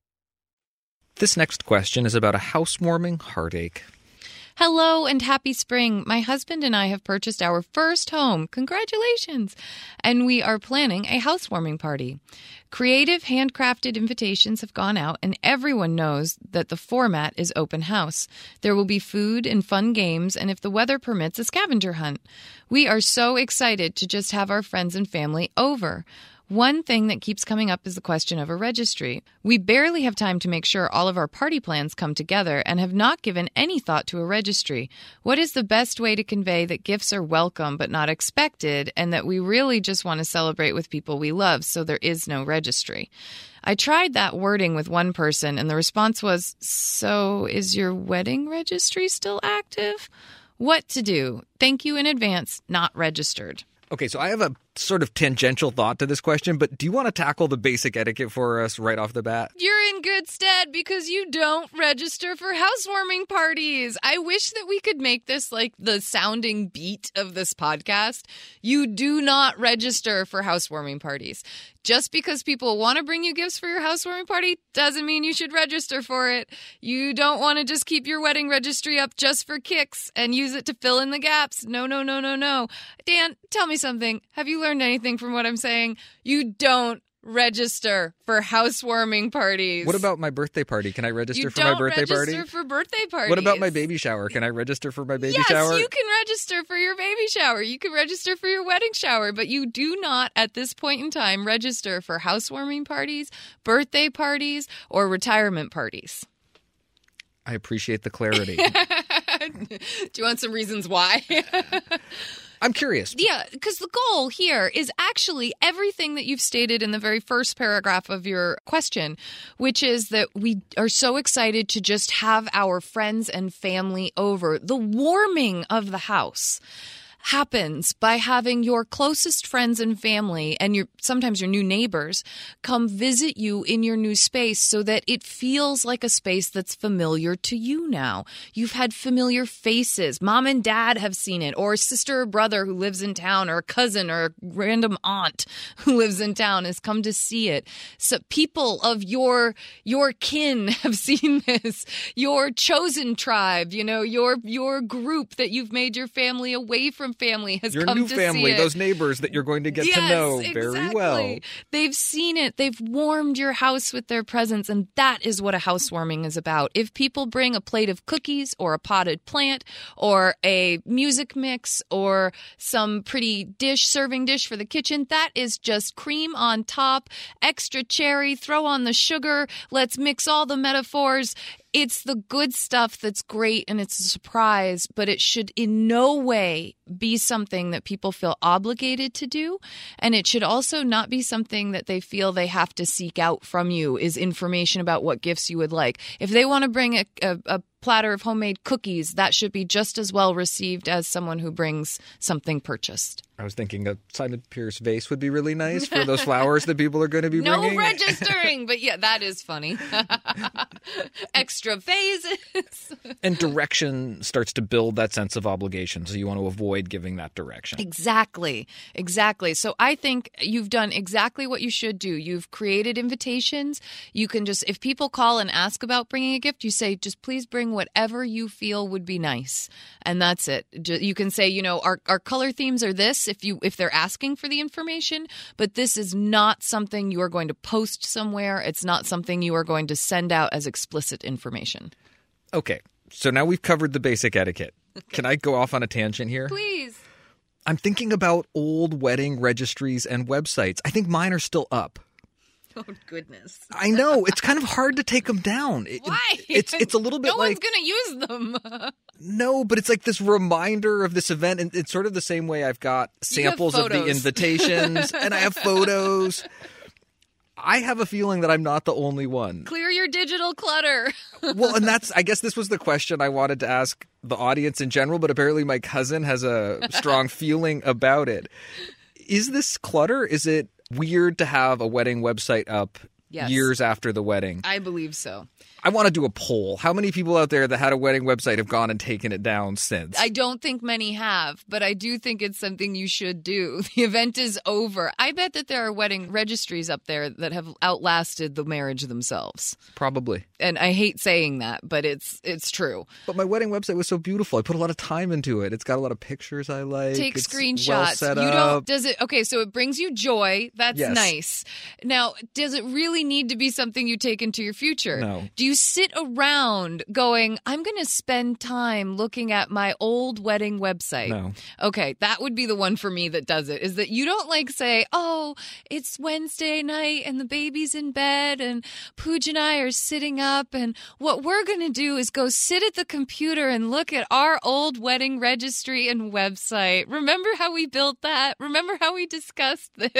This 1.15 1.37
next 1.37 1.65
question 1.65 2.05
is 2.05 2.15
about 2.15 2.35
a 2.35 2.39
housewarming 2.39 3.19
heartache. 3.19 3.83
Hello 4.55 5.05
and 5.05 5.21
happy 5.21 5.53
spring. 5.53 6.03
My 6.05 6.19
husband 6.19 6.63
and 6.63 6.75
I 6.75 6.87
have 6.87 7.03
purchased 7.03 7.41
our 7.41 7.61
first 7.61 8.09
home. 8.09 8.47
Congratulations. 8.47 9.55
And 10.03 10.25
we 10.25 10.41
are 10.41 10.59
planning 10.59 11.05
a 11.05 11.19
housewarming 11.19 11.77
party. 11.77 12.19
Creative 12.69 13.23
handcrafted 13.23 13.95
invitations 13.95 14.61
have 14.61 14.73
gone 14.73 14.97
out, 14.97 15.17
and 15.23 15.37
everyone 15.41 15.95
knows 15.95 16.37
that 16.51 16.69
the 16.69 16.77
format 16.77 17.33
is 17.37 17.53
open 17.55 17.83
house. 17.83 18.27
There 18.61 18.75
will 18.75 18.85
be 18.85 18.99
food 18.99 19.47
and 19.47 19.65
fun 19.65 19.93
games, 19.93 20.35
and 20.35 20.51
if 20.51 20.61
the 20.61 20.69
weather 20.69 20.99
permits, 20.99 21.39
a 21.39 21.43
scavenger 21.43 21.93
hunt. 21.93 22.21
We 22.69 22.87
are 22.87 23.01
so 23.01 23.37
excited 23.37 23.95
to 23.95 24.07
just 24.07 24.31
have 24.31 24.51
our 24.51 24.61
friends 24.61 24.95
and 24.95 25.09
family 25.09 25.51
over. 25.57 26.05
One 26.51 26.83
thing 26.83 27.07
that 27.07 27.21
keeps 27.21 27.45
coming 27.45 27.71
up 27.71 27.87
is 27.87 27.95
the 27.95 28.01
question 28.01 28.37
of 28.37 28.49
a 28.49 28.57
registry. 28.57 29.23
We 29.41 29.57
barely 29.57 30.01
have 30.01 30.17
time 30.17 30.37
to 30.39 30.49
make 30.49 30.65
sure 30.65 30.91
all 30.91 31.07
of 31.07 31.15
our 31.15 31.29
party 31.29 31.61
plans 31.61 31.93
come 31.93 32.13
together 32.13 32.61
and 32.65 32.77
have 32.77 32.93
not 32.93 33.21
given 33.21 33.49
any 33.55 33.79
thought 33.79 34.05
to 34.07 34.19
a 34.19 34.25
registry. 34.25 34.89
What 35.23 35.39
is 35.39 35.53
the 35.53 35.63
best 35.63 36.01
way 36.01 36.13
to 36.13 36.25
convey 36.25 36.65
that 36.65 36.83
gifts 36.83 37.13
are 37.13 37.23
welcome 37.23 37.77
but 37.77 37.89
not 37.89 38.09
expected 38.09 38.91
and 38.97 39.13
that 39.13 39.25
we 39.25 39.39
really 39.39 39.79
just 39.79 40.03
want 40.03 40.17
to 40.17 40.25
celebrate 40.25 40.73
with 40.73 40.89
people 40.89 41.19
we 41.19 41.31
love 41.31 41.63
so 41.63 41.85
there 41.85 41.99
is 42.01 42.27
no 42.27 42.43
registry? 42.43 43.09
I 43.63 43.73
tried 43.73 44.11
that 44.15 44.35
wording 44.35 44.75
with 44.75 44.89
one 44.89 45.13
person 45.13 45.57
and 45.57 45.69
the 45.69 45.75
response 45.77 46.21
was, 46.21 46.57
So 46.59 47.45
is 47.45 47.77
your 47.77 47.95
wedding 47.95 48.49
registry 48.49 49.07
still 49.07 49.39
active? 49.41 50.09
What 50.57 50.89
to 50.89 51.01
do? 51.01 51.43
Thank 51.61 51.85
you 51.85 51.95
in 51.95 52.05
advance, 52.05 52.61
not 52.67 52.93
registered. 52.93 53.63
Okay, 53.91 54.07
so 54.07 54.19
I 54.19 54.29
have 54.29 54.39
a 54.41 54.55
sort 54.75 55.03
of 55.03 55.13
tangential 55.13 55.71
thought 55.71 55.99
to 55.99 56.05
this 56.05 56.21
question, 56.21 56.57
but 56.57 56.77
do 56.77 56.85
you 56.85 56.91
want 56.91 57.07
to 57.07 57.11
tackle 57.11 57.47
the 57.47 57.57
basic 57.57 57.97
etiquette 57.97 58.31
for 58.31 58.61
us 58.61 58.79
right 58.79 58.97
off 58.97 59.13
the 59.13 59.23
bat? 59.23 59.51
You're 59.55 59.95
in 59.95 60.01
good 60.01 60.29
stead 60.29 60.71
because 60.71 61.09
you 61.09 61.29
don't 61.29 61.69
register 61.77 62.35
for 62.35 62.53
housewarming 62.53 63.25
parties. 63.25 63.97
I 64.03 64.17
wish 64.17 64.51
that 64.51 64.65
we 64.67 64.79
could 64.79 64.97
make 64.97 65.25
this 65.25 65.51
like 65.51 65.73
the 65.77 66.01
sounding 66.01 66.67
beat 66.67 67.11
of 67.15 67.33
this 67.33 67.53
podcast. 67.53 68.23
You 68.61 68.87
do 68.87 69.21
not 69.21 69.59
register 69.59 70.25
for 70.25 70.41
housewarming 70.41 70.99
parties. 70.99 71.43
Just 71.83 72.11
because 72.11 72.43
people 72.43 72.77
want 72.77 72.99
to 72.99 73.03
bring 73.03 73.23
you 73.23 73.33
gifts 73.33 73.57
for 73.57 73.67
your 73.67 73.81
housewarming 73.81 74.27
party 74.27 74.59
doesn't 74.73 75.03
mean 75.03 75.23
you 75.23 75.33
should 75.33 75.51
register 75.51 76.03
for 76.03 76.29
it. 76.29 76.47
You 76.79 77.11
don't 77.15 77.39
want 77.39 77.57
to 77.57 77.65
just 77.65 77.87
keep 77.87 78.05
your 78.05 78.21
wedding 78.21 78.47
registry 78.49 78.99
up 78.99 79.15
just 79.15 79.47
for 79.47 79.59
kicks 79.59 80.11
and 80.15 80.35
use 80.35 80.53
it 80.53 80.67
to 80.67 80.75
fill 80.75 80.99
in 80.99 81.09
the 81.09 81.17
gaps. 81.17 81.65
No, 81.65 81.87
no, 81.87 82.03
no, 82.03 82.19
no, 82.19 82.35
no. 82.35 82.67
Dan, 83.07 83.35
tell 83.49 83.65
me 83.65 83.77
something. 83.77 84.21
Have 84.33 84.47
you 84.47 84.60
learned 84.61 84.81
anything 84.81 85.17
from 85.17 85.33
what 85.33 85.45
I'm 85.45 85.57
saying? 85.57 85.97
You 86.23 86.51
don't 86.51 87.01
register 87.23 88.15
for 88.25 88.41
housewarming 88.41 89.31
parties. 89.31 89.85
What 89.85 89.95
about 89.95 90.19
my 90.19 90.29
birthday 90.29 90.63
party? 90.63 90.91
Can 90.91 91.05
I 91.05 91.11
register 91.11 91.43
you 91.43 91.49
for 91.49 91.63
my 91.63 91.77
birthday 91.77 92.01
register 92.01 92.33
party? 92.33 92.49
for 92.49 92.63
birthday 92.63 93.05
parties. 93.09 93.29
What 93.29 93.39
about 93.39 93.59
my 93.59 93.69
baby 93.69 93.97
shower? 93.97 94.27
Can 94.29 94.43
I 94.43 94.49
register 94.49 94.91
for 94.91 95.05
my 95.05 95.17
baby 95.17 95.35
yes, 95.37 95.47
shower? 95.47 95.77
you 95.77 95.87
can 95.87 96.05
register 96.19 96.63
for 96.63 96.75
your 96.75 96.95
baby 96.95 97.27
shower. 97.27 97.61
You 97.61 97.77
can 97.77 97.93
register 97.93 98.35
for 98.35 98.47
your 98.47 98.65
wedding 98.65 98.93
shower, 98.93 99.31
but 99.31 99.47
you 99.47 99.67
do 99.67 99.97
not, 99.99 100.31
at 100.35 100.53
this 100.53 100.73
point 100.73 101.01
in 101.01 101.11
time, 101.11 101.45
register 101.45 102.01
for 102.01 102.19
housewarming 102.19 102.85
parties, 102.85 103.29
birthday 103.63 104.09
parties, 104.09 104.67
or 104.89 105.07
retirement 105.07 105.71
parties. 105.71 106.25
I 107.45 107.53
appreciate 107.53 108.03
the 108.03 108.09
clarity. 108.09 108.55
do 109.65 109.77
you 110.17 110.23
want 110.23 110.39
some 110.39 110.51
reasons 110.51 110.87
why? 110.87 111.23
I'm 112.61 112.73
curious. 112.73 113.15
Yeah, 113.17 113.45
because 113.51 113.79
the 113.79 113.89
goal 114.11 114.29
here 114.29 114.67
is 114.67 114.91
actually 114.99 115.51
everything 115.63 116.13
that 116.15 116.25
you've 116.25 116.41
stated 116.41 116.83
in 116.83 116.91
the 116.91 116.99
very 116.99 117.19
first 117.19 117.57
paragraph 117.57 118.07
of 118.09 118.27
your 118.27 118.59
question, 118.65 119.17
which 119.57 119.81
is 119.81 120.09
that 120.09 120.27
we 120.35 120.61
are 120.77 120.89
so 120.89 121.17
excited 121.17 121.67
to 121.69 121.81
just 121.81 122.11
have 122.11 122.47
our 122.53 122.79
friends 122.79 123.29
and 123.29 123.51
family 123.51 124.13
over. 124.15 124.59
The 124.59 124.75
warming 124.75 125.65
of 125.71 125.89
the 125.89 125.97
house 125.97 126.59
happens 127.23 127.93
by 127.93 128.15
having 128.15 128.63
your 128.63 128.83
closest 128.83 129.45
friends 129.45 129.79
and 129.79 129.99
family 129.99 130.59
and 130.59 130.75
your 130.75 130.87
sometimes 130.99 131.39
your 131.39 131.49
new 131.49 131.63
neighbors 131.63 132.23
come 132.61 132.87
visit 132.87 133.37
you 133.37 133.63
in 133.63 133.83
your 133.83 133.97
new 133.97 134.15
space 134.15 134.59
so 134.59 134.83
that 134.83 135.03
it 135.07 135.23
feels 135.23 135.85
like 135.85 136.03
a 136.03 136.09
space 136.09 136.49
that's 136.49 136.75
familiar 136.75 137.35
to 137.35 137.55
you 137.55 137.89
now. 137.89 138.25
You've 138.53 138.71
had 138.73 138.93
familiar 138.93 139.45
faces. 139.45 140.21
Mom 140.21 140.47
and 140.47 140.63
dad 140.63 140.97
have 140.97 141.15
seen 141.15 141.41
it 141.41 141.53
or 141.57 141.73
a 141.73 141.77
sister 141.77 142.21
or 142.21 142.25
brother 142.25 142.65
who 142.65 142.73
lives 142.73 143.01
in 143.01 143.13
town 143.13 143.49
or 143.49 143.57
a 143.57 143.63
cousin 143.63 144.09
or 144.09 144.25
a 144.25 144.31
random 144.41 144.97
aunt 145.03 145.45
who 145.77 145.97
lives 145.97 146.19
in 146.19 146.33
town 146.33 146.65
has 146.65 146.79
come 146.79 147.01
to 147.03 147.13
see 147.13 147.49
it. 147.49 147.67
So 147.97 148.17
people 148.29 148.81
of 148.81 149.03
your 149.03 149.55
your 149.83 150.11
kin 150.11 150.67
have 150.83 150.95
seen 150.95 151.43
this. 151.45 151.85
Your 152.15 152.51
chosen 152.51 153.15
tribe, 153.15 153.73
you 153.73 153.83
know, 153.83 154.01
your 154.01 154.37
your 154.43 154.81
group 154.81 155.35
that 155.35 155.51
you've 155.51 155.71
made 155.71 155.95
your 155.95 156.07
family 156.07 156.53
away 156.53 156.91
from 156.91 157.10
family 157.13 157.57
has 157.57 157.73
Your 157.73 157.85
come 157.85 157.99
new 157.99 158.07
to 158.07 158.15
family, 158.15 158.45
see 158.45 158.51
it. 158.51 158.57
those 158.57 158.75
neighbors 158.75 159.19
that 159.19 159.33
you're 159.33 159.43
going 159.43 159.63
to 159.63 159.71
get 159.71 159.85
yes, 159.85 159.95
to 159.95 160.09
know 160.09 160.41
very 160.53 160.89
well. 160.89 161.37
They've 161.71 161.93
seen 161.93 162.37
it. 162.37 162.57
They've 162.57 162.79
warmed 162.79 163.37
your 163.37 163.53
house 163.53 163.93
with 163.93 164.07
their 164.07 164.23
presence, 164.23 164.69
and 164.69 164.87
that 164.95 165.25
is 165.25 165.41
what 165.41 165.55
a 165.55 165.59
housewarming 165.59 166.25
is 166.25 166.37
about. 166.37 166.71
If 166.73 166.93
people 166.93 167.25
bring 167.25 167.55
a 167.55 167.61
plate 167.61 167.89
of 167.89 168.05
cookies 168.05 168.55
or 168.59 168.73
a 168.73 168.79
potted 168.79 169.25
plant 169.25 169.63
or 169.97 170.35
a 170.43 170.79
music 170.85 171.35
mix 171.35 171.81
or 171.89 172.33
some 172.57 173.03
pretty 173.03 173.43
dish, 173.43 173.87
serving 173.87 174.25
dish 174.25 174.47
for 174.47 174.55
the 174.57 174.65
kitchen, 174.65 175.05
that 175.09 175.29
is 175.35 175.57
just 175.57 175.95
cream 175.95 176.35
on 176.35 176.63
top, 176.63 177.09
extra 177.41 177.83
cherry, 177.83 178.35
throw 178.35 178.65
on 178.65 178.83
the 178.83 178.93
sugar, 178.93 179.47
let's 179.71 179.97
mix 179.97 180.27
all 180.27 180.45
the 180.45 180.57
metaphors. 180.57 181.35
It's 181.73 182.03
the 182.03 182.15
good 182.15 182.53
stuff 182.53 182.97
that's 182.99 183.21
great 183.21 183.63
and 183.67 183.79
it's 183.79 183.99
a 183.99 184.03
surprise, 184.03 184.87
but 184.93 185.07
it 185.07 185.21
should 185.21 185.51
in 185.55 185.87
no 185.87 186.15
way 186.15 186.75
be 186.97 187.17
something 187.17 187.71
that 187.71 187.85
people 187.85 188.11
feel 188.11 188.35
obligated 188.41 189.13
to 189.15 189.27
do. 189.27 189.57
And 189.97 190.13
it 190.13 190.27
should 190.27 190.43
also 190.43 190.83
not 190.83 191.09
be 191.09 191.21
something 191.21 191.71
that 191.71 191.85
they 191.85 192.01
feel 192.01 192.31
they 192.31 192.47
have 192.47 192.75
to 192.75 192.85
seek 192.85 193.17
out 193.17 193.45
from 193.45 193.71
you 193.71 193.97
is 193.97 194.17
information 194.17 194.81
about 194.81 195.03
what 195.03 195.21
gifts 195.21 195.49
you 195.49 195.57
would 195.59 195.71
like. 195.71 195.99
If 196.19 196.29
they 196.29 196.43
want 196.43 196.63
to 196.63 196.69
bring 196.69 196.95
a, 196.95 197.05
a, 197.21 197.39
a 197.45 197.63
platter 197.81 198.13
of 198.13 198.23
homemade 198.23 198.63
cookies, 198.63 199.13
that 199.13 199.33
should 199.33 199.51
be 199.51 199.65
just 199.65 199.97
as 199.97 200.11
well 200.11 200.35
received 200.35 200.89
as 200.89 201.07
someone 201.07 201.39
who 201.39 201.51
brings 201.51 201.99
something 202.19 202.59
purchased. 202.59 203.23
I 203.41 203.43
was 203.43 203.55
thinking 203.55 203.87
a 203.87 203.97
Simon 204.13 204.43
Pearce 204.51 204.77
vase 204.77 205.09
would 205.09 205.19
be 205.19 205.31
really 205.31 205.55
nice 205.55 205.87
for 205.87 206.05
those 206.05 206.21
flowers 206.21 206.65
that 206.65 206.77
people 206.77 207.01
are 207.01 207.07
going 207.07 207.23
to 207.23 207.31
be 207.31 207.41
No 207.41 207.57
bringing. 207.57 207.75
No 207.75 207.81
registering, 207.81 208.67
but 208.67 208.79
yeah, 208.79 208.97
that 208.97 209.23
is 209.23 209.41
funny. 209.41 209.79
Extra 211.33 211.81
phases. 211.81 212.93
and 213.23 213.39
direction 213.39 214.21
starts 214.21 214.53
to 214.53 214.61
build 214.61 214.95
that 214.97 215.11
sense 215.11 215.35
of 215.35 215.47
obligation, 215.47 216.05
so 216.05 216.13
you 216.13 216.27
want 216.27 216.39
to 216.39 216.45
avoid 216.45 216.87
giving 216.87 217.15
that 217.15 217.33
direction. 217.33 217.81
Exactly. 217.81 218.67
Exactly. 218.93 219.55
So 219.55 219.73
I 219.79 219.95
think 219.95 220.29
you've 220.39 220.69
done 220.69 220.91
exactly 220.91 221.47
what 221.47 221.61
you 221.61 221.71
should 221.71 221.97
do. 221.97 222.13
You've 222.13 222.51
created 222.51 222.95
invitations. 222.95 223.81
You 224.13 224.27
can 224.27 224.45
just, 224.45 224.63
if 224.67 224.79
people 224.79 225.09
call 225.09 225.39
and 225.39 225.49
ask 225.49 225.81
about 225.81 226.09
bringing 226.09 226.35
a 226.35 226.39
gift, 226.39 226.63
you 226.63 226.69
say, 226.69 226.95
just 226.95 227.23
please 227.23 227.47
bring 227.47 227.71
whatever 227.71 228.23
you 228.23 228.47
feel 228.47 228.87
would 228.87 229.03
be 229.03 229.17
nice. 229.17 229.67
And 230.03 230.21
that's 230.21 230.47
it. 230.47 230.67
You 230.71 231.15
can 231.15 231.31
say, 231.31 231.47
you 231.47 231.63
know, 231.63 231.79
our, 231.79 231.99
our 232.05 232.19
color 232.19 232.51
themes 232.51 232.83
are 232.83 232.93
this 232.93 233.30
if 233.31 233.43
you, 233.43 233.59
if 233.63 233.77
they're 233.77 233.93
asking 233.93 234.35
for 234.35 234.47
the 234.47 234.59
information, 234.59 235.27
but 235.57 235.73
this 235.75 235.97
is 235.97 236.13
not 236.13 236.61
something 236.61 237.09
you 237.09 237.21
are 237.21 237.29
going 237.29 237.47
to 237.47 237.53
post 237.53 238.03
somewhere. 238.03 238.59
It's 238.59 238.85
not 238.85 239.05
something 239.05 239.41
you 239.41 239.55
are 239.55 239.63
going 239.63 239.87
to 239.87 239.95
send 239.95 240.31
out 240.31 240.53
as 240.53 240.67
explicit 240.67 241.23
information. 241.23 241.93
Okay, 242.53 242.81
so 243.09 243.29
now 243.29 243.45
we've 243.45 243.61
covered 243.61 243.93
the 243.93 243.99
basic 243.99 244.35
etiquette. 244.35 244.73
Can 245.11 245.25
I 245.25 245.37
go 245.37 245.55
off 245.55 245.73
on 245.73 245.81
a 245.81 245.87
tangent 245.87 246.29
here? 246.29 246.49
Please. 246.49 246.99
I'm 247.65 247.77
thinking 247.77 248.11
about 248.11 248.47
old 248.53 249.01
wedding 249.01 249.39
registries 249.39 250.05
and 250.05 250.27
websites. 250.27 250.79
I 250.83 250.89
think 250.89 251.07
mine 251.07 251.31
are 251.31 251.39
still 251.39 251.67
up. 251.71 251.99
Oh, 252.77 252.83
goodness. 253.07 253.59
I 253.71 253.89
know 253.89 254.25
it's 254.25 254.41
kind 254.41 254.57
of 254.57 254.63
hard 254.63 254.95
to 254.97 255.03
take 255.03 255.25
them 255.25 255.39
down. 255.39 255.87
It- 255.87 256.01
Why? 256.03 256.19
It's 256.49 256.73
it's 256.73 256.93
a 256.93 256.97
little 256.97 257.19
bit 257.19 257.27
no 257.33 257.37
like 257.37 257.57
one's 257.57 257.59
going 257.59 257.73
to 257.73 257.85
use 257.85 258.27
them. 258.27 258.91
no, 259.19 259.63
but 259.63 259.77
it's 259.77 259.89
like 259.89 260.03
this 260.03 260.21
reminder 260.21 261.03
of 261.03 261.13
this 261.13 261.29
event, 261.29 261.59
and 261.59 261.73
it's 261.75 261.91
sort 261.91 262.05
of 262.05 262.13
the 262.13 262.21
same 262.21 262.47
way 262.47 262.63
I've 262.63 262.79
got 262.79 263.11
samples 263.21 263.75
of 263.75 263.89
the 263.89 264.05
invitations, 264.05 265.11
and 265.11 265.33
I 265.33 265.37
have 265.39 265.53
photos. 265.55 266.43
I 267.63 267.79
have 267.79 267.99
a 267.99 268.05
feeling 268.07 268.41
that 268.41 268.49
I'm 268.49 268.63
not 268.63 268.85
the 268.85 268.95
only 268.95 269.27
one. 269.27 269.65
Clear 269.65 269.89
your 269.91 270.07
digital 270.07 270.53
clutter. 270.55 271.11
well, 271.43 271.75
and 271.75 271.87
that's 271.87 272.11
I 272.13 272.23
guess 272.23 272.39
this 272.39 272.57
was 272.57 272.69
the 272.69 272.79
question 272.79 273.21
I 273.21 273.29
wanted 273.29 273.59
to 273.59 273.67
ask 273.67 274.07
the 274.23 274.35
audience 274.35 274.81
in 274.81 274.89
general, 274.89 275.19
but 275.19 275.29
apparently 275.29 275.63
my 275.63 275.77
cousin 275.79 276.23
has 276.23 276.43
a 276.43 276.79
strong 276.91 277.27
feeling 277.27 277.83
about 277.85 278.29
it. 278.29 278.47
Is 279.27 279.51
this 279.51 279.77
clutter? 279.77 280.25
Is 280.25 280.47
it 280.47 280.69
weird 280.95 281.37
to 281.39 281.45
have 281.45 281.81
a 281.81 281.87
wedding 281.87 282.21
website 282.21 282.69
up 282.69 282.97
Yes. 283.29 283.49
years 283.49 283.79
after 283.79 284.11
the 284.11 284.21
wedding? 284.21 284.59
I 284.65 284.79
believe 284.79 285.15
so. 285.15 285.47
I 285.83 285.89
want 285.89 286.05
to 286.07 286.11
do 286.11 286.25
a 286.25 286.29
poll. 286.29 286.77
How 286.77 286.93
many 286.93 287.11
people 287.11 287.37
out 287.37 287.49
there 287.49 287.67
that 287.67 287.77
had 287.77 287.91
a 287.93 287.97
wedding 287.97 288.23
website 288.23 288.57
have 288.57 288.67
gone 288.67 288.89
and 288.89 288.99
taken 288.99 289.31
it 289.31 289.41
down 289.41 289.75
since? 289.77 290.19
I 290.19 290.29
don't 290.29 290.61
think 290.61 290.83
many 290.83 291.13
have, 291.13 291.63
but 291.67 291.81
I 291.81 291.93
do 291.93 292.17
think 292.19 292.41
it's 292.41 292.59
something 292.59 292.95
you 292.95 293.07
should 293.07 293.43
do. 293.43 293.81
The 293.95 294.03
event 294.03 294.37
is 294.37 294.59
over. 294.65 295.11
I 295.19 295.31
bet 295.31 295.53
that 295.53 295.67
there 295.67 295.85
are 295.85 295.91
wedding 295.91 296.31
registries 296.31 296.89
up 296.89 297.05
there 297.07 297.29
that 297.29 297.51
have 297.51 297.67
outlasted 297.81 298.55
the 298.55 298.63
marriage 298.63 299.01
themselves. 299.03 299.75
Probably. 299.95 300.45
And 300.59 300.77
I 300.77 300.91
hate 300.93 301.19
saying 301.19 301.59
that, 301.59 301.81
but 301.83 302.05
it's 302.05 302.39
it's 302.43 302.71
true. 302.71 303.05
But 303.27 303.35
my 303.35 303.43
wedding 303.43 303.69
website 303.69 303.95
was 303.97 304.07
so 304.07 304.17
beautiful. 304.17 304.59
I 304.59 304.61
put 304.61 304.75
a 304.75 304.79
lot 304.79 304.89
of 304.89 304.97
time 304.97 305.31
into 305.31 305.61
it. 305.61 305.73
It's 305.73 305.83
got 305.83 305.97
a 305.97 306.01
lot 306.01 306.11
of 306.11 306.19
pictures 306.19 306.69
I 306.69 306.83
like. 306.83 307.15
Take 307.15 307.35
It's 307.35 307.47
screenshots. 307.47 307.87
Well 307.89 308.05
set 308.15 308.37
you 308.37 308.43
up. 308.43 308.53
don't 308.53 308.85
does 308.85 309.05
it 309.05 309.19
okay, 309.21 309.43
so 309.43 309.59
it 309.61 309.71
brings 309.73 309.99
you 309.99 310.13
joy. 310.13 310.69
That's 310.75 310.99
Yes. 310.99 311.15
nice. 311.15 311.63
Now, 312.03 312.33
does 312.53 312.73
it 312.73 312.83
really 312.85 313.23
need 313.23 313.49
to 313.49 313.55
be 313.55 313.69
something 313.71 314.07
you 314.07 314.17
take 314.17 314.41
into 314.41 314.63
your 314.63 314.73
future? 314.73 315.19
No. 315.19 315.43
Do 315.55 315.65
you 315.65 315.70
sit 315.75 316.11
around 316.15 317.03
going, 317.11 317.59
I'm 317.65 317.83
going 317.83 317.97
to 317.97 318.05
spend 318.05 318.59
time 318.59 319.15
looking 319.15 319.51
at 319.51 319.69
my 319.69 319.93
old 319.99 320.43
wedding 320.43 320.79
website? 320.79 321.29
No. 321.29 321.53
Okay, 321.81 322.15
that 322.19 322.41
would 322.41 322.55
be 322.55 322.65
the 322.65 322.75
one 322.75 322.95
for 322.95 323.09
me 323.09 323.29
that 323.29 323.45
does 323.45 323.69
it. 323.69 323.81
Is 323.81 323.95
that 323.95 324.09
you 324.09 324.25
don't 324.25 324.49
like 324.49 324.69
say, 324.69 325.05
"Oh, 325.11 325.55
it's 325.89 326.19
Wednesday 326.19 326.81
night 326.81 327.23
and 327.25 327.39
the 327.39 327.45
baby's 327.45 327.95
in 327.95 328.11
bed 328.11 328.61
and 328.61 328.85
Pooj 329.17 329.47
and 329.47 329.57
I 329.57 329.77
are 329.77 329.91
sitting 329.91 330.39
up 330.39 330.73
and 330.73 330.95
what 331.17 331.43
we're 331.43 331.63
going 331.63 331.81
to 331.81 331.89
do 331.89 332.17
is 332.17 332.29
go 332.29 332.49
sit 332.49 332.83
at 332.83 332.95
the 332.95 333.05
computer 333.05 333.69
and 333.69 333.91
look 333.91 334.13
at 334.13 334.27
our 334.31 334.59
old 334.63 334.99
wedding 334.99 335.39
registry 335.39 336.07
and 336.07 336.31
website. 336.31 337.09
Remember 337.09 337.49
how 337.57 337.73
we 337.73 337.85
built 337.85 338.21
that? 338.21 338.55
Remember 338.59 338.97
how 338.99 339.13
we 339.15 339.25
discussed 339.25 339.91
this?" 339.97 340.11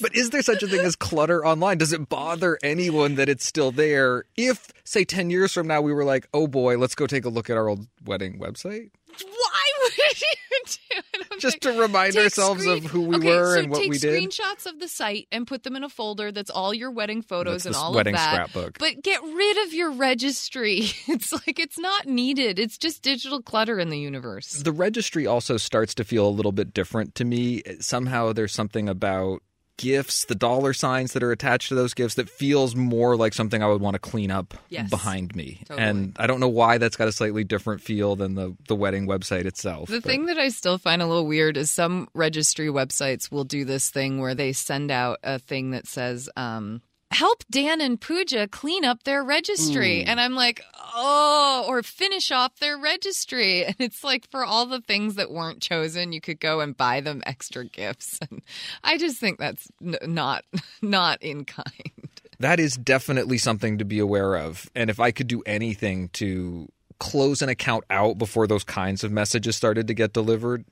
But 0.00 0.14
is 0.14 0.30
there 0.30 0.42
such 0.42 0.62
a 0.62 0.66
thing 0.66 0.80
as 0.80 0.96
clutter 0.96 1.44
online? 1.44 1.78
Does 1.78 1.92
it 1.92 2.08
bother 2.08 2.58
anyone 2.62 3.14
that 3.16 3.28
it's 3.28 3.44
still 3.44 3.70
there? 3.70 4.24
If, 4.36 4.72
say, 4.86 5.04
10 5.04 5.30
years 5.30 5.52
from 5.52 5.66
now, 5.66 5.80
we 5.82 5.92
were 5.92 6.04
like, 6.04 6.26
oh 6.32 6.46
boy, 6.46 6.78
let's 6.78 6.94
go 6.94 7.06
take 7.06 7.24
a 7.24 7.28
look 7.28 7.50
at 7.50 7.56
our 7.56 7.68
old 7.68 7.86
wedding 8.04 8.38
website? 8.38 8.90
Why 9.22 9.62
would 9.82 9.92
you 9.98 10.26
do 10.66 10.96
it? 10.98 11.40
Just 11.40 11.60
to 11.62 11.78
remind 11.78 12.16
ourselves 12.16 12.62
screen- 12.62 12.84
of 12.84 12.90
who 12.90 13.02
we 13.02 13.16
okay, 13.16 13.28
were 13.28 13.54
so 13.54 13.60
and 13.60 13.70
what 13.70 13.80
take 13.80 13.90
we 13.90 13.98
did. 13.98 14.12
Take 14.18 14.30
screenshots 14.30 14.66
of 14.66 14.78
the 14.80 14.88
site 14.88 15.26
and 15.30 15.46
put 15.46 15.62
them 15.64 15.76
in 15.76 15.84
a 15.84 15.88
folder 15.88 16.32
that's 16.32 16.50
all 16.50 16.72
your 16.74 16.90
wedding 16.90 17.20
photos 17.22 17.64
That's 17.64 17.66
and 17.66 17.74
this 17.74 17.80
all 17.82 17.94
wedding 17.94 18.14
of 18.14 18.18
that. 18.20 18.32
scrapbook. 18.50 18.78
But 18.78 19.02
get 19.02 19.22
rid 19.22 19.66
of 19.66 19.74
your 19.74 19.90
registry. 19.92 20.90
It's 21.08 21.32
like 21.32 21.58
it's 21.58 21.78
not 21.78 22.06
needed. 22.06 22.58
It's 22.58 22.76
just 22.76 23.02
digital 23.02 23.40
clutter 23.40 23.78
in 23.78 23.88
the 23.90 23.98
universe. 23.98 24.52
The 24.62 24.72
registry 24.72 25.26
also 25.26 25.56
starts 25.56 25.94
to 25.94 26.04
feel 26.04 26.26
a 26.26 26.30
little 26.30 26.52
bit 26.52 26.74
different 26.74 27.14
to 27.16 27.24
me. 27.24 27.62
Somehow 27.80 28.32
there's 28.32 28.52
something 28.52 28.88
about 28.88 29.42
gifts, 29.78 30.24
the 30.24 30.34
dollar 30.34 30.72
signs 30.72 31.12
that 31.12 31.22
are 31.22 31.32
attached 31.32 31.68
to 31.68 31.74
those 31.74 31.92
gifts 31.94 32.14
that 32.14 32.28
feels 32.30 32.74
more 32.74 33.16
like 33.16 33.34
something 33.34 33.62
I 33.62 33.66
would 33.68 33.80
want 33.80 33.94
to 33.94 33.98
clean 33.98 34.30
up 34.30 34.54
Yes. 34.68 34.88
behind 34.90 35.36
me. 35.36 35.60
Totally. 35.66 35.86
And 35.86 36.16
I 36.18 36.26
don't 36.26 36.40
know 36.40 36.48
why 36.48 36.78
that's 36.78 36.96
got 36.96 37.08
a 37.08 37.12
slightly 37.12 37.44
different 37.44 37.80
feel 37.82 38.16
than 38.16 38.34
the 38.34 38.56
the 38.68 38.74
wedding 38.76 39.06
website 39.06 39.44
itself. 39.44 39.88
The 39.88 40.00
but- 40.00 40.04
thing 40.10 40.26
that 40.26 40.38
I 40.38 40.48
still 40.48 40.78
find 40.78 41.02
a 41.02 41.06
little 41.06 41.26
weird 41.26 41.56
is 41.56 41.70
some 41.70 42.08
registry 42.14 42.68
websites 42.68 43.30
will 43.30 43.44
do 43.44 43.64
this 43.64 43.90
thing 43.90 44.20
where 44.20 44.34
they 44.34 44.52
send 44.52 44.90
out 44.90 45.18
a 45.22 45.38
thing 45.38 45.72
that 45.72 45.86
says, 45.86 46.28
um, 46.36 46.80
help 47.10 47.44
Dan 47.50 47.80
and 47.80 48.00
Pooja 48.00 48.48
clean 48.48 48.84
up 48.84 49.04
their 49.04 49.22
registry. 49.22 50.00
Ooh. 50.00 50.04
And 50.06 50.20
I'm 50.20 50.34
like, 50.34 50.62
oh, 50.94 51.64
or 51.68 51.82
finish 51.82 52.30
off 52.30 52.58
their 52.58 52.76
registry. 52.78 53.64
And 53.66 53.76
it's 53.78 54.02
like 54.04 54.28
for 54.30 54.44
all 54.44 54.66
the 54.66 54.80
things 54.80 55.14
that 55.16 55.30
weren't 55.30 55.60
chosen, 55.60 56.12
you 56.12 56.20
could 56.20 56.40
go 56.40 56.60
and 56.60 56.76
buy 56.76 57.00
them 57.00 57.22
extra 57.26 57.64
gifts. 57.64 58.18
And 58.30 58.42
I 58.82 58.98
just 58.98 59.18
think 59.18 59.38
that's 59.38 59.68
n- 59.84 59.96
not 60.06 60.44
not 60.82 61.22
in 61.22 61.44
kind. 61.44 62.08
that 62.40 62.58
is 62.58 62.76
definitely 62.76 63.38
something 63.38 63.78
to 63.78 63.84
be 63.84 63.98
aware 63.98 64.36
of. 64.36 64.68
And 64.74 64.90
if 64.90 64.98
I 65.00 65.10
could 65.10 65.28
do 65.28 65.42
anything 65.46 66.08
to 66.14 66.68
close 66.98 67.42
an 67.42 67.48
account 67.48 67.84
out 67.90 68.18
before 68.18 68.46
those 68.46 68.64
kinds 68.64 69.04
of 69.04 69.12
messages 69.12 69.54
started 69.56 69.86
to 69.88 69.94
get 69.94 70.12
delivered, 70.12 70.64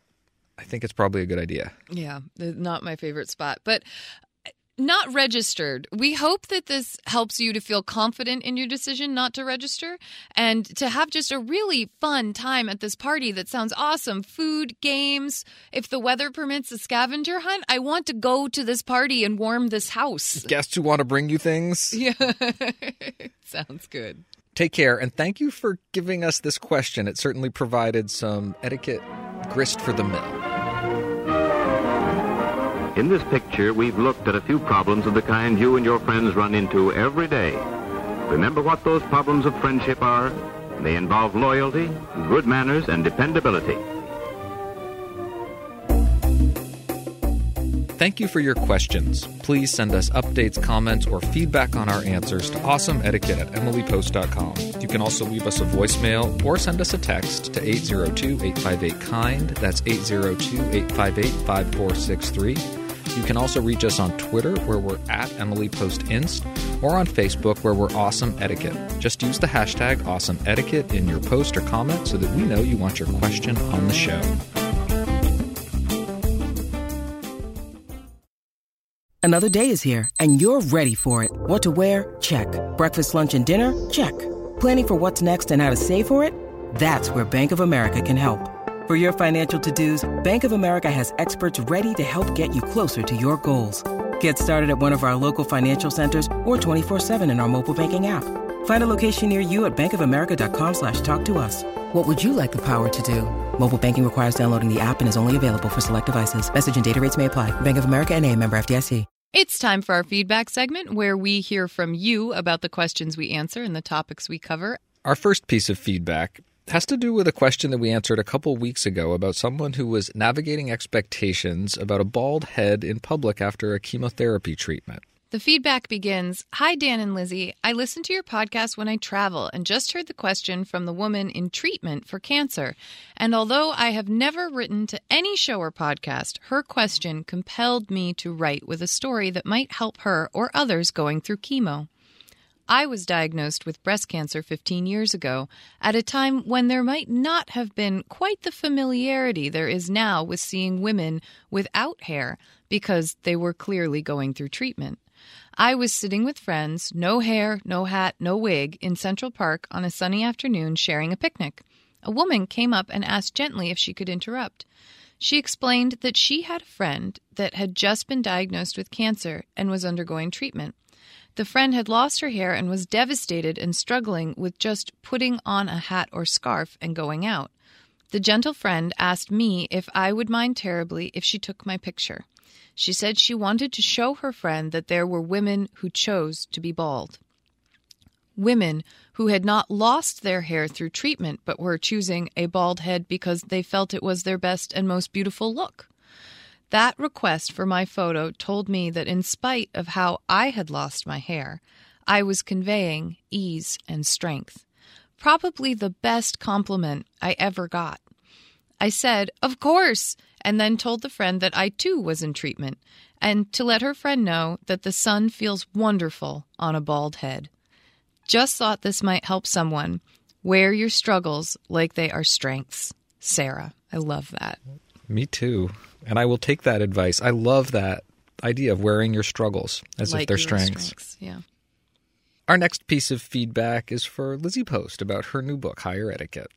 I 0.59 0.63
think 0.63 0.85
it's 0.85 0.93
probably 0.93 1.23
a 1.23 1.27
good 1.27 1.39
idea. 1.39 1.73
Yeah, 1.91 2.21
not 2.39 2.83
my 2.83 2.97
favorite 2.97 3.29
spot, 3.29 3.59
but 3.65 3.83
not 4.77 5.13
registered. 5.15 5.87
We 5.93 6.15
hope 6.15 6.49
that 6.49 6.67
this 6.67 6.97
helps 7.07 7.39
you 7.39 7.53
to 7.53 7.61
feel 7.61 7.83
confident 7.83 8.43
in 8.43 8.57
your 8.57 8.67
decision 8.67 9.15
not 9.15 9.33
to 9.35 9.45
register 9.45 9.99
and 10.35 10.65
to 10.77 10.89
have 10.89 11.11
just 11.11 11.31
a 11.31 11.39
really 11.39 11.91
fun 12.01 12.33
time 12.33 12.69
at 12.69 12.81
this 12.81 12.95
party 12.97 13.31
that 13.33 13.49
sounds 13.49 13.73
awesome. 13.77 14.23
Food, 14.23 14.75
games, 14.81 15.45
if 15.73 15.89
the 15.89 15.99
weather 16.01 16.31
permits 16.31 16.73
a 16.73 16.79
scavenger 16.79 17.41
hunt, 17.41 17.65
I 17.69 17.79
want 17.79 18.07
to 18.07 18.13
go 18.15 18.49
to 18.49 18.65
this 18.65 18.83
party 18.83 19.25
and 19.25 19.39
warm 19.39 19.69
this 19.69 19.91
house. 19.91 20.43
Guests 20.45 20.75
who 20.75 20.83
want 20.83 20.99
to 20.99 21.05
bring 21.05 21.29
you 21.29 21.39
things, 21.39 21.95
Yeah. 21.97 22.13
sounds 23.45 23.87
good. 23.87 24.25
take 24.55 24.73
care. 24.73 24.97
And 24.97 25.15
thank 25.15 25.41
you 25.41 25.51
for 25.51 25.79
giving 25.93 26.25
us 26.25 26.41
this 26.41 26.59
question. 26.59 27.07
It 27.09 27.19
certainly 27.19 27.51
provided 27.51 28.11
some 28.11 28.55
etiquette 28.63 29.03
grist 29.51 29.81
for 29.81 29.93
the 29.93 30.05
mill. 30.05 30.54
In 32.97 33.09
this 33.09 33.25
picture, 33.25 33.75
we've 33.75 33.99
looked 33.99 34.29
at 34.29 34.37
a 34.37 34.41
few 34.41 34.61
problems 34.61 35.05
of 35.07 35.15
the 35.15 35.23
kind 35.23 35.59
you 35.59 35.75
and 35.75 35.85
your 35.85 35.99
friends 35.99 36.37
run 36.37 36.55
into 36.55 36.93
every 36.93 37.27
day. 37.27 37.53
Remember 38.29 38.63
what 38.63 38.85
those 38.85 39.03
problems 39.05 39.47
of 39.47 39.61
friendship 39.61 40.01
are? 40.01 40.31
They 40.81 40.95
involve 40.95 41.35
loyalty, 41.35 41.91
good 42.29 42.47
manners, 42.47 42.89
and 42.89 43.03
dependability. 43.03 43.77
Thank 47.99 48.21
you 48.21 48.29
for 48.29 48.39
your 48.39 48.55
questions. 48.55 49.27
Please 49.43 49.73
send 49.73 49.93
us 49.93 50.11
updates, 50.11 50.63
comments, 50.63 51.07
or 51.07 51.21
feedback 51.21 51.75
on 51.75 51.89
our 51.89 52.05
answers 52.05 52.49
to 52.51 52.59
awesomeetiquette 52.59 53.41
at 53.41 53.53
emilypost.com. 53.53 54.81
You 54.81 54.87
can 54.87 55.01
also 55.01 55.25
leave 55.25 55.49
us 55.49 55.61
a 55.61 55.65
voicemail 55.65 56.45
or 56.45 56.59
send 56.59 56.81
us 56.81 56.95
a 56.95 56.99
text 56.99 57.55
to 57.55 57.69
802 57.69 58.45
858 58.45 59.01
KIND. 59.01 59.51
That's 59.57 59.83
802 59.85 60.77
858 60.77 61.27
5463. 61.47 62.84
You 63.17 63.23
can 63.23 63.37
also 63.37 63.61
reach 63.61 63.85
us 63.85 64.01
on 64.01 64.17
Twitter, 64.19 64.55
where 64.63 64.79
we're 64.79 64.99
at 65.09 65.33
Emily 65.39 65.69
Post 65.69 66.11
Inst, 66.11 66.45
or 66.83 66.97
on 66.97 67.07
Facebook, 67.07 67.59
where 67.59 67.75
we're 67.75 67.93
Awesome 67.95 68.35
Etiquette. 68.41 68.77
Just 68.99 69.23
use 69.23 69.39
the 69.39 69.47
hashtag 69.47 70.05
Awesome 70.07 70.39
Etiquette 70.47 70.93
in 70.93 71.09
your 71.09 71.21
post 71.21 71.57
or 71.57 71.61
comment 71.63 72.09
so 72.09 72.17
that 72.17 72.31
we 72.37 72.43
know 72.43 72.61
you 72.61 72.77
want 72.77 72.99
your 72.99 73.09
question 73.09 73.57
on 73.57 73.87
the 73.89 73.95
show. 73.95 74.21
Another 79.23 79.49
day 79.49 79.71
is 79.71 79.81
here, 79.81 80.11
and 80.21 80.39
you're 80.39 80.61
ready 80.61 80.95
for 80.95 81.25
it. 81.25 81.31
What 81.33 81.63
to 81.63 81.71
wear? 81.71 82.15
Check. 82.21 82.47
Breakfast, 82.77 83.15
lunch, 83.15 83.33
and 83.33 83.47
dinner? 83.47 83.73
Check. 83.89 84.13
Planning 84.61 84.87
for 84.87 84.95
what's 84.97 85.23
next 85.23 85.51
and 85.51 85.63
how 85.63 85.71
to 85.71 85.77
save 85.77 86.07
for 86.07 86.23
it? 86.23 86.35
That's 86.75 87.09
where 87.09 87.25
Bank 87.25 87.51
of 87.51 87.61
America 87.61 88.03
can 88.03 88.19
help. 88.19 88.54
For 88.87 88.97
your 88.97 89.15
financial 89.15 89.59
to-dos, 89.59 90.05
Bank 90.25 90.45
of 90.45 90.53
America 90.53 90.91
has 90.91 91.15
experts 91.19 91.59
ready 91.59 91.95
to 91.95 92.03
help 92.03 92.35
get 92.35 92.55
you 92.55 92.61
closer 92.61 93.03
to 93.03 93.17
your 93.17 93.39
goals. 93.39 93.83
Get 94.21 94.39
started 94.39 94.69
at 94.69 94.79
one 94.79 94.93
of 94.93 95.05
our 95.05 95.17
local 95.17 95.43
financial 95.43 95.91
centers 95.91 96.27
or 96.45 96.59
24-7 96.59 97.23
in 97.31 97.41
our 97.41 97.49
mobile 97.49 97.73
banking 97.73 98.09
app. 98.09 98.25
Find 98.67 98.83
a 98.83 98.87
location 98.87 99.31
near 99.31 99.41
you 99.41 99.65
at 99.65 99.75
bankofamerica.com 99.75 100.75
slash 100.75 101.01
talk 101.01 101.25
to 101.25 101.39
us. 101.39 101.63
What 101.95 102.07
would 102.07 102.23
you 102.23 102.35
like 102.35 102.53
the 102.53 102.61
power 102.61 102.91
to 102.91 103.03
do? 103.03 103.23
Mobile 103.59 103.79
banking 103.79 104.05
requires 104.05 104.35
downloading 104.35 104.69
the 104.69 104.81
app 104.83 105.01
and 105.01 105.09
is 105.09 105.17
only 105.17 105.37
available 105.37 105.71
for 105.71 105.81
select 105.81 106.07
devices. 106.07 106.53
Message 106.53 106.77
and 106.77 106.85
data 106.85 107.01
rates 107.01 107.17
may 107.17 107.25
apply. 107.25 107.59
Bank 107.63 107.79
of 107.79 107.87
America 107.87 108.15
and 108.15 108.27
a 108.27 108.37
member 108.37 108.59
FDIC. 108.59 109.07
It's 109.33 109.59
time 109.59 109.81
for 109.81 109.95
our 109.95 110.05
feedback 110.05 110.51
segment 110.51 110.93
where 110.93 111.17
we 111.17 111.41
hear 111.41 111.69
from 111.69 111.95
you 111.95 112.35
about 112.35 112.61
the 112.61 112.69
questions 112.69 113.17
we 113.17 113.31
answer 113.31 113.63
and 113.63 113.75
the 113.75 113.83
topics 113.83 114.29
we 114.29 114.39
cover. 114.39 114.79
Our 115.05 115.17
first 115.17 115.49
piece 115.49 115.69
of 115.69 115.79
feedback 115.79 116.41
has 116.69 116.87
to 116.87 116.97
do 116.97 117.13
with 117.13 117.29
a 117.29 117.33
question 117.33 117.71
that 117.71 117.79
we 117.79 117.91
answered 117.91 118.19
a 118.19 118.25
couple 118.25 118.57
weeks 118.57 118.87
ago 118.87 119.13
about 119.13 119.37
someone 119.37 119.75
who 119.75 119.87
was 119.87 120.11
navigating 120.15 120.71
expectations 120.71 121.77
about 121.77 122.01
a 122.01 122.05
bald 122.05 122.45
head 122.45 122.83
in 122.83 123.01
public 123.01 123.41
after 123.41 123.75
a 123.75 123.81
chemotherapy 123.81 124.57
treatment. 124.57 125.03
The 125.35 125.41
feedback 125.41 125.89
begins 125.89 126.45
Hi, 126.55 126.77
Dan 126.77 127.01
and 127.01 127.13
Lizzie. 127.13 127.55
I 127.65 127.73
listen 127.73 128.05
to 128.05 128.13
your 128.13 128.23
podcast 128.23 128.77
when 128.77 128.87
I 128.87 128.97
travel 128.97 129.51
and 129.53 129.67
just 129.67 129.91
heard 129.91 130.07
the 130.07 130.15
question 130.15 130.65
from 130.65 130.87
the 130.87 130.93
woman 130.93 131.29
in 131.29 131.51
treatment 131.51 132.07
for 132.07 132.21
cancer. 132.21 132.77
And 133.17 133.35
although 133.35 133.73
I 133.73 133.91
have 133.91 134.09
never 134.09 134.49
written 134.49 134.87
to 134.87 135.01
any 135.11 135.37
show 135.37 135.59
or 135.59 135.73
podcast, 135.73 136.39
her 136.51 136.63
question 136.63 137.25
compelled 137.25 137.91
me 137.91 138.15
to 138.15 138.33
write 138.33 138.69
with 138.69 138.81
a 138.81 138.87
story 138.87 139.31
that 139.31 139.45
might 139.45 139.73
help 139.73 139.99
her 140.03 140.31
or 140.33 140.53
others 140.55 140.93
going 140.93 141.21
through 141.21 141.39
chemo. 141.39 141.89
I 142.69 142.87
was 142.87 143.05
diagnosed 143.05 143.67
with 143.67 143.83
breast 143.83 144.09
cancer 144.09 144.43
15 144.43 144.87
years 144.87 145.13
ago, 145.13 145.51
at 145.83 145.95
a 145.95 146.03
time 146.03 146.41
when 146.49 146.69
there 146.69 146.83
might 146.83 147.11
not 147.11 147.51
have 147.51 147.75
been 147.75 148.05
quite 148.05 148.41
the 148.41 148.51
familiarity 148.51 149.51
there 149.51 149.69
is 149.69 149.91
now 149.91 150.25
with 150.25 150.41
seeing 150.41 150.81
women 150.81 151.21
without 151.51 152.05
hair 152.05 152.39
because 152.71 153.17
they 153.23 153.37
were 153.37 153.53
clearly 153.53 154.01
going 154.01 154.33
through 154.33 154.49
treatment. 154.49 154.99
I 155.59 155.75
was 155.75 155.93
sitting 155.93 156.25
with 156.25 156.39
friends, 156.39 156.91
no 156.95 157.21
hair, 157.21 157.61
no 157.67 157.85
hat, 157.85 158.15
no 158.19 158.35
wig, 158.37 158.79
in 158.81 158.97
Central 158.97 159.31
Park 159.31 159.67
on 159.71 159.85
a 159.85 159.91
sunny 159.91 160.25
afternoon 160.25 160.77
sharing 160.77 161.13
a 161.13 161.19
picnic. 161.19 161.63
A 162.03 162.11
woman 162.11 162.47
came 162.47 162.73
up 162.73 162.87
and 162.89 163.05
asked 163.05 163.35
gently 163.35 163.71
if 163.71 163.79
she 163.79 163.93
could 163.93 164.09
interrupt. 164.09 164.65
She 165.19 165.39
explained 165.39 165.99
that 166.01 166.17
she 166.17 166.43
had 166.43 166.63
a 166.63 166.67
friend 166.67 167.19
that 167.35 167.55
had 167.55 167.77
just 167.77 168.07
been 168.07 168.23
diagnosed 168.23 168.79
with 168.79 168.91
cancer 168.91 169.45
and 169.55 169.71
was 169.71 169.85
undergoing 169.85 170.31
treatment. 170.31 170.75
The 171.37 171.45
friend 171.45 171.75
had 171.75 171.89
lost 171.89 172.21
her 172.21 172.29
hair 172.29 172.55
and 172.55 172.71
was 172.71 172.87
devastated 172.87 173.59
and 173.59 173.75
struggling 173.75 174.35
with 174.37 174.59
just 174.59 174.93
putting 175.03 175.41
on 175.45 175.69
a 175.69 175.79
hat 175.79 176.09
or 176.13 176.25
scarf 176.25 176.79
and 176.81 176.95
going 176.95 177.27
out. 177.27 177.51
The 178.13 178.21
gentle 178.21 178.55
friend 178.55 178.93
asked 178.99 179.33
me 179.33 179.67
if 179.71 179.89
I 179.93 180.13
would 180.13 180.31
mind 180.31 180.57
terribly 180.57 181.11
if 181.15 181.25
she 181.25 181.41
took 181.41 181.67
my 181.67 181.77
picture. 181.77 182.25
She 182.77 182.93
said 182.93 183.19
she 183.19 183.35
wanted 183.35 183.73
to 183.73 183.83
show 183.83 184.15
her 184.15 184.33
friend 184.33 184.71
that 184.71 184.87
there 184.87 185.07
were 185.07 185.21
women 185.21 185.69
who 185.75 185.91
chose 185.91 186.47
to 186.53 186.61
be 186.61 186.71
bald. 186.71 187.19
Women 188.37 188.85
who 189.15 189.29
had 189.29 189.45
not 189.45 189.71
lost 189.71 190.23
their 190.23 190.43
hair 190.43 190.69
through 190.69 190.91
treatment 190.91 191.41
but 191.45 191.59
were 191.59 191.79
choosing 191.79 192.31
a 192.37 192.47
bald 192.47 192.81
head 192.81 193.09
because 193.09 193.43
they 193.43 193.63
felt 193.63 193.95
it 193.95 194.03
was 194.03 194.23
their 194.23 194.39
best 194.39 194.73
and 194.73 194.87
most 194.87 195.13
beautiful 195.13 195.53
look. 195.53 195.89
That 196.75 196.99
request 196.99 197.53
for 197.53 197.67
my 197.67 197.85
photo 197.85 198.33
told 198.33 198.69
me 198.69 198.91
that 198.91 199.07
in 199.07 199.23
spite 199.23 199.71
of 199.75 199.87
how 199.95 200.19
I 200.29 200.51
had 200.51 200.71
lost 200.71 201.07
my 201.07 201.19
hair, 201.19 201.61
I 202.05 202.25
was 202.25 202.43
conveying 202.43 203.17
ease 203.31 203.79
and 203.87 204.05
strength. 204.05 204.67
Probably 205.17 205.75
the 205.75 205.91
best 205.91 206.41
compliment 206.41 207.07
I 207.23 207.37
ever 207.39 207.69
got. 207.69 208.01
I 208.81 208.89
said, 208.89 209.31
Of 209.41 209.61
course, 209.61 210.17
and 210.41 210.61
then 210.61 210.77
told 210.77 211.03
the 211.03 211.09
friend 211.09 211.41
that 211.41 211.57
I 211.57 211.69
too 211.69 212.01
was 212.01 212.25
in 212.25 212.33
treatment, 212.33 212.79
and 213.23 213.53
to 213.53 213.63
let 213.63 213.81
her 213.81 213.95
friend 213.95 214.25
know 214.25 214.59
that 214.67 214.83
the 214.83 214.91
sun 214.91 215.29
feels 215.29 215.69
wonderful 215.77 216.45
on 216.59 216.75
a 216.75 216.81
bald 216.81 217.15
head. 217.23 217.51
Just 218.27 218.57
thought 218.57 218.83
this 218.83 219.01
might 219.01 219.27
help 219.27 219.47
someone. 219.47 220.01
Wear 220.43 220.73
your 220.73 220.89
struggles 220.89 221.57
like 221.69 221.95
they 221.95 222.11
are 222.11 222.25
strengths. 222.25 222.93
Sarah. 223.21 223.75
I 223.93 223.99
love 223.99 224.33
that. 224.41 224.59
Me 225.09 225.27
too. 225.27 225.71
And 226.07 226.19
I 226.19 226.25
will 226.25 226.39
take 226.39 226.63
that 226.63 226.83
advice. 226.83 227.21
I 227.21 227.31
love 227.31 227.73
that 227.73 228.05
idea 228.43 228.73
of 228.73 228.83
wearing 228.83 229.15
your 229.15 229.23
struggles 229.23 229.83
as 229.99 230.13
like 230.13 230.23
if 230.23 230.29
they're 230.29 230.37
your 230.37 230.59
strengths. 230.59 231.17
Yeah. 231.21 231.39
Our 232.47 232.59
next 232.59 232.87
piece 232.87 233.11
of 233.11 233.23
feedback 233.23 233.91
is 233.91 234.05
for 234.05 234.37
Lizzie 234.37 234.65
Post 234.65 235.01
about 235.01 235.27
her 235.27 235.41
new 235.41 235.57
book, 235.57 235.81
Higher 235.81 236.11
Etiquette. 236.11 236.51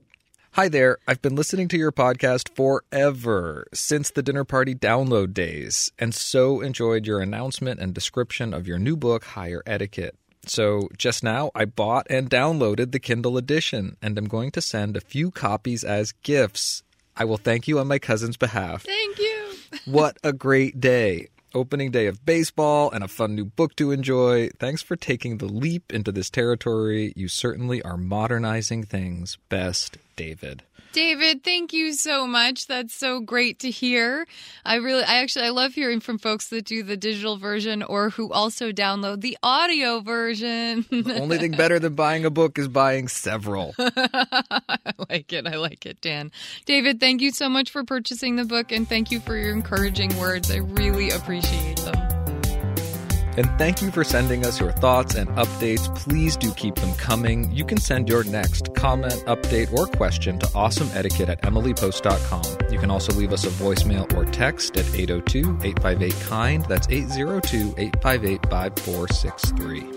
Hi 0.52 0.68
there. 0.70 0.98
I've 1.08 1.22
been 1.22 1.36
listening 1.36 1.68
to 1.70 1.78
your 1.78 1.92
podcast 1.92 2.50
forever, 2.56 3.68
since 3.74 4.10
the 4.10 4.24
dinner 4.24 4.44
party 4.44 4.74
download 4.74 5.34
days, 5.34 5.92
and 6.00 6.16
so 6.16 6.62
enjoyed 6.62 7.06
your 7.06 7.22
announcement 7.22 7.80
and 7.80 7.94
description 7.94 8.54
of 8.54 8.68
your 8.68 8.80
new 8.80 8.98
book, 8.98 9.24
Higher 9.24 9.62
Etiquette. 9.68 10.16
So 10.46 10.90
just 10.98 11.24
now, 11.24 11.52
I 11.54 11.66
bought 11.66 12.08
and 12.10 12.30
downloaded 12.30 12.92
the 12.92 13.00
Kindle 13.00 13.38
edition, 13.38 13.98
and 14.02 14.18
I'm 14.18 14.28
going 14.28 14.52
to 14.52 14.62
send 14.62 14.98
a 14.98 15.02
few 15.02 15.30
copies 15.30 15.84
as 15.84 16.12
gifts. 16.12 16.84
I 17.20 17.26
will 17.26 17.38
thank 17.38 17.68
you 17.68 17.80
on 17.80 17.88
my 17.88 18.00
cousin's 18.00 18.38
behalf. 18.38 18.84
Thank 18.84 19.20
you. 19.20 19.34
What 19.86 20.18
a 20.24 20.32
great 20.34 20.80
day. 20.80 21.28
opening 21.54 21.92
day 21.92 22.08
of 22.08 22.26
baseball, 22.26 22.92
and 22.92 23.04
a 23.04 23.08
fun 23.08 23.36
new 23.36 23.46
book 23.46 23.76
to 23.78 23.92
enjoy. 23.92 24.50
Thanks 24.60 24.82
for 24.82 24.96
taking 24.96 25.38
the 25.38 25.46
leap 25.48 25.92
into 25.92 26.12
this 26.12 26.30
territory. 26.30 27.14
You 27.16 27.28
certainly 27.28 27.82
are 27.82 27.98
modernizing 27.98 28.84
things 28.84 29.38
best, 29.50 29.98
David. 30.18 30.64
David, 30.94 31.44
thank 31.44 31.74
you 31.74 31.94
so 31.94 32.26
much. 32.26 32.66
That's 32.66 32.94
so 32.94 33.20
great 33.20 33.60
to 33.60 33.70
hear. 33.70 34.26
I 34.66 34.76
really, 34.78 35.04
I 35.04 35.18
actually, 35.18 35.46
I 35.46 35.50
love 35.50 35.74
hearing 35.74 36.00
from 36.00 36.18
folks 36.18 36.48
that 36.50 36.66
do 36.66 36.82
the 36.82 36.98
digital 36.98 37.38
version 37.38 37.84
or 37.84 38.10
who 38.10 38.32
also 38.32 38.72
download 38.72 39.22
the 39.22 39.38
audio 39.44 40.00
version. 40.00 40.86
The 40.90 41.20
only 41.22 41.38
thing 41.38 41.52
better 41.58 41.78
than 41.78 41.94
buying 41.94 42.26
a 42.26 42.32
book 42.32 42.58
is 42.58 42.68
buying 42.68 43.10
several. 43.10 43.76
I 43.80 44.94
like 45.10 45.32
it. 45.34 45.46
I 45.46 45.58
like 45.58 45.86
it, 45.86 46.02
Dan. 46.02 46.32
David, 46.66 47.00
thank 47.00 47.22
you 47.22 47.32
so 47.32 47.48
much 47.48 47.70
for 47.70 47.84
purchasing 47.84 48.36
the 48.36 48.46
book 48.46 48.72
and 48.72 48.90
thank 48.90 49.12
you 49.12 49.20
for 49.20 49.38
your 49.38 49.54
encouraging 49.54 50.18
words. 50.18 50.50
I 50.50 50.58
really 50.58 51.12
appreciate 51.12 51.78
them. 51.78 52.17
And 53.38 53.50
thank 53.58 53.82
you 53.82 53.92
for 53.92 54.04
sending 54.04 54.46
us 54.46 54.60
your 54.60 54.72
thoughts 54.72 55.16
and 55.16 55.30
updates. 55.30 55.94
Please 55.96 56.36
do 56.36 56.52
keep 56.54 56.76
them 56.76 56.94
coming. 56.96 57.52
You 57.52 57.64
can 57.64 57.78
send 57.78 58.10
your 58.10 58.24
next 58.24 58.74
comment, 58.74 59.24
update, 59.28 59.72
or 59.74 59.88
question 59.88 60.40
to 60.40 60.48
awesomeetiquette 60.48 61.30
at 61.30 61.42
emilypost.com. 61.44 62.72
You 62.72 62.80
can 62.80 62.92
also 62.92 63.14
leave 63.14 63.32
us 63.32 63.46
a 63.46 63.50
voicemail 63.50 64.12
or 64.16 64.26
text 64.26 64.78
at 64.78 64.86
802 64.94 65.60
858 65.64 66.14
KIND. 66.28 66.66
That's 66.66 66.88
802 66.90 67.76
858 67.78 68.50
5463. 68.50 69.97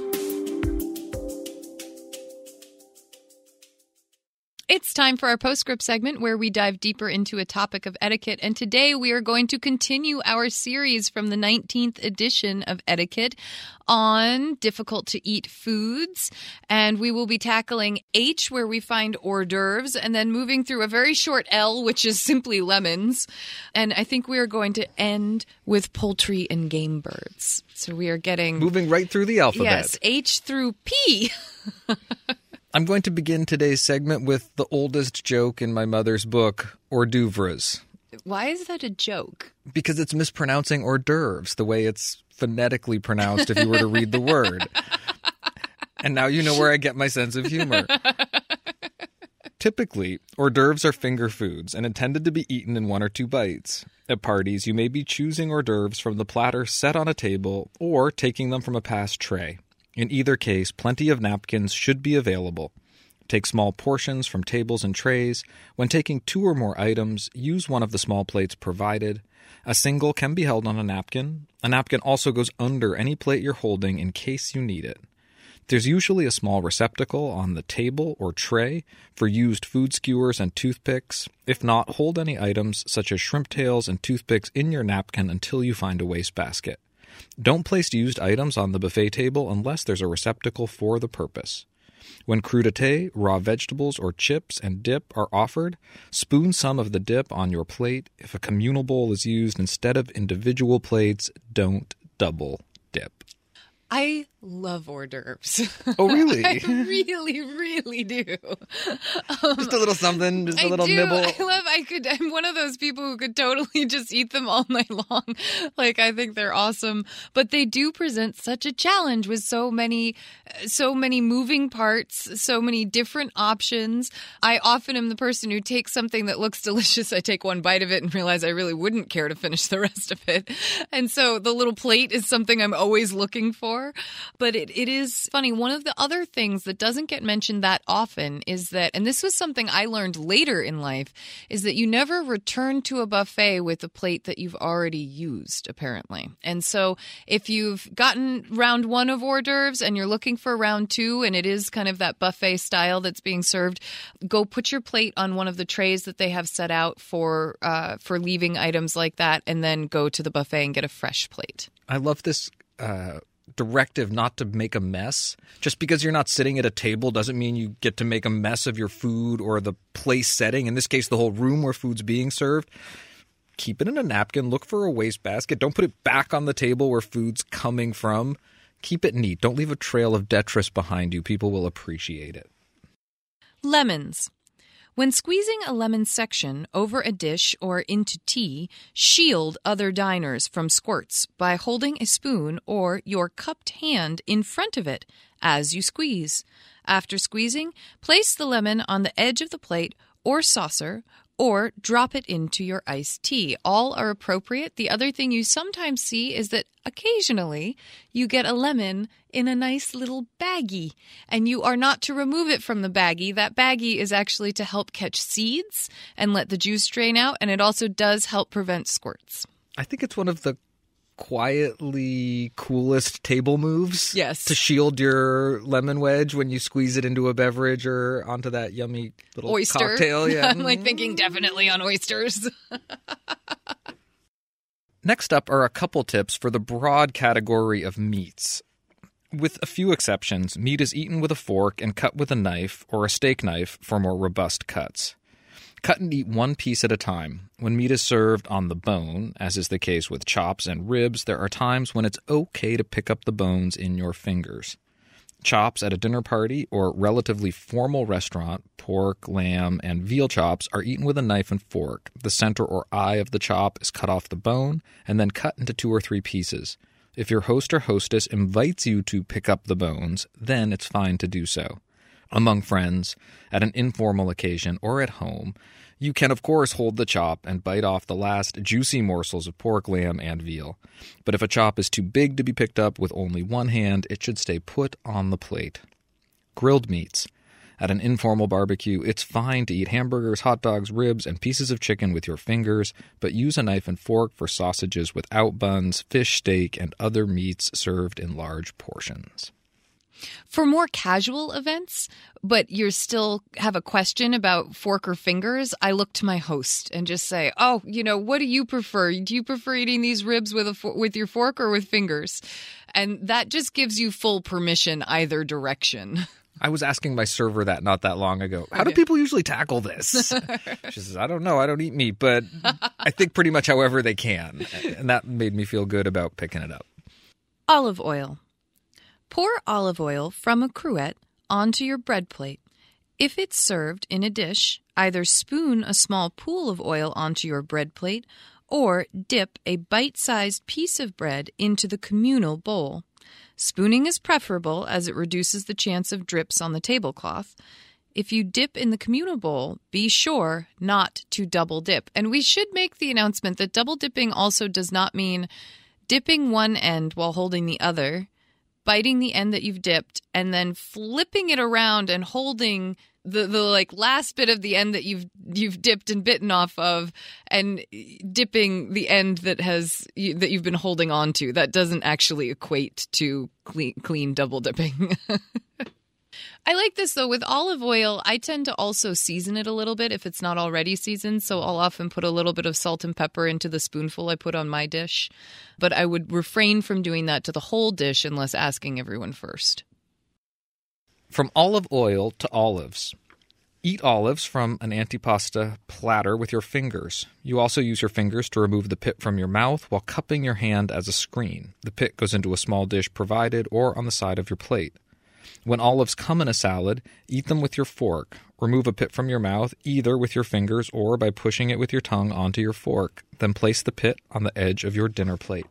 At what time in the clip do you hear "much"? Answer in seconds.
323.50-323.66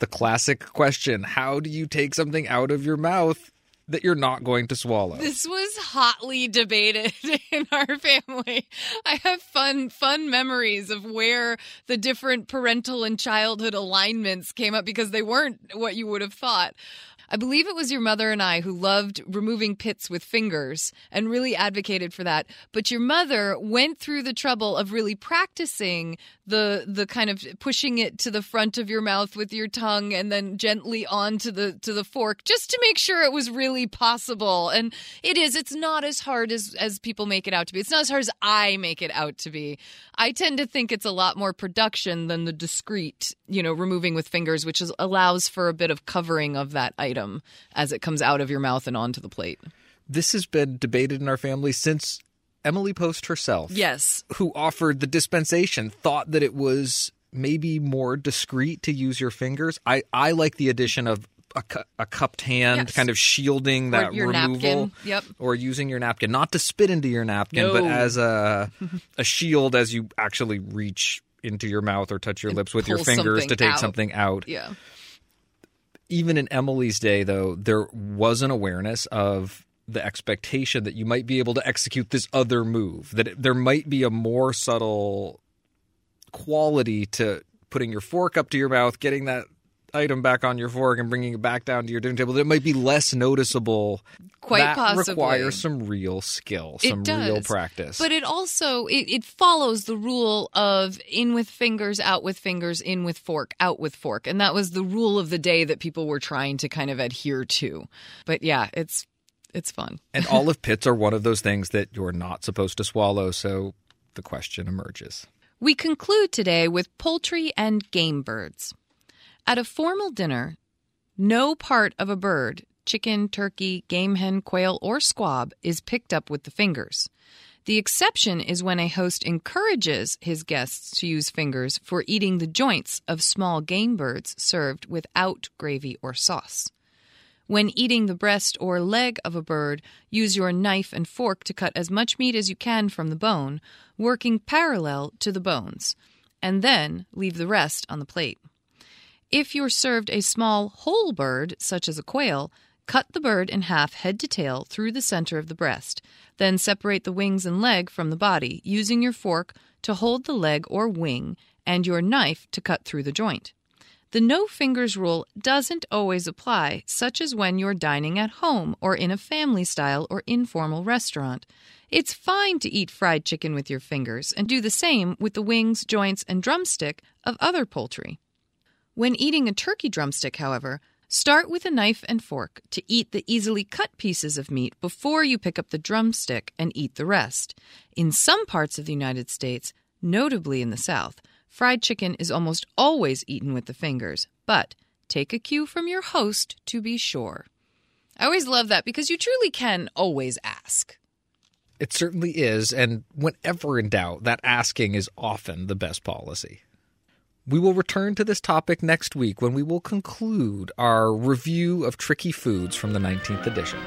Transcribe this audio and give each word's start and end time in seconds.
The 0.00 0.06
classic 0.06 0.60
question 0.72 1.22
How 1.22 1.60
do 1.60 1.70
you 1.70 1.86
take 1.86 2.14
something 2.14 2.48
out 2.48 2.70
of 2.70 2.84
your 2.84 2.96
mouth 2.96 3.50
that 3.88 4.02
you're 4.02 4.14
not 4.14 4.44
going 4.44 4.66
to 4.68 4.76
swallow? 4.76 5.16
This 5.16 5.46
was 5.46 5.76
hotly 5.78 6.48
debated 6.48 7.12
in 7.52 7.66
our 7.70 7.98
family. 7.98 8.66
I 9.04 9.20
have 9.22 9.40
fun 9.42 9.90
fun 9.90 10.30
memories 10.30 10.90
of 10.90 11.04
where 11.04 11.56
the 11.86 11.96
different 11.96 12.48
parental 12.48 13.04
and 13.04 13.18
childhood 13.18 13.74
alignments 13.74 14.52
came 14.52 14.74
up 14.74 14.84
because 14.84 15.10
they 15.10 15.22
weren't 15.22 15.60
what 15.74 15.96
you 15.96 16.06
would 16.06 16.22
have 16.22 16.34
thought. 16.34 16.74
I 17.28 17.36
believe 17.36 17.66
it 17.66 17.74
was 17.74 17.90
your 17.90 18.00
mother 18.00 18.30
and 18.30 18.42
I 18.42 18.60
who 18.60 18.72
loved 18.72 19.22
removing 19.26 19.76
pits 19.76 20.10
with 20.10 20.22
fingers 20.22 20.92
and 21.10 21.28
really 21.28 21.56
advocated 21.56 22.12
for 22.12 22.24
that. 22.24 22.46
But 22.72 22.90
your 22.90 23.00
mother 23.00 23.56
went 23.58 23.98
through 23.98 24.22
the 24.22 24.32
trouble 24.32 24.76
of 24.76 24.92
really 24.92 25.14
practicing 25.14 26.16
the 26.46 26.84
the 26.86 27.06
kind 27.06 27.30
of 27.30 27.44
pushing 27.58 27.98
it 27.98 28.18
to 28.18 28.30
the 28.30 28.42
front 28.42 28.76
of 28.76 28.90
your 28.90 29.00
mouth 29.00 29.34
with 29.34 29.52
your 29.52 29.68
tongue 29.68 30.12
and 30.12 30.30
then 30.30 30.58
gently 30.58 31.06
onto 31.06 31.50
the 31.50 31.72
to 31.80 31.92
the 31.92 32.04
fork 32.04 32.44
just 32.44 32.70
to 32.70 32.78
make 32.82 32.98
sure 32.98 33.22
it 33.22 33.32
was 33.32 33.50
really 33.50 33.86
possible. 33.86 34.68
And 34.68 34.94
it 35.22 35.38
is. 35.38 35.56
It's 35.56 35.74
not 35.74 36.04
as 36.04 36.20
hard 36.20 36.52
as 36.52 36.74
as 36.78 36.98
people 36.98 37.26
make 37.26 37.46
it 37.48 37.54
out 37.54 37.68
to 37.68 37.72
be. 37.72 37.80
It's 37.80 37.90
not 37.90 38.02
as 38.02 38.10
hard 38.10 38.20
as 38.20 38.30
I 38.42 38.76
make 38.76 39.00
it 39.00 39.10
out 39.12 39.38
to 39.38 39.50
be. 39.50 39.78
I 40.16 40.32
tend 40.32 40.58
to 40.58 40.66
think 40.66 40.92
it's 40.92 41.04
a 41.04 41.10
lot 41.10 41.36
more 41.36 41.52
production 41.52 42.28
than 42.28 42.44
the 42.44 42.52
discreet, 42.52 43.34
you 43.48 43.62
know, 43.62 43.72
removing 43.72 44.14
with 44.14 44.28
fingers, 44.28 44.64
which 44.64 44.80
is, 44.80 44.92
allows 44.98 45.48
for 45.48 45.68
a 45.68 45.74
bit 45.74 45.90
of 45.90 46.06
covering 46.06 46.56
of 46.56 46.72
that 46.72 46.94
item 46.98 47.42
as 47.74 47.92
it 47.92 48.02
comes 48.02 48.22
out 48.22 48.40
of 48.40 48.50
your 48.50 48.60
mouth 48.60 48.86
and 48.86 48.96
onto 48.96 49.20
the 49.20 49.28
plate. 49.28 49.60
This 50.08 50.32
has 50.32 50.46
been 50.46 50.76
debated 50.78 51.20
in 51.20 51.28
our 51.28 51.36
family 51.36 51.72
since 51.72 52.20
Emily 52.64 52.92
Post 52.92 53.26
herself. 53.26 53.70
Yes. 53.70 54.24
Who 54.36 54.52
offered 54.54 55.00
the 55.00 55.06
dispensation, 55.06 55.90
thought 55.90 56.30
that 56.30 56.42
it 56.42 56.54
was 56.54 57.12
maybe 57.32 57.78
more 57.78 58.16
discreet 58.16 58.82
to 58.82 58.92
use 58.92 59.20
your 59.20 59.30
fingers. 59.30 59.78
I, 59.84 60.04
I 60.12 60.30
like 60.30 60.56
the 60.56 60.68
addition 60.68 61.06
of 61.06 61.26
a, 61.54 61.62
a 62.00 62.06
cupped 62.06 62.40
hand, 62.40 62.78
Yes. 62.88 62.92
kind 62.96 63.08
of 63.10 63.16
shielding 63.18 63.92
that 63.92 64.12
your 64.14 64.28
removal, 64.28 64.86
napkin. 64.86 64.92
Yep. 65.04 65.24
or 65.38 65.54
using 65.54 65.88
your 65.88 65.98
napkin, 66.00 66.30
not 66.30 66.52
to 66.52 66.58
spit 66.58 66.90
into 66.90 67.08
your 67.08 67.24
napkin, 67.24 67.70
but 67.72 67.84
as 67.84 68.16
a 68.16 68.70
a 69.18 69.24
shield 69.24 69.74
as 69.76 69.94
you 69.94 70.08
actually 70.18 70.58
reach 70.58 71.22
into 71.42 71.68
your 71.68 71.82
mouth 71.82 72.10
or 72.10 72.18
touch 72.18 72.42
your 72.42 72.52
lips 72.52 72.74
with 72.74 72.88
your 72.88 72.98
fingers 72.98 73.46
to 73.46 73.54
take 73.56 73.72
out. 73.72 73.78
something 73.78 74.12
out. 74.12 74.44
Yeah. 74.48 74.72
Even 76.08 76.36
in 76.36 76.48
Emily's 76.52 76.98
day, 76.98 77.22
though, 77.22 77.54
there 77.54 77.86
was 77.92 78.42
an 78.42 78.50
awareness 78.50 79.06
of 79.06 79.64
the 79.88 80.04
expectation 80.04 80.84
that 80.84 80.94
you 80.94 81.04
might 81.04 81.26
be 81.26 81.38
able 81.38 81.54
to 81.54 81.66
execute 81.66 82.10
this 82.10 82.28
other 82.32 82.64
move, 82.64 83.10
that 83.14 83.28
it, 83.28 83.42
there 83.42 83.54
might 83.54 83.88
be 83.88 84.02
a 84.02 84.10
more 84.10 84.52
subtle 84.52 85.40
quality 86.32 87.06
to 87.06 87.42
putting 87.70 87.90
your 87.92 88.00
fork 88.00 88.36
up 88.36 88.50
to 88.50 88.58
your 88.58 88.68
mouth, 88.68 88.98
getting 89.00 89.26
that 89.26 89.44
item 89.94 90.22
back 90.22 90.44
on 90.44 90.58
your 90.58 90.68
fork 90.68 90.98
and 90.98 91.08
bringing 91.08 91.34
it 91.34 91.42
back 91.42 91.64
down 91.64 91.86
to 91.86 91.92
your 91.92 92.00
dinner 92.00 92.16
table 92.16 92.32
that 92.34 92.40
it 92.40 92.46
might 92.46 92.64
be 92.64 92.72
less 92.72 93.14
noticeable 93.14 94.02
Quite 94.40 94.58
that 94.58 94.76
possibly. 94.76 95.12
requires 95.12 95.54
some 95.54 95.86
real 95.86 96.20
skill 96.20 96.78
some 96.80 97.02
does. 97.02 97.26
real 97.26 97.40
practice 97.42 97.98
But 97.98 98.12
it 98.12 98.24
also 98.24 98.86
it, 98.86 99.08
it 99.08 99.24
follows 99.24 99.84
the 99.84 99.96
rule 99.96 100.50
of 100.52 101.00
in 101.08 101.34
with 101.34 101.48
fingers, 101.48 102.00
out 102.00 102.22
with 102.22 102.38
fingers, 102.38 102.80
in 102.80 103.04
with 103.04 103.18
fork, 103.18 103.54
out 103.60 103.80
with 103.80 103.96
fork. 103.96 104.26
And 104.26 104.40
that 104.40 104.52
was 104.52 104.72
the 104.72 104.82
rule 104.82 105.18
of 105.18 105.30
the 105.30 105.38
day 105.38 105.64
that 105.64 105.78
people 105.78 106.06
were 106.06 106.20
trying 106.20 106.58
to 106.58 106.68
kind 106.68 106.90
of 106.90 106.98
adhere 106.98 107.44
to. 107.44 107.84
But 108.26 108.42
yeah, 108.42 108.68
it's 108.74 109.06
it's 109.54 109.70
fun. 109.70 110.00
and 110.14 110.26
olive 110.26 110.60
pits 110.60 110.86
are 110.86 110.94
one 110.94 111.14
of 111.14 111.22
those 111.22 111.40
things 111.40 111.70
that 111.70 111.88
you're 111.92 112.12
not 112.12 112.44
supposed 112.44 112.76
to 112.78 112.84
swallow 112.84 113.30
so 113.30 113.72
the 114.14 114.22
question 114.22 114.68
emerges 114.68 115.26
We 115.60 115.74
conclude 115.74 116.32
today 116.32 116.68
with 116.68 116.96
poultry 116.98 117.52
and 117.56 117.90
game 117.90 118.22
birds. 118.22 118.74
At 119.46 119.58
a 119.58 119.64
formal 119.64 120.10
dinner, 120.10 120.56
no 121.18 121.54
part 121.54 121.94
of 121.98 122.08
a 122.08 122.16
bird, 122.16 122.64
chicken, 122.86 123.28
turkey, 123.28 123.84
game 123.88 124.14
hen, 124.14 124.40
quail, 124.40 124.78
or 124.80 125.00
squab, 125.00 125.52
is 125.62 125.82
picked 125.82 126.14
up 126.14 126.30
with 126.30 126.44
the 126.44 126.50
fingers. 126.50 127.10
The 127.66 127.76
exception 127.76 128.40
is 128.40 128.62
when 128.62 128.80
a 128.80 128.88
host 128.88 129.22
encourages 129.22 130.16
his 130.22 130.44
guests 130.44 130.98
to 130.98 131.06
use 131.06 131.28
fingers 131.28 131.78
for 131.82 132.04
eating 132.06 132.38
the 132.38 132.46
joints 132.46 133.02
of 133.06 133.22
small 133.22 133.60
game 133.60 133.96
birds 133.96 134.34
served 134.38 134.86
without 134.86 135.50
gravy 135.58 135.98
or 136.00 136.14
sauce. 136.14 136.70
When 137.46 137.76
eating 137.78 138.06
the 138.06 138.14
breast 138.14 138.56
or 138.60 138.80
leg 138.80 139.18
of 139.26 139.36
a 139.36 139.42
bird, 139.42 139.82
use 140.08 140.36
your 140.36 140.52
knife 140.52 140.94
and 140.94 141.06
fork 141.06 141.44
to 141.44 141.52
cut 141.52 141.74
as 141.76 141.90
much 141.90 142.18
meat 142.18 142.34
as 142.34 142.48
you 142.48 142.56
can 142.56 142.88
from 142.88 143.08
the 143.08 143.16
bone, 143.16 143.60
working 143.98 144.38
parallel 144.38 145.12
to 145.18 145.30
the 145.30 145.38
bones, 145.40 145.94
and 146.40 146.62
then 146.62 147.04
leave 147.12 147.36
the 147.36 147.46
rest 147.46 147.84
on 147.90 147.98
the 147.98 148.06
plate. 148.06 148.38
If 149.30 149.54
you're 149.54 149.68
served 149.68 150.10
a 150.10 150.20
small 150.20 150.68
whole 150.68 151.12
bird, 151.12 151.56
such 151.58 151.88
as 151.88 151.98
a 151.98 152.02
quail, 152.02 152.52
cut 152.86 153.06
the 153.12 153.20
bird 153.20 153.50
in 153.50 153.62
half 153.62 153.94
head 153.94 154.20
to 154.20 154.28
tail 154.28 154.66
through 154.68 154.92
the 154.92 155.02
center 155.02 155.38
of 155.38 155.48
the 155.48 155.54
breast. 155.54 156.02
Then 156.36 156.58
separate 156.58 157.04
the 157.04 157.12
wings 157.12 157.46
and 157.46 157.60
leg 157.60 157.90
from 157.90 158.10
the 158.10 158.16
body, 158.16 158.60
using 158.64 159.02
your 159.02 159.12
fork 159.12 159.54
to 159.82 159.94
hold 159.94 160.24
the 160.24 160.34
leg 160.34 160.64
or 160.68 160.88
wing 160.88 161.36
and 161.66 161.86
your 161.86 162.02
knife 162.02 162.46
to 162.52 162.60
cut 162.60 162.84
through 162.84 163.02
the 163.02 163.12
joint. 163.12 163.52
The 164.14 164.20
no 164.20 164.46
fingers 164.46 164.96
rule 164.96 165.26
doesn't 165.36 165.86
always 165.90 166.28
apply, 166.28 166.84
such 166.86 167.20
as 167.20 167.34
when 167.34 167.58
you're 167.58 167.74
dining 167.74 168.16
at 168.16 168.30
home 168.30 168.76
or 168.80 168.94
in 168.94 169.10
a 169.10 169.16
family 169.16 169.64
style 169.64 170.06
or 170.08 170.22
informal 170.24 170.84
restaurant. 170.84 171.46
It's 171.90 172.14
fine 172.14 172.60
to 172.60 172.72
eat 172.72 172.92
fried 172.92 173.24
chicken 173.24 173.56
with 173.56 173.68
your 173.68 173.80
fingers 173.80 174.30
and 174.30 174.48
do 174.48 174.60
the 174.60 174.70
same 174.70 175.16
with 175.18 175.34
the 175.34 175.42
wings, 175.42 175.84
joints, 175.84 176.24
and 176.28 176.40
drumstick 176.40 177.02
of 177.24 177.36
other 177.40 177.66
poultry. 177.66 178.20
When 178.96 179.16
eating 179.16 179.48
a 179.48 179.52
turkey 179.52 179.88
drumstick, 179.88 180.36
however, 180.36 180.80
start 181.08 181.50
with 181.50 181.64
a 181.64 181.70
knife 181.70 182.04
and 182.08 182.22
fork 182.22 182.60
to 182.70 182.82
eat 182.86 183.10
the 183.10 183.24
easily 183.26 183.64
cut 183.64 183.90
pieces 183.96 184.38
of 184.38 184.52
meat 184.52 184.72
before 184.80 185.24
you 185.24 185.36
pick 185.36 185.58
up 185.58 185.70
the 185.70 185.78
drumstick 185.78 186.52
and 186.60 186.70
eat 186.76 186.94
the 186.94 187.04
rest. 187.04 187.58
In 187.96 188.12
some 188.12 188.46
parts 188.46 188.78
of 188.78 188.86
the 188.86 188.92
United 188.92 189.30
States, 189.30 189.72
notably 190.00 190.62
in 190.62 190.70
the 190.70 190.76
South, 190.76 191.20
fried 191.48 191.82
chicken 191.82 192.14
is 192.20 192.30
almost 192.30 192.66
always 192.78 193.24
eaten 193.26 193.52
with 193.52 193.66
the 193.66 193.74
fingers, 193.74 194.28
but 194.46 194.76
take 195.08 195.32
a 195.32 195.40
cue 195.40 195.66
from 195.66 195.88
your 195.88 196.02
host 196.02 196.54
to 196.66 196.80
be 196.80 196.96
sure. 196.96 197.46
I 198.16 198.26
always 198.26 198.46
love 198.46 198.68
that 198.68 198.84
because 198.84 199.10
you 199.10 199.18
truly 199.18 199.50
can 199.50 199.90
always 199.96 200.38
ask. 200.44 200.96
It 201.80 201.92
certainly 201.92 202.30
is, 202.30 202.72
and 202.72 203.02
whenever 203.12 203.76
in 203.76 203.88
doubt, 203.88 204.22
that 204.22 204.38
asking 204.44 204.94
is 204.94 205.10
often 205.18 205.66
the 205.66 205.74
best 205.74 206.04
policy. 206.04 206.60
We 207.46 207.58
will 207.58 207.74
return 207.74 208.14
to 208.14 208.24
this 208.24 208.40
topic 208.40 208.82
next 208.82 209.14
week 209.14 209.42
when 209.42 209.52
we 209.52 209.62
will 209.62 209.80
conclude 209.80 210.72
our 210.78 211.12
review 211.12 211.84
of 211.84 211.98
tricky 211.98 212.32
foods 212.32 212.74
from 212.74 212.94
the 212.94 212.98
19th 212.98 213.46
edition. 213.46 213.78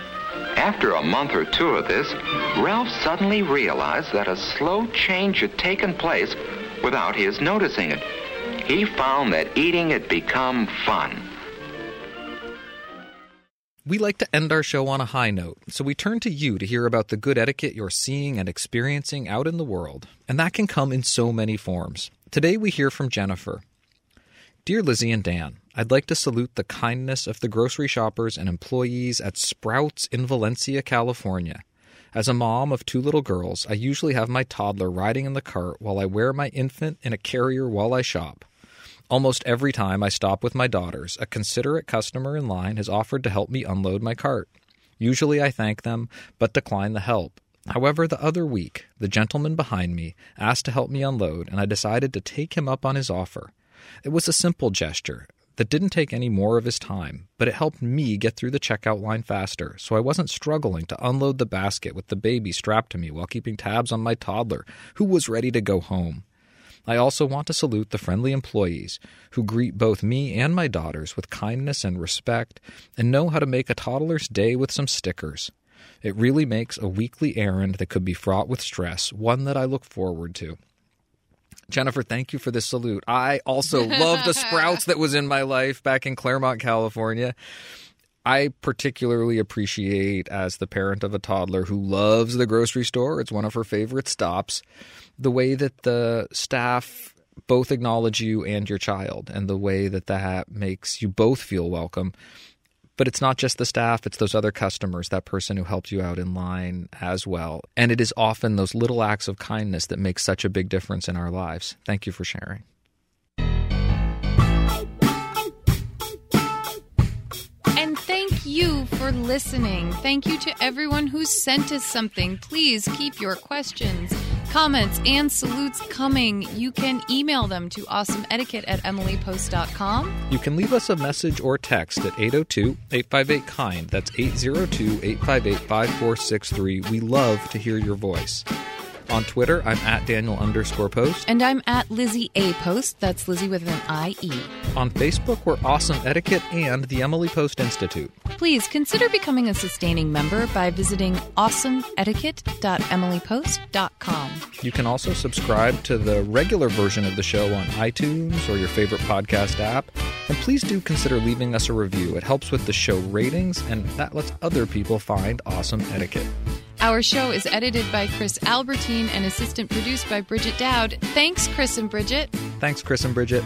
After 0.56 0.92
a 0.92 1.02
month 1.02 1.32
or 1.32 1.44
two 1.44 1.70
of 1.70 1.88
this, 1.88 2.14
Ralph 2.60 2.88
suddenly 3.02 3.42
realized 3.42 4.14
that 4.14 4.28
a 4.28 4.38
slow 4.38 4.86
change 4.92 5.40
had 5.40 5.58
taken 5.58 5.96
place 5.96 6.36
without 6.84 7.16
his 7.16 7.42
noticing 7.42 7.90
it. 7.90 8.04
He 8.66 8.86
found 8.86 9.34
that 9.34 9.58
eating 9.58 9.90
had 9.90 10.08
become 10.08 10.68
fun. 10.86 11.28
We 13.88 13.98
like 13.98 14.20
to 14.20 14.36
end 14.36 14.52
our 14.52 14.62
show 14.62 14.88
on 14.88 15.02
a 15.02 15.06
high 15.06 15.32
note, 15.32 15.58
so 15.68 15.84
we 15.84 15.96
turn 15.96 16.20
to 16.20 16.30
you 16.30 16.60
to 16.60 16.66
hear 16.68 16.86
about 16.86 17.08
the 17.08 17.18
good 17.18 17.40
etiquette 17.40 17.74
you're 17.74 17.90
seeing 17.90 18.38
and 18.38 18.48
experiencing 18.48 19.28
out 19.28 19.48
in 19.48 19.58
the 19.58 19.64
world. 19.64 20.08
And 20.28 20.40
that 20.40 20.54
can 20.54 20.68
come 20.68 20.92
in 20.92 21.02
so 21.02 21.34
many 21.34 21.58
forms. 21.58 22.12
Today 22.30 22.58
we 22.58 22.72
hear 22.72 22.92
from 22.92 23.08
Jennifer. 23.08 23.62
Dear 24.66 24.84
Lizzie 24.84 25.12
and 25.12 25.24
Dan, 25.24 25.60
I'd 25.76 25.92
like 25.92 26.08
to 26.08 26.16
salute 26.16 26.56
the 26.56 26.66
kindness 26.66 27.26
of 27.26 27.40
the 27.40 27.48
grocery 27.48 27.88
shoppers 27.88 28.38
and 28.38 28.50
employees 28.50 29.22
at 29.22 29.38
Sprouts 29.38 30.08
in 30.08 30.28
Valencia, 30.28 30.82
California. 30.82 31.62
As 32.14 32.28
a 32.28 32.34
mom 32.34 32.74
of 32.74 32.86
two 32.86 33.00
little 33.00 33.22
girls, 33.22 33.66
I 33.70 33.74
usually 33.74 34.14
have 34.14 34.28
my 34.28 34.44
toddler 34.44 34.92
riding 34.92 35.26
in 35.26 35.34
the 35.34 35.42
cart 35.42 35.78
while 35.80 36.00
I 36.00 36.06
wear 36.06 36.34
my 36.34 36.50
infant 36.50 36.98
in 37.02 37.14
a 37.14 37.18
carrier 37.18 37.70
while 37.70 37.94
I 37.94 38.02
shop. 38.02 38.44
Almost 39.10 39.44
every 39.46 39.72
time 39.72 40.04
I 40.04 40.10
stop 40.10 40.44
with 40.44 40.54
my 40.54 40.68
daughters, 40.68 41.18
a 41.22 41.26
considerate 41.26 41.88
customer 41.88 42.36
in 42.36 42.50
line 42.50 42.76
has 42.76 42.90
offered 42.90 43.24
to 43.24 43.30
help 43.30 43.50
me 43.50 43.64
unload 43.64 44.04
my 44.04 44.16
cart. 44.16 44.50
Usually 45.00 45.42
I 45.42 45.50
thank 45.50 45.84
them, 45.84 46.10
but 46.40 46.52
decline 46.52 46.92
the 46.92 47.00
help, 47.00 47.40
However, 47.70 48.08
the 48.08 48.22
other 48.22 48.46
week, 48.46 48.86
the 48.98 49.08
gentleman 49.08 49.56
behind 49.56 49.96
me 49.96 50.16
asked 50.38 50.66
to 50.66 50.72
help 50.72 50.90
me 50.90 51.04
unload, 51.04 51.50
and 51.50 51.60
I 51.60 51.66
decided 51.66 52.14
to 52.14 52.22
take 52.22 52.56
him 52.56 52.68
up 52.70 52.86
on 52.86 52.96
his 52.96 53.10
offer. 53.10 53.52
It 54.04 54.10
was 54.10 54.28
a 54.28 54.34
simple 54.34 54.70
gesture 54.70 55.28
that 55.58 55.70
didn't 55.70 55.90
take 55.90 56.14
any 56.14 56.30
more 56.30 56.58
of 56.58 56.66
his 56.66 56.80
time, 56.80 57.28
but 57.38 57.48
it 57.48 57.56
helped 57.56 57.82
me 57.82 58.16
get 58.18 58.36
through 58.36 58.52
the 58.52 58.60
checkout 58.60 59.02
line 59.02 59.24
faster, 59.24 59.76
so 59.78 59.96
I 59.96 60.00
wasn't 60.00 60.30
struggling 60.30 60.86
to 60.86 61.08
unload 61.08 61.40
the 61.40 61.46
basket 61.46 61.96
with 61.96 62.08
the 62.08 62.16
baby 62.16 62.52
strapped 62.52 62.92
to 62.92 62.98
me 62.98 63.12
while 63.12 63.26
keeping 63.26 63.58
tabs 63.58 63.92
on 63.92 64.00
my 64.00 64.16
toddler, 64.16 64.66
who 64.96 65.06
was 65.06 65.30
ready 65.30 65.52
to 65.52 65.62
go 65.62 65.82
home. 65.82 66.24
I 66.86 66.96
also 66.96 67.26
want 67.26 67.48
to 67.48 67.54
salute 67.54 67.90
the 67.90 67.98
friendly 67.98 68.32
employees 68.32 69.00
who 69.32 69.44
greet 69.44 69.78
both 69.78 70.04
me 70.04 70.36
and 70.36 70.56
my 70.56 70.70
daughters 70.70 71.18
with 71.18 71.30
kindness 71.30 71.84
and 71.84 72.00
respect 72.00 72.62
and 72.96 73.12
know 73.12 73.28
how 73.28 73.40
to 73.40 73.46
make 73.46 73.70
a 73.70 73.76
toddler's 73.76 74.30
day 74.30 74.56
with 74.56 74.72
some 74.72 74.88
stickers. 74.88 75.52
It 76.02 76.16
really 76.16 76.46
makes 76.46 76.78
a 76.78 76.88
weekly 76.88 77.38
errand 77.38 77.76
that 77.76 77.90
could 77.90 78.06
be 78.06 78.14
fraught 78.14 78.48
with 78.48 78.62
stress 78.62 79.12
one 79.12 79.46
that 79.46 79.58
I 79.58 79.66
look 79.66 79.84
forward 79.84 80.36
to. 80.36 80.58
Jennifer, 81.70 82.02
thank 82.02 82.32
you 82.32 82.40
for 82.40 82.52
this 82.52 82.66
salute. 82.66 83.04
I 83.08 83.42
also 83.46 83.84
love 83.86 84.24
the 84.26 84.34
Sprouts 84.34 84.86
that 84.86 84.98
was 84.98 85.14
in 85.14 85.28
my 85.28 85.42
life 85.42 85.84
back 85.84 86.06
in 86.06 86.16
Claremont, 86.16 86.62
California. 86.62 87.36
I 88.26 88.50
particularly 88.62 89.40
appreciate, 89.40 90.28
as 90.28 90.58
the 90.58 90.68
parent 90.68 91.04
of 91.04 91.14
a 91.14 91.20
toddler 91.20 91.64
who 91.64 91.82
loves 91.82 92.36
the 92.36 92.46
grocery 92.46 92.84
store, 92.84 93.22
it's 93.22 93.32
one 93.32 93.46
of 93.46 93.54
her 93.54 93.64
favorite 93.64 94.08
stops, 94.08 94.62
the 95.18 95.32
way 95.32 95.56
that 95.56 95.84
the 95.84 96.28
staff 96.34 97.14
both 97.48 97.72
acknowledge 97.72 98.20
you 98.20 98.44
and 98.44 98.70
your 98.70 98.80
child, 98.80 99.32
and 99.34 99.48
the 99.48 99.58
way 99.58 99.88
that 99.88 100.08
that 100.08 100.52
makes 100.52 101.02
you 101.02 101.08
both 101.08 101.42
feel 101.42 101.70
welcome. 101.70 102.14
But 102.98 103.08
it's 103.08 103.22
not 103.22 103.38
just 103.38 103.60
the 103.60 103.66
staff, 103.66 104.06
it's 104.06 104.18
those 104.18 104.36
other 104.36 104.52
customers, 104.52 105.10
that 105.10 105.26
person 105.26 105.56
who 105.56 105.64
helped 105.64 105.92
you 105.92 106.02
out 106.02 106.20
in 106.20 106.34
line 106.34 106.90
as 107.00 107.26
well. 107.26 107.62
And 107.78 107.92
it 107.92 108.02
is 108.02 108.14
often 108.18 108.56
those 108.56 108.76
little 108.76 109.04
acts 109.04 109.28
of 109.28 109.38
kindness 109.38 109.86
that 109.88 110.00
make 110.00 110.20
such 110.20 110.44
a 110.44 110.50
big 110.50 110.68
difference 110.68 111.08
in 111.08 111.16
our 111.16 111.30
lives. 111.30 111.78
Thank 111.86 112.06
you 112.06 112.12
for 112.12 112.26
sharing. 112.26 112.64
And 117.78 117.98
thank 118.00 118.46
you 118.46 118.86
for 118.88 119.12
listening. 119.12 119.92
Thank 119.94 120.26
you 120.26 120.40
to 120.40 120.64
everyone 120.64 121.06
who 121.08 121.26
sent 121.26 121.72
us 121.72 121.86
something. 121.86 122.40
Please 122.40 122.90
keep 122.98 123.22
your 123.22 123.36
questions 123.36 124.12
comments, 124.52 125.00
and 125.06 125.32
salutes 125.32 125.82
coming. 125.88 126.44
You 126.56 126.72
can 126.72 127.02
email 127.10 127.48
them 127.48 127.70
to 127.70 127.82
awesomeetiquette 127.82 128.66
at 128.68 128.82
emilypost.com. 128.84 130.28
You 130.32 130.40
can 130.40 130.56
leave 130.56 130.74
us 130.74 130.90
a 130.90 130.96
message 130.96 131.40
or 131.40 131.58
text 131.58 132.00
at 132.00 132.20
802 132.20 132.78
858 132.92 133.48
KIND. 133.48 133.90
That's 133.90 134.12
802 134.18 135.00
858 135.04 135.60
5463. 135.60 136.82
We 136.92 137.00
love 137.00 137.50
to 137.50 137.58
hear 137.58 137.78
your 137.78 137.96
voice. 137.96 138.44
On 139.10 139.24
Twitter, 139.24 139.62
I'm 139.66 139.78
at 139.80 140.06
Daniel 140.06 140.38
underscore 140.38 140.90
post. 140.90 141.26
And 141.28 141.42
I'm 141.42 141.62
at 141.68 141.90
Lizzie 141.90 142.32
A 142.36 142.54
Post. 142.54 143.00
That's 143.00 143.28
Lizzie 143.28 143.48
with 143.48 143.68
an 143.68 143.82
I-E. 143.88 144.32
On 144.76 144.90
Facebook, 144.90 145.40
we're 145.46 145.58
Awesome 145.64 145.98
Etiquette 146.06 146.44
and 146.54 146.86
the 146.86 147.02
Emily 147.02 147.30
Post 147.30 147.60
Institute. 147.60 148.12
Please 148.26 148.68
consider 148.68 149.10
becoming 149.10 149.50
a 149.50 149.54
sustaining 149.54 150.12
member 150.12 150.48
by 150.48 150.70
visiting 150.70 151.16
awesomeetiquette.emilypost.com. 151.38 154.32
You 154.62 154.72
can 154.72 154.86
also 154.86 155.14
subscribe 155.14 155.82
to 155.84 155.98
the 155.98 156.24
regular 156.24 156.70
version 156.70 157.06
of 157.06 157.16
the 157.16 157.24
show 157.24 157.54
on 157.54 157.66
iTunes 157.68 158.50
or 158.50 158.58
your 158.58 158.68
favorite 158.68 159.02
podcast 159.02 159.60
app. 159.60 159.90
And 160.30 160.38
please 160.40 160.62
do 160.62 160.82
consider 160.82 161.18
leaving 161.18 161.56
us 161.56 161.70
a 161.70 161.74
review. 161.74 162.16
It 162.18 162.24
helps 162.24 162.52
with 162.52 162.66
the 162.66 162.74
show 162.74 162.98
ratings 163.00 163.62
and 163.70 163.86
that 163.98 164.14
lets 164.14 164.34
other 164.42 164.66
people 164.66 165.00
find 165.00 165.42
Awesome 165.46 165.82
Etiquette. 165.94 166.28
Our 166.80 167.02
show 167.02 167.32
is 167.32 167.46
edited 167.48 167.92
by 167.92 168.08
Chris 168.08 168.38
Albertine 168.44 169.10
and 169.10 169.26
assistant 169.26 169.70
produced 169.70 170.10
by 170.10 170.22
Bridget 170.22 170.58
Dowd. 170.58 170.98
Thanks, 171.02 171.48
Chris 171.48 171.78
and 171.78 171.90
Bridget. 171.90 172.30
Thanks, 172.60 172.84
Chris 172.84 173.04
and 173.04 173.16
Bridget. 173.16 173.44